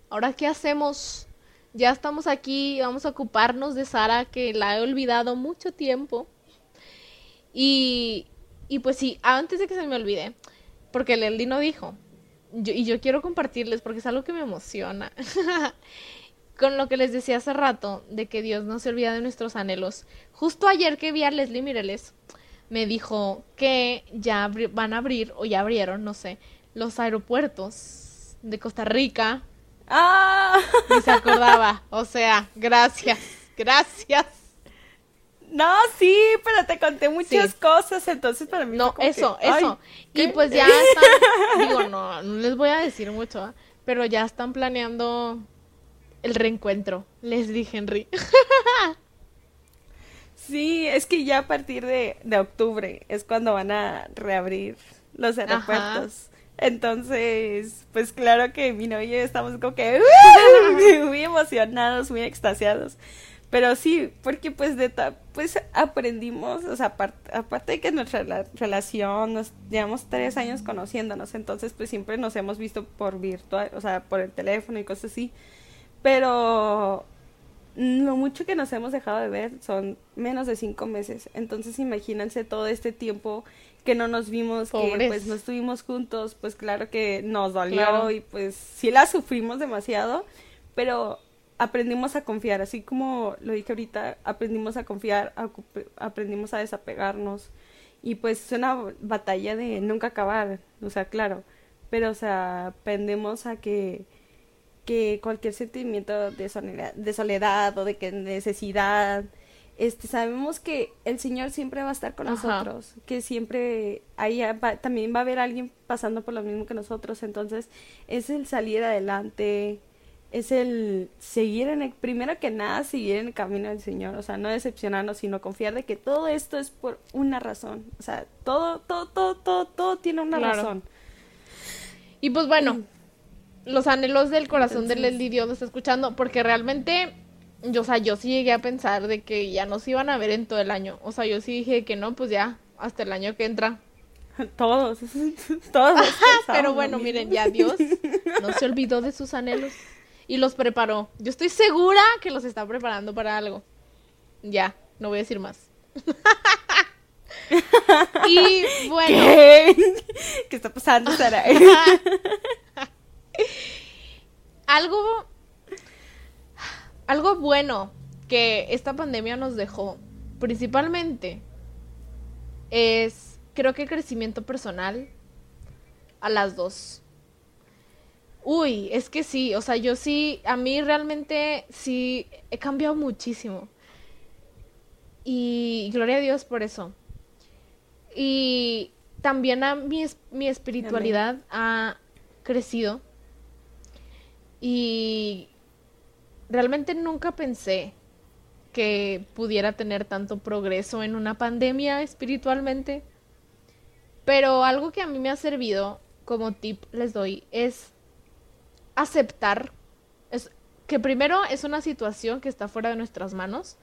¿ahora 0.09 0.33
qué 0.33 0.47
hacemos? 0.47 1.27
Ya 1.73 1.91
estamos 1.91 2.27
aquí, 2.27 2.79
vamos 2.79 3.05
a 3.05 3.09
ocuparnos 3.09 3.75
de 3.75 3.85
Sara, 3.85 4.25
que 4.25 4.53
la 4.53 4.77
he 4.77 4.81
olvidado 4.81 5.35
mucho 5.35 5.71
tiempo. 5.71 6.27
Y, 7.53 8.27
y 8.67 8.79
pues 8.79 8.97
sí, 8.97 9.19
antes 9.21 9.59
de 9.59 9.67
que 9.67 9.75
se 9.75 9.87
me 9.87 9.95
olvide, 9.95 10.33
porque 10.91 11.13
el 11.13 11.47
no 11.47 11.59
dijo, 11.59 11.95
y 12.53 12.85
yo 12.85 12.99
quiero 12.99 13.21
compartirles 13.21 13.81
porque 13.81 13.99
es 13.99 14.05
algo 14.05 14.23
que 14.23 14.33
me 14.33 14.41
emociona. 14.41 15.11
Con 16.57 16.77
lo 16.77 16.87
que 16.87 16.97
les 16.97 17.11
decía 17.11 17.37
hace 17.37 17.51
rato, 17.51 18.05
de 18.09 18.27
que 18.27 18.41
Dios 18.41 18.63
no 18.63 18.77
se 18.77 18.89
olvida 18.89 19.11
de 19.13 19.21
nuestros 19.21 19.55
anhelos. 19.55 20.05
Justo 20.31 20.67
ayer 20.67 20.97
que 20.97 21.11
vi 21.11 21.23
a 21.23 21.31
Leslie 21.31 21.63
Mireles, 21.63 22.13
me 22.69 22.85
dijo 22.85 23.43
que 23.55 24.05
ya 24.13 24.51
van 24.71 24.93
a 24.93 24.99
abrir, 24.99 25.33
o 25.35 25.45
ya 25.45 25.61
abrieron, 25.61 26.03
no 26.03 26.13
sé, 26.13 26.37
los 26.75 26.99
aeropuertos 26.99 28.37
de 28.43 28.59
Costa 28.59 28.85
Rica. 28.85 29.41
¡Ah! 29.87 30.59
Y 30.95 31.01
se 31.01 31.11
acordaba. 31.11 31.83
O 31.89 32.05
sea, 32.05 32.49
gracias, 32.55 33.19
gracias. 33.57 34.42
No, 35.53 35.71
sí, 35.99 36.17
pero 36.43 36.65
te 36.65 36.79
conté 36.79 37.09
muchas 37.09 37.53
cosas, 37.53 38.07
entonces 38.07 38.47
para 38.47 38.65
mí. 38.65 38.75
No, 38.75 38.95
eso, 38.97 39.37
eso. 39.39 39.77
Y 40.11 40.27
pues 40.29 40.49
ya 40.49 40.67
están, 40.89 41.67
digo, 41.67 41.83
no, 41.83 42.23
no 42.23 42.33
les 42.41 42.57
voy 42.57 42.69
a 42.69 42.77
decir 42.77 43.11
mucho, 43.11 43.53
pero 43.85 44.03
ya 44.03 44.25
están 44.25 44.51
planeando 44.51 45.37
el 46.23 46.33
reencuentro, 46.33 47.05
les 47.21 47.49
dije 47.49 47.77
Henry. 47.77 48.07
sí, 50.35 50.87
es 50.87 51.05
que 51.05 51.23
ya 51.23 51.37
a 51.37 51.47
partir 51.47 51.85
de, 51.85 52.17
de, 52.23 52.39
octubre 52.39 53.05
es 53.07 53.23
cuando 53.23 53.53
van 53.53 53.69
a 53.69 54.07
reabrir 54.15 54.75
los 55.15 55.37
aeropuertos. 55.37 56.31
Entonces, 56.57 57.85
pues 57.93 58.11
claro 58.11 58.53
que 58.53 58.73
mi 58.73 58.87
novio 58.87 59.07
y 59.07 59.11
yo 59.11 59.17
estamos 59.17 59.59
como 59.59 59.75
que 59.75 60.01
muy 61.05 61.23
emocionados, 61.23 62.09
muy 62.09 62.21
extasiados. 62.21 62.97
Pero 63.53 63.75
sí, 63.75 64.11
porque 64.23 64.49
pues 64.49 64.75
de 64.77 64.89
pues 65.31 65.59
aprendimos, 65.73 66.63
o 66.63 66.75
sea, 66.75 66.87
aparte, 66.87 67.73
de 67.73 67.79
que 67.79 67.91
nuestra 67.91 68.47
relación, 68.55 69.35
nos 69.35 69.53
llevamos 69.69 70.05
tres 70.09 70.37
años 70.37 70.63
conociéndonos, 70.63 71.35
entonces 71.35 71.71
pues 71.71 71.91
siempre 71.91 72.17
nos 72.17 72.35
hemos 72.35 72.57
visto 72.57 72.83
por 72.83 73.19
virtual, 73.19 73.69
o 73.75 73.79
sea, 73.79 74.05
por 74.05 74.21
el 74.21 74.31
teléfono 74.31 74.79
y 74.79 74.83
cosas 74.83 75.11
así. 75.11 75.29
Pero 76.01 77.05
lo 77.75 78.17
mucho 78.17 78.43
que 78.43 78.55
nos 78.55 78.73
hemos 78.73 78.91
dejado 78.91 79.19
de 79.19 79.29
ver 79.29 79.51
son 79.61 79.99
menos 80.15 80.47
de 80.47 80.55
cinco 80.55 80.87
meses. 80.87 81.29
Entonces 81.35 81.77
imagínense 81.77 82.43
todo 82.43 82.65
este 82.65 82.91
tiempo 82.91 83.45
que 83.85 83.93
no 83.93 84.07
nos 84.07 84.31
vimos, 84.31 84.71
que 84.71 85.05
pues 85.09 85.27
no 85.27 85.35
estuvimos 85.35 85.83
juntos, 85.83 86.33
pues 86.33 86.55
claro 86.55 86.89
que 86.89 87.21
nos 87.23 87.53
dolió 87.53 88.09
y 88.09 88.21
pues 88.21 88.55
sí 88.55 88.89
la 88.89 89.05
sufrimos 89.05 89.59
demasiado, 89.59 90.25
pero 90.73 91.19
aprendimos 91.63 92.15
a 92.15 92.23
confiar, 92.23 92.61
así 92.61 92.81
como 92.81 93.35
lo 93.41 93.53
dije 93.53 93.71
ahorita, 93.71 94.17
aprendimos 94.23 94.77
a 94.77 94.83
confiar, 94.83 95.33
aprendimos 95.97 96.53
a 96.53 96.59
desapegarnos 96.59 97.49
y 98.01 98.15
pues 98.15 98.45
es 98.45 98.51
una 98.51 98.93
batalla 99.01 99.55
de 99.55 99.79
nunca 99.81 100.07
acabar, 100.07 100.59
o 100.81 100.89
sea, 100.89 101.05
claro, 101.05 101.43
pero 101.89 102.09
o 102.09 102.13
sea, 102.13 102.67
aprendemos 102.67 103.45
a 103.45 103.55
que 103.57 104.05
que 104.85 105.21
cualquier 105.23 105.53
sentimiento 105.53 106.31
de 106.31 106.49
soledad, 106.49 106.93
de 106.93 107.13
soledad 107.13 107.77
o 107.77 107.85
de 107.85 107.95
que 107.95 108.11
necesidad, 108.11 109.23
este 109.77 110.07
sabemos 110.07 110.59
que 110.59 110.91
el 111.05 111.19
Señor 111.19 111.51
siempre 111.51 111.81
va 111.83 111.89
a 111.89 111.93
estar 111.93 112.15
con 112.15 112.27
nosotros, 112.27 112.95
que 113.05 113.21
siempre 113.21 114.01
ahí 114.17 114.41
también 114.81 115.13
va 115.15 115.19
a 115.19 115.21
haber 115.21 115.39
alguien 115.39 115.71
pasando 115.87 116.21
por 116.21 116.33
lo 116.33 116.43
mismo 116.43 116.65
que 116.65 116.73
nosotros, 116.73 117.23
entonces 117.23 117.69
es 118.07 118.29
el 118.29 118.45
salir 118.45 118.83
adelante, 118.83 119.79
es 120.33 120.51
el 120.51 121.11
seguir 121.19 121.67
en 121.67 121.83
el, 121.83 121.91
primero 121.91 122.39
que 122.39 122.49
nada, 122.49 122.83
seguir 122.83 123.17
en 123.17 123.27
el 123.27 123.33
camino 123.35 123.69
del 123.69 123.79
Señor, 123.79 124.15
o 124.15 124.23
sea, 124.23 124.35
no 124.35 124.49
decepcionarnos, 124.49 125.19
sino 125.19 125.41
confiar 125.41 125.75
de 125.75 125.83
que 125.83 125.95
todo 125.95 126.27
esto 126.27 126.57
es 126.57 126.71
por 126.71 126.99
una 127.13 127.39
razón, 127.39 127.85
o 127.99 128.03
sea, 128.03 128.25
todo, 128.43 128.79
todo, 128.79 129.07
todo, 129.07 129.35
todo, 129.35 129.67
todo 129.67 129.97
tiene 129.97 130.23
una 130.23 130.39
razón. 130.39 130.81
Y 132.19 132.31
pues 132.31 132.47
bueno, 132.47 132.81
los 133.65 133.85
anhelos 133.85 134.31
del 134.31 134.47
corazón 134.47 134.87
de 134.87 134.95
Leslie 134.95 135.29
Dios 135.29 135.51
está 135.51 135.65
escuchando, 135.65 136.15
porque 136.15 136.41
realmente, 136.41 137.13
yo, 137.61 137.81
o 137.81 137.83
sea, 137.83 137.99
yo 137.99 138.15
sí 138.15 138.29
llegué 138.29 138.53
a 138.53 138.59
pensar 138.59 139.05
de 139.05 139.21
que 139.21 139.51
ya 139.51 139.67
no 139.67 139.77
se 139.77 139.91
iban 139.91 140.09
a 140.09 140.17
ver 140.17 140.31
en 140.31 140.47
todo 140.47 140.59
el 140.59 140.71
año, 140.71 140.97
o 141.03 141.11
sea, 141.11 141.27
yo 141.27 141.41
sí 141.41 141.51
dije 141.59 141.85
que 141.85 141.95
no, 141.95 142.15
pues 142.15 142.31
ya, 142.31 142.57
hasta 142.79 143.03
el 143.03 143.11
año 143.11 143.35
que 143.35 143.45
entra. 143.45 143.79
Todos, 144.57 144.97
todos. 145.71 146.07
Pero 146.47 146.73
bueno, 146.73 146.97
miren, 146.97 147.29
ya 147.29 147.49
Dios 147.49 147.75
no 148.41 148.51
se 148.53 148.65
olvidó 148.65 148.99
de 148.99 149.11
sus 149.11 149.35
anhelos 149.35 149.71
y 150.27 150.37
los 150.37 150.55
preparó. 150.55 151.09
Yo 151.19 151.29
estoy 151.29 151.49
segura 151.49 152.01
que 152.21 152.31
los 152.31 152.45
está 152.45 152.65
preparando 152.65 153.13
para 153.13 153.37
algo. 153.37 153.63
Ya, 154.41 154.75
no 154.99 155.09
voy 155.09 155.19
a 155.19 155.21
decir 155.21 155.39
más. 155.39 155.69
y 158.27 158.63
bueno. 158.87 159.17
¿Qué, 159.17 159.75
¿Qué 160.49 160.55
está 160.55 160.73
pasando, 160.73 161.11
Sara? 161.11 161.43
algo. 164.67 165.25
Algo 167.05 167.35
bueno 167.35 167.91
que 168.29 168.67
esta 168.69 168.95
pandemia 168.95 169.35
nos 169.35 169.55
dejó, 169.55 169.97
principalmente, 170.39 171.41
es 172.71 173.39
creo 173.53 173.73
que 173.73 173.85
crecimiento 173.85 174.41
personal 174.41 175.09
a 176.21 176.29
las 176.29 176.55
dos. 176.55 177.02
Uy, 178.43 178.89
es 178.91 179.09
que 179.09 179.23
sí, 179.23 179.55
o 179.55 179.61
sea, 179.61 179.77
yo 179.77 179.95
sí, 179.95 180.41
a 180.43 180.57
mí 180.57 180.81
realmente 180.81 181.65
sí 181.69 182.27
he 182.51 182.57
cambiado 182.57 182.95
muchísimo. 182.95 183.69
Y 185.23 185.89
gloria 185.93 186.17
a 186.17 186.19
Dios 186.19 186.43
por 186.43 186.63
eso. 186.63 186.93
Y 188.15 188.91
también 189.21 189.63
a 189.63 189.75
mi, 189.75 190.05
mi 190.31 190.47
espiritualidad 190.49 191.37
ha 191.49 191.97
crecido. 192.43 193.01
Y 194.59 195.47
realmente 196.49 196.93
nunca 196.95 197.35
pensé 197.35 197.93
que 198.73 199.25
pudiera 199.33 199.73
tener 199.73 200.03
tanto 200.03 200.39
progreso 200.39 201.03
en 201.03 201.15
una 201.15 201.37
pandemia 201.37 202.01
espiritualmente. 202.01 203.03
Pero 204.25 204.65
algo 204.65 204.91
que 204.91 205.01
a 205.01 205.07
mí 205.07 205.19
me 205.19 205.29
ha 205.29 205.37
servido 205.37 206.01
como 206.25 206.53
tip 206.53 206.83
les 206.91 207.13
doy 207.13 207.43
es 207.51 207.92
aceptar 208.95 209.71
es, 210.31 210.51
que 210.87 210.99
primero 210.99 211.43
es 211.49 211.63
una 211.63 211.81
situación 211.81 212.41
que 212.41 212.49
está 212.49 212.67
fuera 212.67 212.89
de 212.89 212.95
nuestras 212.95 213.33
manos 213.33 213.77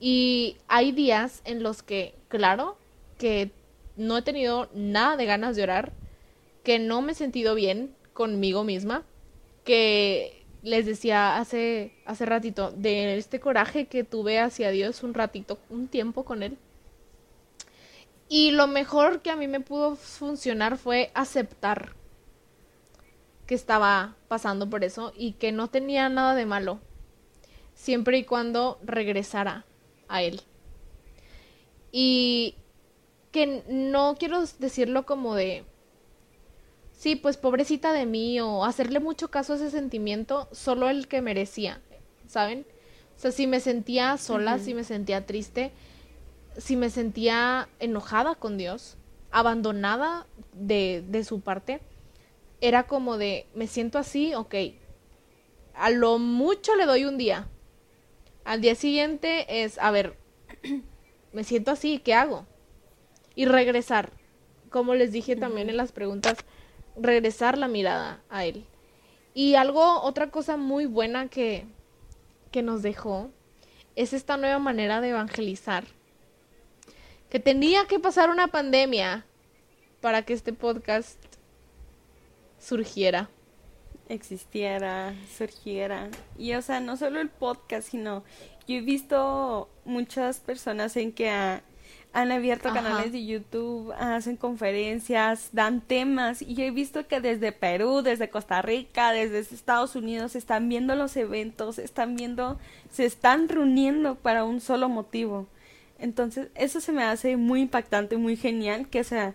y 0.00 0.56
hay 0.68 0.92
días 0.92 1.42
en 1.44 1.62
los 1.62 1.82
que, 1.82 2.14
claro, 2.28 2.76
que 3.18 3.50
no 3.96 4.18
he 4.18 4.22
tenido 4.22 4.68
nada 4.74 5.16
de 5.16 5.26
ganas 5.26 5.56
de 5.56 5.62
orar, 5.62 5.92
que 6.64 6.78
no 6.78 7.02
me 7.02 7.12
he 7.12 7.14
sentido 7.14 7.54
bien 7.54 7.94
conmigo 8.12 8.64
misma, 8.64 9.04
que 9.64 10.44
les 10.62 10.86
decía 10.86 11.38
hace, 11.38 11.92
hace 12.04 12.26
ratito, 12.26 12.72
de 12.72 13.16
este 13.16 13.40
coraje 13.40 13.86
que 13.86 14.04
tuve 14.04 14.38
hacia 14.38 14.70
Dios 14.70 15.02
un 15.02 15.14
ratito, 15.14 15.58
un 15.70 15.88
tiempo 15.88 16.24
con 16.24 16.42
Él. 16.42 16.56
Y 18.28 18.52
lo 18.52 18.66
mejor 18.66 19.20
que 19.20 19.30
a 19.30 19.36
mí 19.36 19.46
me 19.46 19.60
pudo 19.60 19.96
funcionar 19.96 20.78
fue 20.78 21.10
aceptar 21.14 21.94
que 23.52 23.56
estaba 23.56 24.16
pasando 24.28 24.70
por 24.70 24.82
eso 24.82 25.12
y 25.14 25.32
que 25.32 25.52
no 25.52 25.68
tenía 25.68 26.08
nada 26.08 26.34
de 26.34 26.46
malo, 26.46 26.80
siempre 27.74 28.16
y 28.16 28.24
cuando 28.24 28.78
regresara 28.82 29.66
a 30.08 30.22
él. 30.22 30.40
Y 31.90 32.54
que 33.30 33.62
no 33.68 34.16
quiero 34.18 34.42
decirlo 34.58 35.04
como 35.04 35.34
de, 35.34 35.66
sí, 36.92 37.14
pues 37.14 37.36
pobrecita 37.36 37.92
de 37.92 38.06
mí 38.06 38.40
o 38.40 38.64
hacerle 38.64 39.00
mucho 39.00 39.30
caso 39.30 39.52
a 39.52 39.56
ese 39.56 39.70
sentimiento, 39.70 40.48
solo 40.50 40.88
el 40.88 41.08
que 41.08 41.20
merecía, 41.20 41.82
¿saben? 42.26 42.64
O 43.18 43.20
sea, 43.20 43.32
si 43.32 43.46
me 43.46 43.60
sentía 43.60 44.16
sola, 44.16 44.58
si 44.60 44.72
me 44.72 44.82
sentía 44.82 45.26
triste, 45.26 45.72
si 46.56 46.74
me 46.74 46.88
sentía 46.88 47.68
enojada 47.80 48.34
con 48.34 48.56
Dios, 48.56 48.96
abandonada 49.30 50.26
de, 50.54 51.04
de 51.06 51.22
su 51.22 51.42
parte, 51.42 51.82
era 52.62 52.84
como 52.84 53.18
de, 53.18 53.46
me 53.54 53.66
siento 53.66 53.98
así, 53.98 54.34
ok, 54.34 54.54
a 55.74 55.90
lo 55.90 56.18
mucho 56.18 56.76
le 56.76 56.86
doy 56.86 57.04
un 57.04 57.18
día. 57.18 57.48
Al 58.44 58.60
día 58.60 58.76
siguiente 58.76 59.64
es, 59.64 59.78
a 59.78 59.90
ver, 59.90 60.16
me 61.32 61.42
siento 61.42 61.72
así, 61.72 61.98
¿qué 61.98 62.14
hago? 62.14 62.46
Y 63.34 63.46
regresar, 63.46 64.12
como 64.70 64.94
les 64.94 65.10
dije 65.10 65.34
también 65.34 65.70
en 65.70 65.76
las 65.76 65.90
preguntas, 65.90 66.38
regresar 66.96 67.58
la 67.58 67.66
mirada 67.66 68.22
a 68.30 68.44
Él. 68.44 68.64
Y 69.34 69.56
algo, 69.56 70.00
otra 70.02 70.30
cosa 70.30 70.56
muy 70.56 70.86
buena 70.86 71.26
que, 71.28 71.66
que 72.52 72.62
nos 72.62 72.82
dejó 72.82 73.30
es 73.96 74.12
esta 74.12 74.36
nueva 74.36 74.60
manera 74.60 75.00
de 75.00 75.08
evangelizar. 75.08 75.84
Que 77.28 77.40
tenía 77.40 77.86
que 77.86 77.98
pasar 77.98 78.30
una 78.30 78.46
pandemia 78.46 79.26
para 80.00 80.22
que 80.22 80.32
este 80.32 80.52
podcast 80.52 81.31
surgiera. 82.62 83.28
Existiera, 84.08 85.14
surgiera. 85.36 86.08
Y 86.38 86.54
o 86.54 86.62
sea, 86.62 86.80
no 86.80 86.96
solo 86.96 87.20
el 87.20 87.28
podcast, 87.28 87.88
sino 87.88 88.24
yo 88.66 88.76
he 88.76 88.80
visto 88.80 89.68
muchas 89.84 90.38
personas 90.40 90.96
en 90.96 91.12
que 91.12 91.30
han 91.30 92.30
abierto 92.30 92.72
canales 92.72 93.12
de 93.12 93.24
YouTube, 93.24 93.92
hacen 93.98 94.36
conferencias, 94.36 95.50
dan 95.52 95.80
temas 95.80 96.42
y 96.42 96.54
yo 96.54 96.64
he 96.64 96.70
visto 96.70 97.06
que 97.08 97.20
desde 97.20 97.52
Perú, 97.52 98.02
desde 98.02 98.28
Costa 98.28 98.60
Rica, 98.60 99.12
desde 99.12 99.40
Estados 99.40 99.96
Unidos 99.96 100.36
están 100.36 100.68
viendo 100.68 100.94
los 100.94 101.16
eventos, 101.16 101.78
están 101.78 102.16
viendo, 102.16 102.58
se 102.90 103.06
están 103.06 103.48
reuniendo 103.48 104.16
para 104.16 104.44
un 104.44 104.60
solo 104.60 104.88
motivo. 104.88 105.46
Entonces, 105.98 106.48
eso 106.54 106.80
se 106.80 106.92
me 106.92 107.04
hace 107.04 107.36
muy 107.36 107.62
impactante, 107.62 108.16
muy 108.16 108.36
genial, 108.36 108.88
que 108.88 109.00
o 109.00 109.04
sea, 109.04 109.34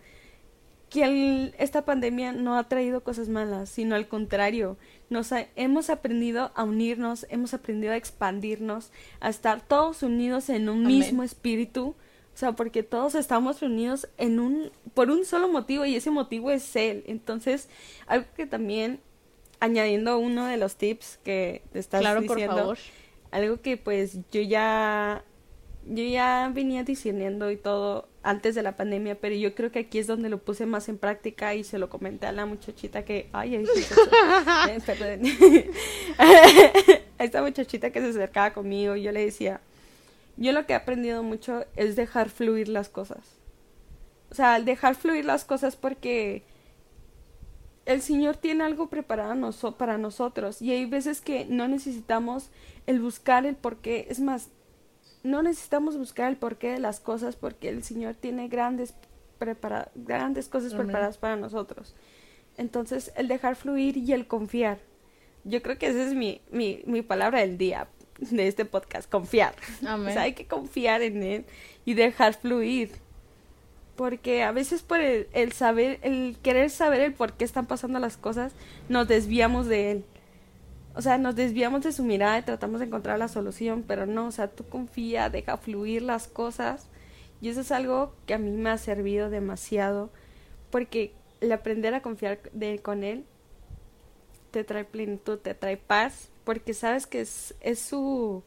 que 0.90 1.54
esta 1.58 1.84
pandemia 1.84 2.32
no 2.32 2.58
ha 2.58 2.64
traído 2.70 3.02
cosas 3.02 3.28
malas, 3.28 3.70
sino 3.70 3.96
al 3.96 4.08
contrario, 4.08 4.78
nos 5.10 5.32
hemos 5.56 5.90
aprendido 5.90 6.52
a 6.56 6.64
unirnos, 6.64 7.26
hemos 7.30 7.54
aprendido 7.54 7.94
a 7.94 7.98
expandirnos, 7.98 8.92
a 9.20 9.30
estar 9.30 9.62
todos 9.62 10.04
unidos 10.04 10.50
en 10.50 10.70
un 10.70 10.86
mismo 10.86 11.24
espíritu, 11.24 11.96
o 12.34 12.40
sea, 12.40 12.52
porque 12.52 12.84
todos 12.84 13.16
estamos 13.16 13.60
reunidos 13.60 14.08
en 14.18 14.40
un 14.40 14.72
por 14.94 15.10
un 15.10 15.26
solo 15.26 15.50
motivo 15.50 15.86
y 15.86 15.96
ese 15.96 16.12
motivo 16.12 16.52
es 16.52 16.76
él. 16.76 17.04
Entonces, 17.08 17.68
algo 18.06 18.28
que 18.36 18.46
también 18.46 19.00
añadiendo 19.60 20.20
uno 20.20 20.46
de 20.46 20.58
los 20.58 20.76
tips 20.76 21.18
que 21.24 21.64
te 21.74 21.80
estás 21.80 22.02
claro, 22.02 22.22
diciendo, 22.22 22.56
por 22.56 22.62
favor. 22.62 22.78
algo 23.32 23.62
que 23.62 23.78
pues 23.78 24.20
yo 24.32 24.42
ya 24.42 25.24
yo 25.88 26.04
ya 26.04 26.52
venía 26.54 26.84
discerniendo 26.84 27.50
y 27.50 27.58
todo 27.58 28.08
antes 28.28 28.56
de 28.56 28.62
la 28.62 28.76
pandemia, 28.76 29.16
pero 29.16 29.36
yo 29.36 29.56
creo 29.56 29.72
que 29.72 29.80
aquí 29.80 30.00
es 30.00 30.08
donde 30.08 30.28
lo 30.28 30.40
puse 30.40 30.66
más 30.66 30.90
en 30.90 30.98
práctica 30.98 31.56
y 31.56 31.64
se 31.64 31.80
lo 31.80 31.90
comenté 31.90 32.28
a 32.28 32.34
la 32.34 32.46
muchachita 32.46 33.06
que, 33.06 33.30
ay, 33.32 33.56
ay, 33.56 33.66
eh, 34.70 35.72
a 36.18 36.28
esta 37.24 37.42
muchachita 37.42 37.90
que 37.90 38.02
se 38.02 38.10
acercaba 38.10 38.54
conmigo, 38.54 38.98
yo 38.98 39.14
le 39.14 39.24
decía, 39.24 39.62
yo 40.36 40.52
lo 40.52 40.66
que 40.66 40.74
he 40.74 40.76
aprendido 40.76 41.24
mucho 41.24 41.64
es 41.78 41.96
dejar 41.96 42.30
fluir 42.30 42.68
las 42.68 42.90
cosas. 42.90 43.38
O 44.30 44.36
sea, 44.36 44.60
dejar 44.60 44.96
fluir 44.96 45.24
las 45.24 45.46
cosas 45.46 45.78
porque 45.78 46.44
el 47.86 48.02
Señor 48.02 48.36
tiene 48.36 48.66
algo 48.66 48.88
preparado 48.88 49.54
para 49.78 49.98
nosotros 49.98 50.62
y 50.62 50.72
hay 50.72 50.86
veces 50.86 51.22
que 51.22 51.46
no 51.46 51.70
necesitamos 51.70 52.50
el 52.88 53.00
buscar 53.00 53.46
el 53.46 53.56
por 53.56 53.78
qué. 53.78 54.06
Es 54.10 54.20
más, 54.20 54.50
no 55.24 55.42
necesitamos 55.44 55.98
buscar 55.98 56.30
el 56.30 56.38
porqué 56.38 56.72
de 56.72 56.80
las 56.80 57.00
cosas 57.00 57.36
porque 57.36 57.70
el 57.70 57.84
Señor 57.84 58.16
tiene 58.16 58.48
grandes, 58.48 58.94
grandes 59.96 60.48
cosas 60.48 60.74
preparadas 60.74 61.18
para 61.18 61.36
nosotros. 61.36 61.96
Entonces, 62.58 63.12
el 63.16 63.28
dejar 63.28 63.56
fluir 63.56 63.98
y 63.98 64.14
el 64.14 64.28
confiar. 64.28 64.80
Yo 65.44 65.62
creo 65.62 65.78
que 65.78 65.88
esa 65.88 66.04
es 66.04 66.14
mi, 66.14 66.42
mi, 66.52 66.82
mi 66.86 67.02
palabra 67.02 67.42
del 67.42 67.58
día 67.58 67.88
de 68.20 68.48
este 68.48 68.66
podcast, 68.66 69.10
confiar. 69.10 69.56
O 69.82 70.10
sea, 70.10 70.24
hay 70.24 70.34
que 70.34 70.48
confiar 70.48 71.02
en 71.02 71.22
Él 71.24 71.46
y 71.86 71.94
dejar 71.94 72.34
fluir. 72.34 72.92
Porque 73.96 74.44
a 74.44 74.52
veces 74.52 74.84
por 74.84 75.00
el, 75.00 75.28
el 75.34 75.54
saber, 75.54 76.00
el 76.04 76.38
querer 76.44 76.70
saber 76.70 77.02
el 77.02 77.14
por 77.14 77.34
qué 77.34 77.46
están 77.46 77.66
pasando 77.66 78.00
las 78.00 78.18
cosas, 78.18 78.54
nos 78.90 79.08
desviamos 79.08 79.68
de 79.68 79.92
Él 79.92 80.06
o 80.98 81.02
sea, 81.02 81.20
nos 81.20 81.36
desviamos 81.36 81.84
de 81.84 81.92
su 81.92 82.04
mirada 82.04 82.40
y 82.40 82.42
tratamos 82.42 82.80
de 82.80 82.88
encontrar 82.88 83.20
la 83.20 83.28
solución, 83.28 83.84
pero 83.88 84.08
no, 84.08 84.28
o 84.28 84.32
sea, 84.32 84.48
tú 84.48 84.66
confía, 84.68 85.30
deja 85.30 85.56
fluir 85.58 86.02
las 86.02 86.28
cosas. 86.28 86.88
Y 87.40 87.50
eso 87.50 87.62
es 87.62 87.72
algo 87.72 88.16
que 88.26 88.34
a 88.34 88.40
mí 88.40 88.50
me 88.50 88.72
ha 88.72 88.80
servido 88.80 89.30
demasiado, 89.30 90.10
porque 90.72 91.14
el 91.40 91.52
aprender 91.52 91.94
a 91.94 92.02
confiar 92.02 92.40
de, 92.52 92.80
con 92.80 93.04
él 93.04 93.26
te 94.50 94.64
trae 94.64 94.86
plenitud, 94.86 95.38
te 95.38 95.54
trae 95.54 95.78
paz, 95.78 96.30
porque 96.44 96.74
sabes 96.74 97.06
que 97.06 97.22
es, 97.22 97.54
es 97.62 97.78
su 97.78 98.44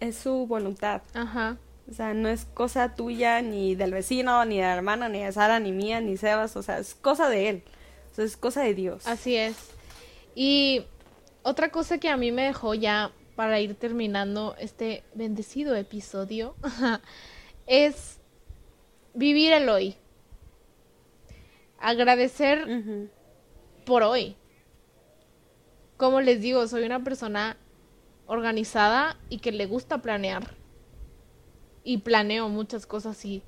es 0.00 0.16
su 0.16 0.46
voluntad. 0.48 1.02
Ajá. 1.14 1.56
O 1.88 1.94
sea, 1.94 2.14
no 2.14 2.28
es 2.28 2.46
cosa 2.46 2.96
tuya, 2.96 3.40
ni 3.42 3.76
del 3.76 3.92
vecino, 3.92 4.44
ni 4.44 4.56
de 4.56 4.62
la 4.62 4.74
hermana, 4.74 5.08
ni 5.08 5.22
de 5.22 5.30
Sara, 5.30 5.60
ni 5.60 5.70
mía, 5.70 6.00
ni 6.00 6.16
Sebas. 6.16 6.56
O 6.56 6.62
sea, 6.62 6.78
es 6.78 6.96
cosa 6.96 7.28
de 7.28 7.48
él. 7.48 7.62
O 8.10 8.14
sea, 8.16 8.24
es 8.24 8.36
cosa 8.36 8.62
de 8.62 8.74
Dios. 8.74 9.06
Así 9.06 9.36
es. 9.36 9.56
Y 10.34 10.84
otra 11.46 11.70
cosa 11.70 11.98
que 11.98 12.08
a 12.08 12.16
mí 12.16 12.32
me 12.32 12.42
dejó 12.42 12.74
ya 12.74 13.12
para 13.36 13.60
ir 13.60 13.76
terminando 13.76 14.56
este 14.58 15.04
bendecido 15.14 15.76
episodio 15.76 16.56
es 17.68 18.18
vivir 19.14 19.52
el 19.52 19.68
hoy. 19.68 19.94
Agradecer 21.78 22.66
por 23.84 24.02
hoy. 24.02 24.34
Como 25.96 26.20
les 26.20 26.40
digo, 26.40 26.66
soy 26.66 26.82
una 26.82 27.04
persona 27.04 27.56
organizada 28.26 29.16
y 29.28 29.38
que 29.38 29.52
le 29.52 29.66
gusta 29.66 30.02
planear. 30.02 30.56
Y 31.84 31.98
planeo 31.98 32.48
muchas 32.48 32.86
cosas 32.86 33.24
y, 33.24 33.44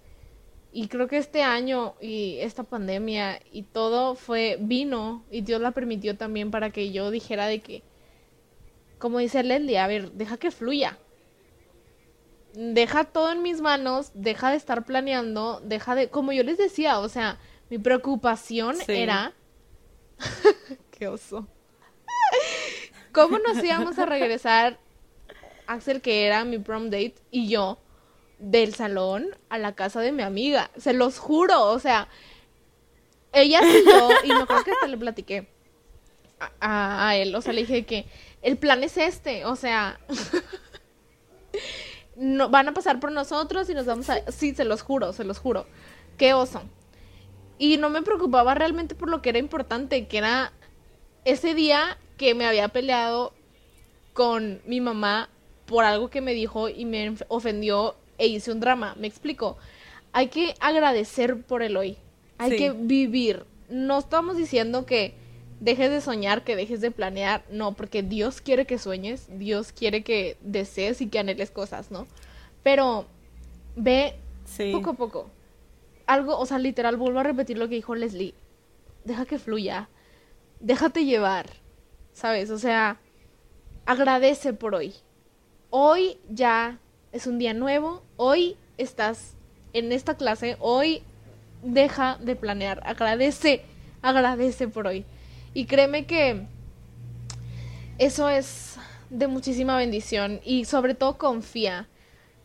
y 0.72 0.88
creo 0.88 1.08
que 1.08 1.18
este 1.18 1.42
año 1.42 1.94
y 2.00 2.38
esta 2.40 2.62
pandemia 2.62 3.40
y 3.52 3.62
todo 3.62 4.14
fue 4.14 4.58
vino 4.60 5.24
y 5.30 5.40
Dios 5.40 5.60
la 5.60 5.70
permitió 5.70 6.16
también 6.16 6.50
para 6.50 6.70
que 6.70 6.92
yo 6.92 7.10
dijera 7.10 7.46
de 7.46 7.60
que 7.60 7.82
como 8.98 9.18
dice 9.18 9.42
Leslie, 9.42 9.78
a 9.78 9.86
ver, 9.86 10.12
deja 10.12 10.36
que 10.36 10.50
fluya. 10.50 10.98
Deja 12.54 13.04
todo 13.04 13.32
en 13.32 13.42
mis 13.42 13.60
manos, 13.60 14.10
deja 14.14 14.50
de 14.50 14.56
estar 14.56 14.84
planeando, 14.84 15.60
deja 15.60 15.94
de, 15.94 16.08
como 16.08 16.32
yo 16.32 16.42
les 16.42 16.58
decía, 16.58 16.98
o 16.98 17.08
sea, 17.08 17.38
mi 17.70 17.78
preocupación 17.78 18.76
era, 18.88 19.34
qué 20.90 21.08
oso, 21.08 21.46
¿cómo 23.12 23.38
nos 23.38 23.62
íbamos 23.62 23.98
a 23.98 24.06
regresar, 24.06 24.80
Axel, 25.66 26.00
que 26.00 26.26
era 26.26 26.44
mi 26.44 26.58
prom 26.58 26.86
date, 26.86 27.16
y 27.30 27.48
yo, 27.48 27.78
del 28.38 28.74
salón 28.74 29.28
a 29.48 29.58
la 29.58 29.74
casa 29.74 30.00
de 30.00 30.12
mi 30.12 30.22
amiga? 30.22 30.70
Se 30.76 30.92
los 30.92 31.18
juro, 31.18 31.70
o 31.70 31.78
sea, 31.78 32.08
ella 33.32 33.60
y 33.62 34.28
y 34.28 34.28
no 34.30 34.46
creo 34.46 34.64
que 34.64 34.72
hasta 34.72 34.86
le 34.86 34.98
platiqué 34.98 35.48
a, 36.60 37.08
a 37.08 37.16
él, 37.16 37.34
o 37.34 37.40
sea, 37.40 37.52
le 37.52 37.62
dije 37.62 37.84
que 37.84 38.06
el 38.42 38.56
plan 38.56 38.82
es 38.84 38.96
este, 38.96 39.44
o 39.44 39.56
sea, 39.56 39.98
no, 42.16 42.48
van 42.48 42.68
a 42.68 42.74
pasar 42.74 43.00
por 43.00 43.12
nosotros 43.12 43.68
y 43.70 43.74
nos 43.74 43.86
vamos 43.86 44.10
a... 44.10 44.30
Sí, 44.30 44.54
se 44.54 44.64
los 44.64 44.82
juro, 44.82 45.12
se 45.12 45.24
los 45.24 45.38
juro. 45.38 45.66
Qué 46.16 46.34
oso. 46.34 46.62
Y 47.58 47.76
no 47.76 47.90
me 47.90 48.02
preocupaba 48.02 48.54
realmente 48.54 48.94
por 48.94 49.08
lo 49.08 49.22
que 49.22 49.30
era 49.30 49.38
importante, 49.38 50.06
que 50.06 50.18
era 50.18 50.52
ese 51.24 51.54
día 51.54 51.98
que 52.16 52.34
me 52.34 52.46
había 52.46 52.68
peleado 52.68 53.32
con 54.12 54.60
mi 54.64 54.80
mamá 54.80 55.28
por 55.66 55.84
algo 55.84 56.10
que 56.10 56.20
me 56.20 56.34
dijo 56.34 56.68
y 56.68 56.84
me 56.84 57.14
ofendió 57.28 57.96
e 58.18 58.26
hice 58.26 58.52
un 58.52 58.60
drama. 58.60 58.94
Me 58.98 59.06
explico. 59.06 59.56
Hay 60.12 60.28
que 60.28 60.54
agradecer 60.60 61.42
por 61.42 61.62
el 61.62 61.76
hoy. 61.76 61.96
Hay 62.36 62.56
que 62.56 62.72
vivir. 62.72 63.44
No 63.68 63.98
estamos 63.98 64.36
diciendo 64.36 64.86
que 64.86 65.14
dejes 65.60 65.90
de 65.90 66.00
soñar, 66.00 66.44
que 66.44 66.56
dejes 66.56 66.80
de 66.80 66.90
planear, 66.90 67.44
no, 67.50 67.72
porque 67.72 68.02
Dios 68.02 68.40
quiere 68.40 68.66
que 68.66 68.78
sueñes, 68.78 69.26
Dios 69.38 69.72
quiere 69.72 70.04
que 70.04 70.36
desees 70.40 71.00
y 71.00 71.08
que 71.08 71.18
anheles 71.18 71.50
cosas, 71.50 71.90
¿no? 71.90 72.06
Pero 72.62 73.06
ve 73.76 74.14
poco 74.72 74.90
a 74.90 74.94
poco. 74.94 75.30
Algo, 76.06 76.38
o 76.38 76.46
sea, 76.46 76.58
literal, 76.58 76.96
vuelvo 76.96 77.18
a 77.18 77.24
repetir 77.24 77.58
lo 77.58 77.68
que 77.68 77.74
dijo 77.74 77.94
Leslie. 77.94 78.34
Deja 79.04 79.26
que 79.26 79.38
fluya. 79.38 79.88
Déjate 80.60 81.04
llevar. 81.04 81.46
¿Sabes? 82.12 82.50
O 82.50 82.58
sea, 82.58 82.98
agradece 83.86 84.52
por 84.52 84.74
hoy. 84.74 84.94
Hoy 85.70 86.18
ya 86.28 86.78
es 87.12 87.26
un 87.26 87.38
día 87.38 87.54
nuevo. 87.54 88.02
Hoy 88.16 88.56
estás 88.76 89.34
en 89.72 89.92
esta 89.92 90.16
clase. 90.16 90.56
Hoy 90.60 91.02
deja 91.62 92.18
de 92.20 92.36
planear. 92.36 92.80
Agradece. 92.84 93.62
Agradece 94.02 94.68
por 94.68 94.86
hoy. 94.86 95.04
Y 95.54 95.66
créeme 95.66 96.06
que 96.06 96.46
eso 97.98 98.28
es 98.28 98.76
de 99.10 99.26
muchísima 99.26 99.76
bendición 99.76 100.40
y 100.44 100.66
sobre 100.66 100.94
todo 100.94 101.18
confía. 101.18 101.88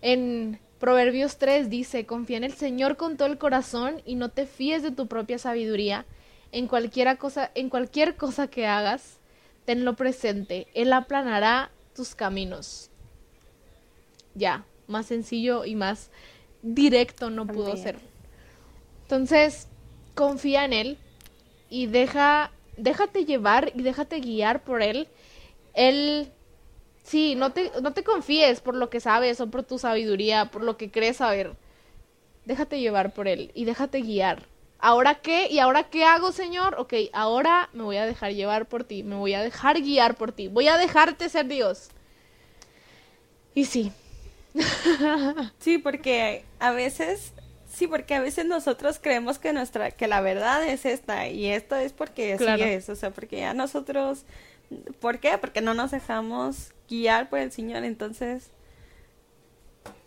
En 0.02 0.60
Proverbios 0.80 1.38
3 1.38 1.70
dice, 1.70 2.06
confía 2.06 2.38
en 2.38 2.44
el 2.44 2.54
Señor 2.54 2.98
con 2.98 3.18
todo 3.18 3.28
el 3.28 3.38
corazón 3.38 4.02
y 4.06 4.16
no 4.16 4.30
te 4.30 4.46
fíes 4.46 4.84
de 4.84 4.92
tu 4.92 5.08
propia 5.08 5.38
sabiduría. 5.38 6.06
En, 6.52 6.68
cualquiera 6.68 7.18
cosa, 7.18 7.52
en 7.56 7.70
cualquier 7.70 8.16
cosa 8.16 8.48
que 8.48 8.68
hagas, 8.68 9.20
tenlo 9.66 9.96
presente. 9.96 10.68
Él 10.74 10.94
aplanará 10.94 11.72
tus 11.96 12.16
caminos. 12.16 12.90
Ya, 14.36 14.66
más 14.88 15.06
sencillo 15.06 15.66
y 15.66 15.76
más 15.76 16.10
directo 16.62 17.30
no 17.30 17.46
pudo 17.46 17.76
ser. 17.78 17.98
Entonces, 19.04 19.68
confía 20.16 20.66
en 20.66 20.74
él 20.74 20.98
y 21.70 21.88
deja, 21.88 22.52
déjate 22.78 23.26
llevar 23.26 23.72
y 23.76 23.82
déjate 23.82 24.20
guiar 24.20 24.64
por 24.64 24.82
él. 24.82 25.08
Él, 25.74 26.32
sí, 27.04 27.36
no 27.36 27.52
te, 27.52 27.72
no 27.82 27.94
te 27.94 28.04
confíes 28.04 28.62
por 28.62 28.76
lo 28.76 28.90
que 28.90 29.00
sabes 29.00 29.42
o 29.42 29.50
por 29.50 29.64
tu 29.64 29.78
sabiduría, 29.78 30.46
por 30.46 30.64
lo 30.64 30.78
que 30.78 30.90
crees 30.92 31.18
saber. 31.18 31.56
Déjate 32.46 32.80
llevar 32.80 33.14
por 33.14 33.28
él 33.28 33.52
y 33.54 33.66
déjate 33.66 34.02
guiar. 34.02 34.44
¿Ahora 34.80 35.16
qué? 35.16 35.48
¿Y 35.50 35.60
ahora 35.60 35.84
qué 35.84 36.04
hago, 36.04 36.34
Señor? 36.34 36.76
Ok, 36.78 36.94
ahora 37.14 37.70
me 37.72 37.84
voy 37.84 37.96
a 37.96 38.06
dejar 38.06 38.34
llevar 38.34 38.68
por 38.68 38.84
ti, 38.84 39.02
me 39.04 39.16
voy 39.16 39.34
a 39.34 39.42
dejar 39.42 39.82
guiar 39.82 40.16
por 40.16 40.34
ti, 40.34 40.50
voy 40.50 40.68
a 40.68 40.78
dejarte 40.78 41.30
ser 41.30 41.48
Dios. 41.48 41.90
Y 43.56 43.64
sí, 43.64 43.94
Sí, 45.60 45.78
porque 45.78 46.44
a 46.60 46.72
veces, 46.72 47.34
sí, 47.72 47.88
porque 47.88 48.16
a 48.16 48.22
veces 48.22 48.46
nosotros 48.46 49.00
creemos 49.02 49.40
que 49.40 49.54
nuestra, 49.54 49.92
que 49.92 50.08
la 50.08 50.22
verdad 50.22 50.64
es 50.68 50.86
esta 50.86 51.28
y 51.28 51.48
esto 51.48 51.76
es 51.76 51.94
porque 51.94 52.34
así 52.34 52.44
Claro. 52.44 52.64
es, 52.64 52.90
o 52.90 52.96
sea, 52.96 53.12
porque 53.12 53.38
ya 53.38 53.54
nosotros, 53.54 54.26
¿por 55.00 55.20
qué? 55.20 55.38
Porque 55.38 55.62
no 55.62 55.74
nos 55.74 55.92
dejamos 55.92 56.72
guiar 56.90 57.30
por 57.30 57.40
el 57.40 57.52
Señor, 57.52 57.84
entonces 57.84 58.50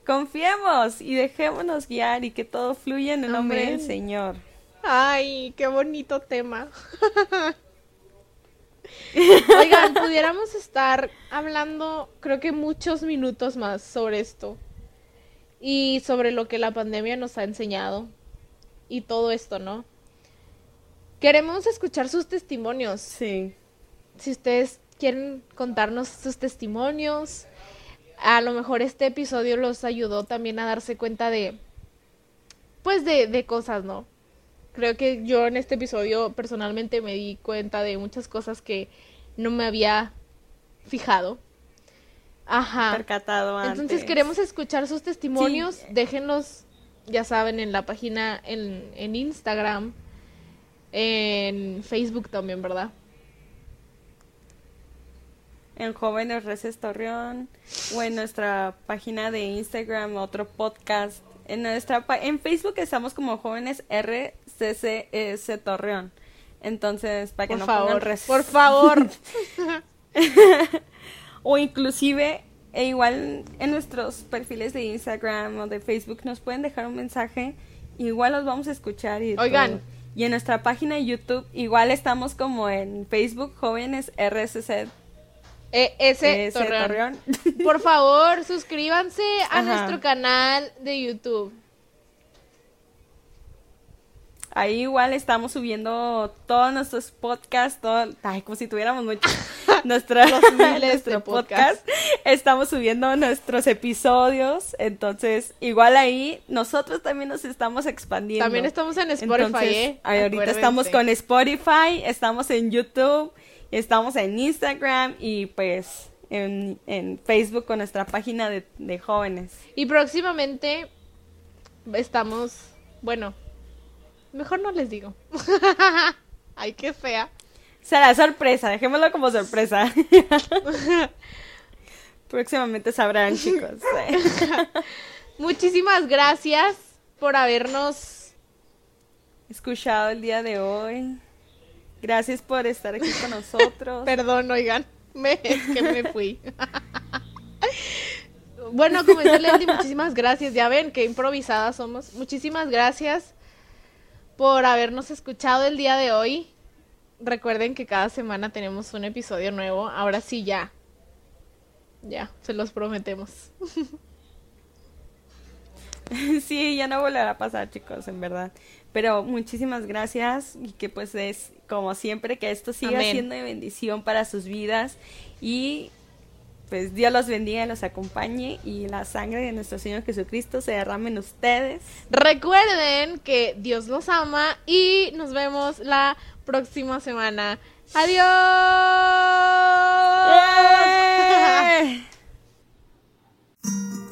confiemos 0.06 1.00
y 1.00 1.14
dejémonos 1.16 1.88
guiar 1.88 2.24
y 2.24 2.30
que 2.30 2.44
todo 2.44 2.74
fluya 2.74 3.14
en 3.14 3.24
el 3.24 3.32
nombre 3.32 3.66
del. 3.66 3.80
Señor. 3.80 4.36
Ay, 4.84 5.52
qué 5.56 5.66
bonito 5.66 6.20
tema. 6.20 6.68
Oigan, 9.58 9.94
pudiéramos 9.94 10.54
estar 10.54 11.10
hablando, 11.30 12.10
creo 12.20 12.40
que 12.40 12.52
muchos 12.52 13.02
minutos 13.02 13.56
más 13.56 13.82
sobre 13.82 14.20
esto. 14.20 14.56
Y 15.60 16.02
sobre 16.04 16.32
lo 16.32 16.48
que 16.48 16.58
la 16.58 16.72
pandemia 16.72 17.16
nos 17.16 17.38
ha 17.38 17.44
enseñado. 17.44 18.08
Y 18.88 19.02
todo 19.02 19.30
esto, 19.32 19.58
¿no? 19.58 19.84
Queremos 21.20 21.66
escuchar 21.66 22.08
sus 22.08 22.26
testimonios. 22.26 23.00
Sí. 23.00 23.54
Si 24.18 24.30
ustedes 24.30 24.80
quieren 24.98 25.42
contarnos 25.54 26.08
sus 26.08 26.38
testimonios, 26.38 27.46
a 28.18 28.40
lo 28.40 28.52
mejor 28.52 28.82
este 28.82 29.06
episodio 29.06 29.56
los 29.56 29.84
ayudó 29.84 30.24
también 30.24 30.58
a 30.58 30.66
darse 30.66 30.96
cuenta 30.96 31.30
de, 31.30 31.58
pues 32.82 33.04
de, 33.04 33.26
de 33.26 33.46
cosas, 33.46 33.84
¿no? 33.84 34.06
Creo 34.76 34.96
que 34.96 35.24
yo 35.24 35.46
en 35.46 35.56
este 35.56 35.74
episodio 35.74 36.32
personalmente 36.34 37.00
me 37.00 37.14
di 37.14 37.38
cuenta 37.42 37.82
de 37.82 37.98
muchas 37.98 38.28
cosas 38.28 38.62
que 38.62 38.88
no 39.36 39.50
me 39.50 39.64
había 39.64 40.12
fijado. 40.86 41.38
Ajá. 42.46 42.92
Percatado 42.92 43.58
antes. 43.58 43.80
Entonces 43.80 44.06
queremos 44.06 44.38
escuchar 44.38 44.86
sus 44.86 45.02
testimonios. 45.02 45.76
Sí. 45.76 45.86
Déjenlos, 45.90 46.64
ya 47.06 47.24
saben, 47.24 47.58
en 47.58 47.72
la 47.72 47.86
página, 47.86 48.40
en, 48.44 48.84
en 48.94 49.16
Instagram, 49.16 49.94
en 50.92 51.82
Facebook 51.82 52.28
también, 52.28 52.62
¿verdad? 52.62 52.90
en 55.76 55.92
Jóvenes 55.92 56.44
Reces 56.44 56.78
Torreón 56.78 57.48
o 57.94 58.02
en 58.02 58.14
nuestra 58.14 58.74
página 58.86 59.30
de 59.30 59.44
Instagram, 59.44 60.16
otro 60.16 60.46
podcast. 60.46 61.22
En 61.48 61.62
nuestra 61.62 62.04
en 62.22 62.38
Facebook 62.40 62.74
estamos 62.76 63.14
como 63.14 63.38
Jóvenes 63.38 63.84
RCCS 63.88 65.62
Torreón. 65.64 66.12
Entonces, 66.62 67.32
para 67.32 67.46
que 67.46 67.54
Por 67.54 67.60
no 67.60 67.66
pongan 67.66 67.86
favor, 67.86 68.04
res- 68.04 68.24
por 68.26 68.42
favor. 68.44 69.06
o 71.42 71.58
inclusive 71.58 72.42
e 72.72 72.84
igual 72.86 73.44
en 73.58 73.70
nuestros 73.70 74.16
perfiles 74.30 74.72
de 74.72 74.84
Instagram 74.84 75.58
o 75.58 75.66
de 75.66 75.80
Facebook 75.80 76.20
nos 76.24 76.40
pueden 76.40 76.62
dejar 76.62 76.86
un 76.86 76.96
mensaje, 76.96 77.54
igual 77.98 78.32
los 78.32 78.44
vamos 78.44 78.68
a 78.68 78.72
escuchar 78.72 79.22
y 79.22 79.36
Oigan. 79.38 79.70
todo. 79.72 79.80
Y 80.14 80.24
en 80.24 80.30
nuestra 80.30 80.62
página 80.62 80.94
de 80.96 81.04
YouTube 81.04 81.46
igual 81.52 81.90
estamos 81.90 82.34
como 82.34 82.68
en 82.70 83.06
Facebook 83.08 83.54
Jóvenes 83.56 84.12
RCC 84.16 84.88
E- 85.72 85.94
ese 85.98 86.46
ese 86.46 86.58
Torreón. 86.58 86.82
Torreón. 86.86 87.18
Por 87.64 87.80
favor, 87.80 88.44
suscríbanse 88.44 89.22
a 89.50 89.58
Ajá. 89.58 89.62
nuestro 89.62 90.00
canal 90.00 90.72
de 90.80 91.02
YouTube. 91.02 91.52
Ahí 94.58 94.82
igual 94.82 95.12
estamos 95.12 95.52
subiendo 95.52 96.34
todos 96.46 96.72
nuestros 96.72 97.10
podcasts, 97.10 97.78
todo, 97.78 98.14
ay, 98.22 98.40
como 98.40 98.56
si 98.56 98.66
tuviéramos 98.66 99.04
mucho, 99.04 99.20
nuestro 99.84 100.24
de 100.24 100.30
podcast. 101.20 101.26
podcasts. 101.26 101.82
Estamos 102.24 102.70
subiendo 102.70 103.14
nuestros 103.16 103.66
episodios, 103.66 104.74
entonces 104.78 105.52
igual 105.60 105.94
ahí 105.98 106.42
nosotros 106.48 107.02
también 107.02 107.28
nos 107.28 107.44
estamos 107.44 107.84
expandiendo. 107.84 108.46
También 108.46 108.64
estamos 108.64 108.96
en 108.96 109.10
Spotify, 109.10 109.42
Entonces, 109.44 109.72
¿eh? 109.74 110.00
ahorita 110.04 110.44
estamos 110.44 110.88
con 110.88 111.10
Spotify, 111.10 112.02
estamos 112.06 112.48
en 112.48 112.70
YouTube, 112.70 113.32
estamos 113.70 114.16
en 114.16 114.38
Instagram 114.38 115.16
y 115.18 115.46
pues 115.46 116.10
en, 116.30 116.78
en 116.86 117.20
Facebook 117.24 117.64
con 117.64 117.78
nuestra 117.78 118.06
página 118.06 118.50
de, 118.50 118.66
de 118.78 118.98
jóvenes. 118.98 119.52
Y 119.74 119.86
próximamente 119.86 120.88
estamos, 121.94 122.58
bueno, 123.02 123.34
mejor 124.32 124.60
no 124.60 124.72
les 124.72 124.90
digo. 124.90 125.14
Ay, 126.56 126.72
qué 126.72 126.92
fea. 126.92 127.30
Será 127.82 128.14
sorpresa, 128.14 128.68
dejémoslo 128.68 129.12
como 129.12 129.30
sorpresa. 129.30 129.92
Próximamente 132.28 132.90
sabrán, 132.90 133.36
chicos. 133.36 133.80
Muchísimas 135.38 136.08
gracias 136.08 136.76
por 137.18 137.36
habernos 137.36 138.16
Escuchado 139.48 140.10
el 140.10 140.22
día 140.22 140.42
de 140.42 140.58
hoy. 140.58 141.20
Gracias 142.02 142.42
por 142.42 142.66
estar 142.66 142.94
aquí 142.94 143.10
con 143.20 143.30
nosotros. 143.30 144.02
Perdón, 144.04 144.50
oigan, 144.50 144.84
me, 145.14 145.40
es 145.42 145.62
que 145.66 145.82
me 145.82 146.12
fui. 146.12 146.38
bueno, 148.72 149.02
Leslie, 149.02 149.66
muchísimas 149.66 150.14
gracias. 150.14 150.54
Ya 150.54 150.68
ven 150.68 150.92
qué 150.92 151.04
improvisadas 151.04 151.76
somos. 151.76 152.14
Muchísimas 152.14 152.68
gracias 152.68 153.34
por 154.36 154.64
habernos 154.64 155.10
escuchado 155.10 155.64
el 155.64 155.76
día 155.76 155.96
de 155.96 156.12
hoy. 156.12 156.48
Recuerden 157.18 157.74
que 157.74 157.86
cada 157.86 158.10
semana 158.10 158.50
tenemos 158.50 158.92
un 158.92 159.04
episodio 159.04 159.50
nuevo. 159.52 159.88
Ahora 159.88 160.20
sí, 160.20 160.44
ya. 160.44 160.72
Ya, 162.02 162.30
se 162.42 162.52
los 162.52 162.72
prometemos. 162.72 163.50
Sí, 166.40 166.76
ya 166.76 166.86
no 166.86 167.00
volverá 167.00 167.30
a 167.30 167.38
pasar, 167.38 167.68
chicos, 167.70 168.06
en 168.06 168.20
verdad. 168.20 168.52
Pero 168.92 169.24
muchísimas 169.24 169.86
gracias 169.86 170.56
y 170.62 170.72
que 170.72 170.88
pues 170.88 171.14
es 171.16 171.52
como 171.68 171.94
siempre, 171.94 172.38
que 172.38 172.50
esto 172.50 172.72
siga 172.72 173.00
siendo 173.00 173.34
de 173.34 173.42
bendición 173.42 174.02
para 174.02 174.24
sus 174.24 174.44
vidas 174.44 174.96
y 175.40 175.90
pues 176.68 176.94
Dios 176.94 177.12
los 177.12 177.26
bendiga 177.26 177.64
y 177.64 177.68
los 177.68 177.82
acompañe 177.82 178.58
y 178.64 178.88
la 178.88 179.04
sangre 179.04 179.40
de 179.40 179.52
nuestro 179.52 179.78
Señor 179.78 180.02
Jesucristo 180.04 180.60
se 180.60 180.72
derrame 180.72 181.10
en 181.10 181.18
ustedes. 181.18 181.82
Recuerden 182.10 183.18
que 183.20 183.54
Dios 183.58 183.86
los 183.86 184.08
ama 184.08 184.58
y 184.66 185.12
nos 185.14 185.32
vemos 185.32 185.78
la 185.78 186.16
próxima 186.44 186.98
semana. 187.00 187.58
Adiós. 187.94 188.26
¡Eh! 191.82 192.02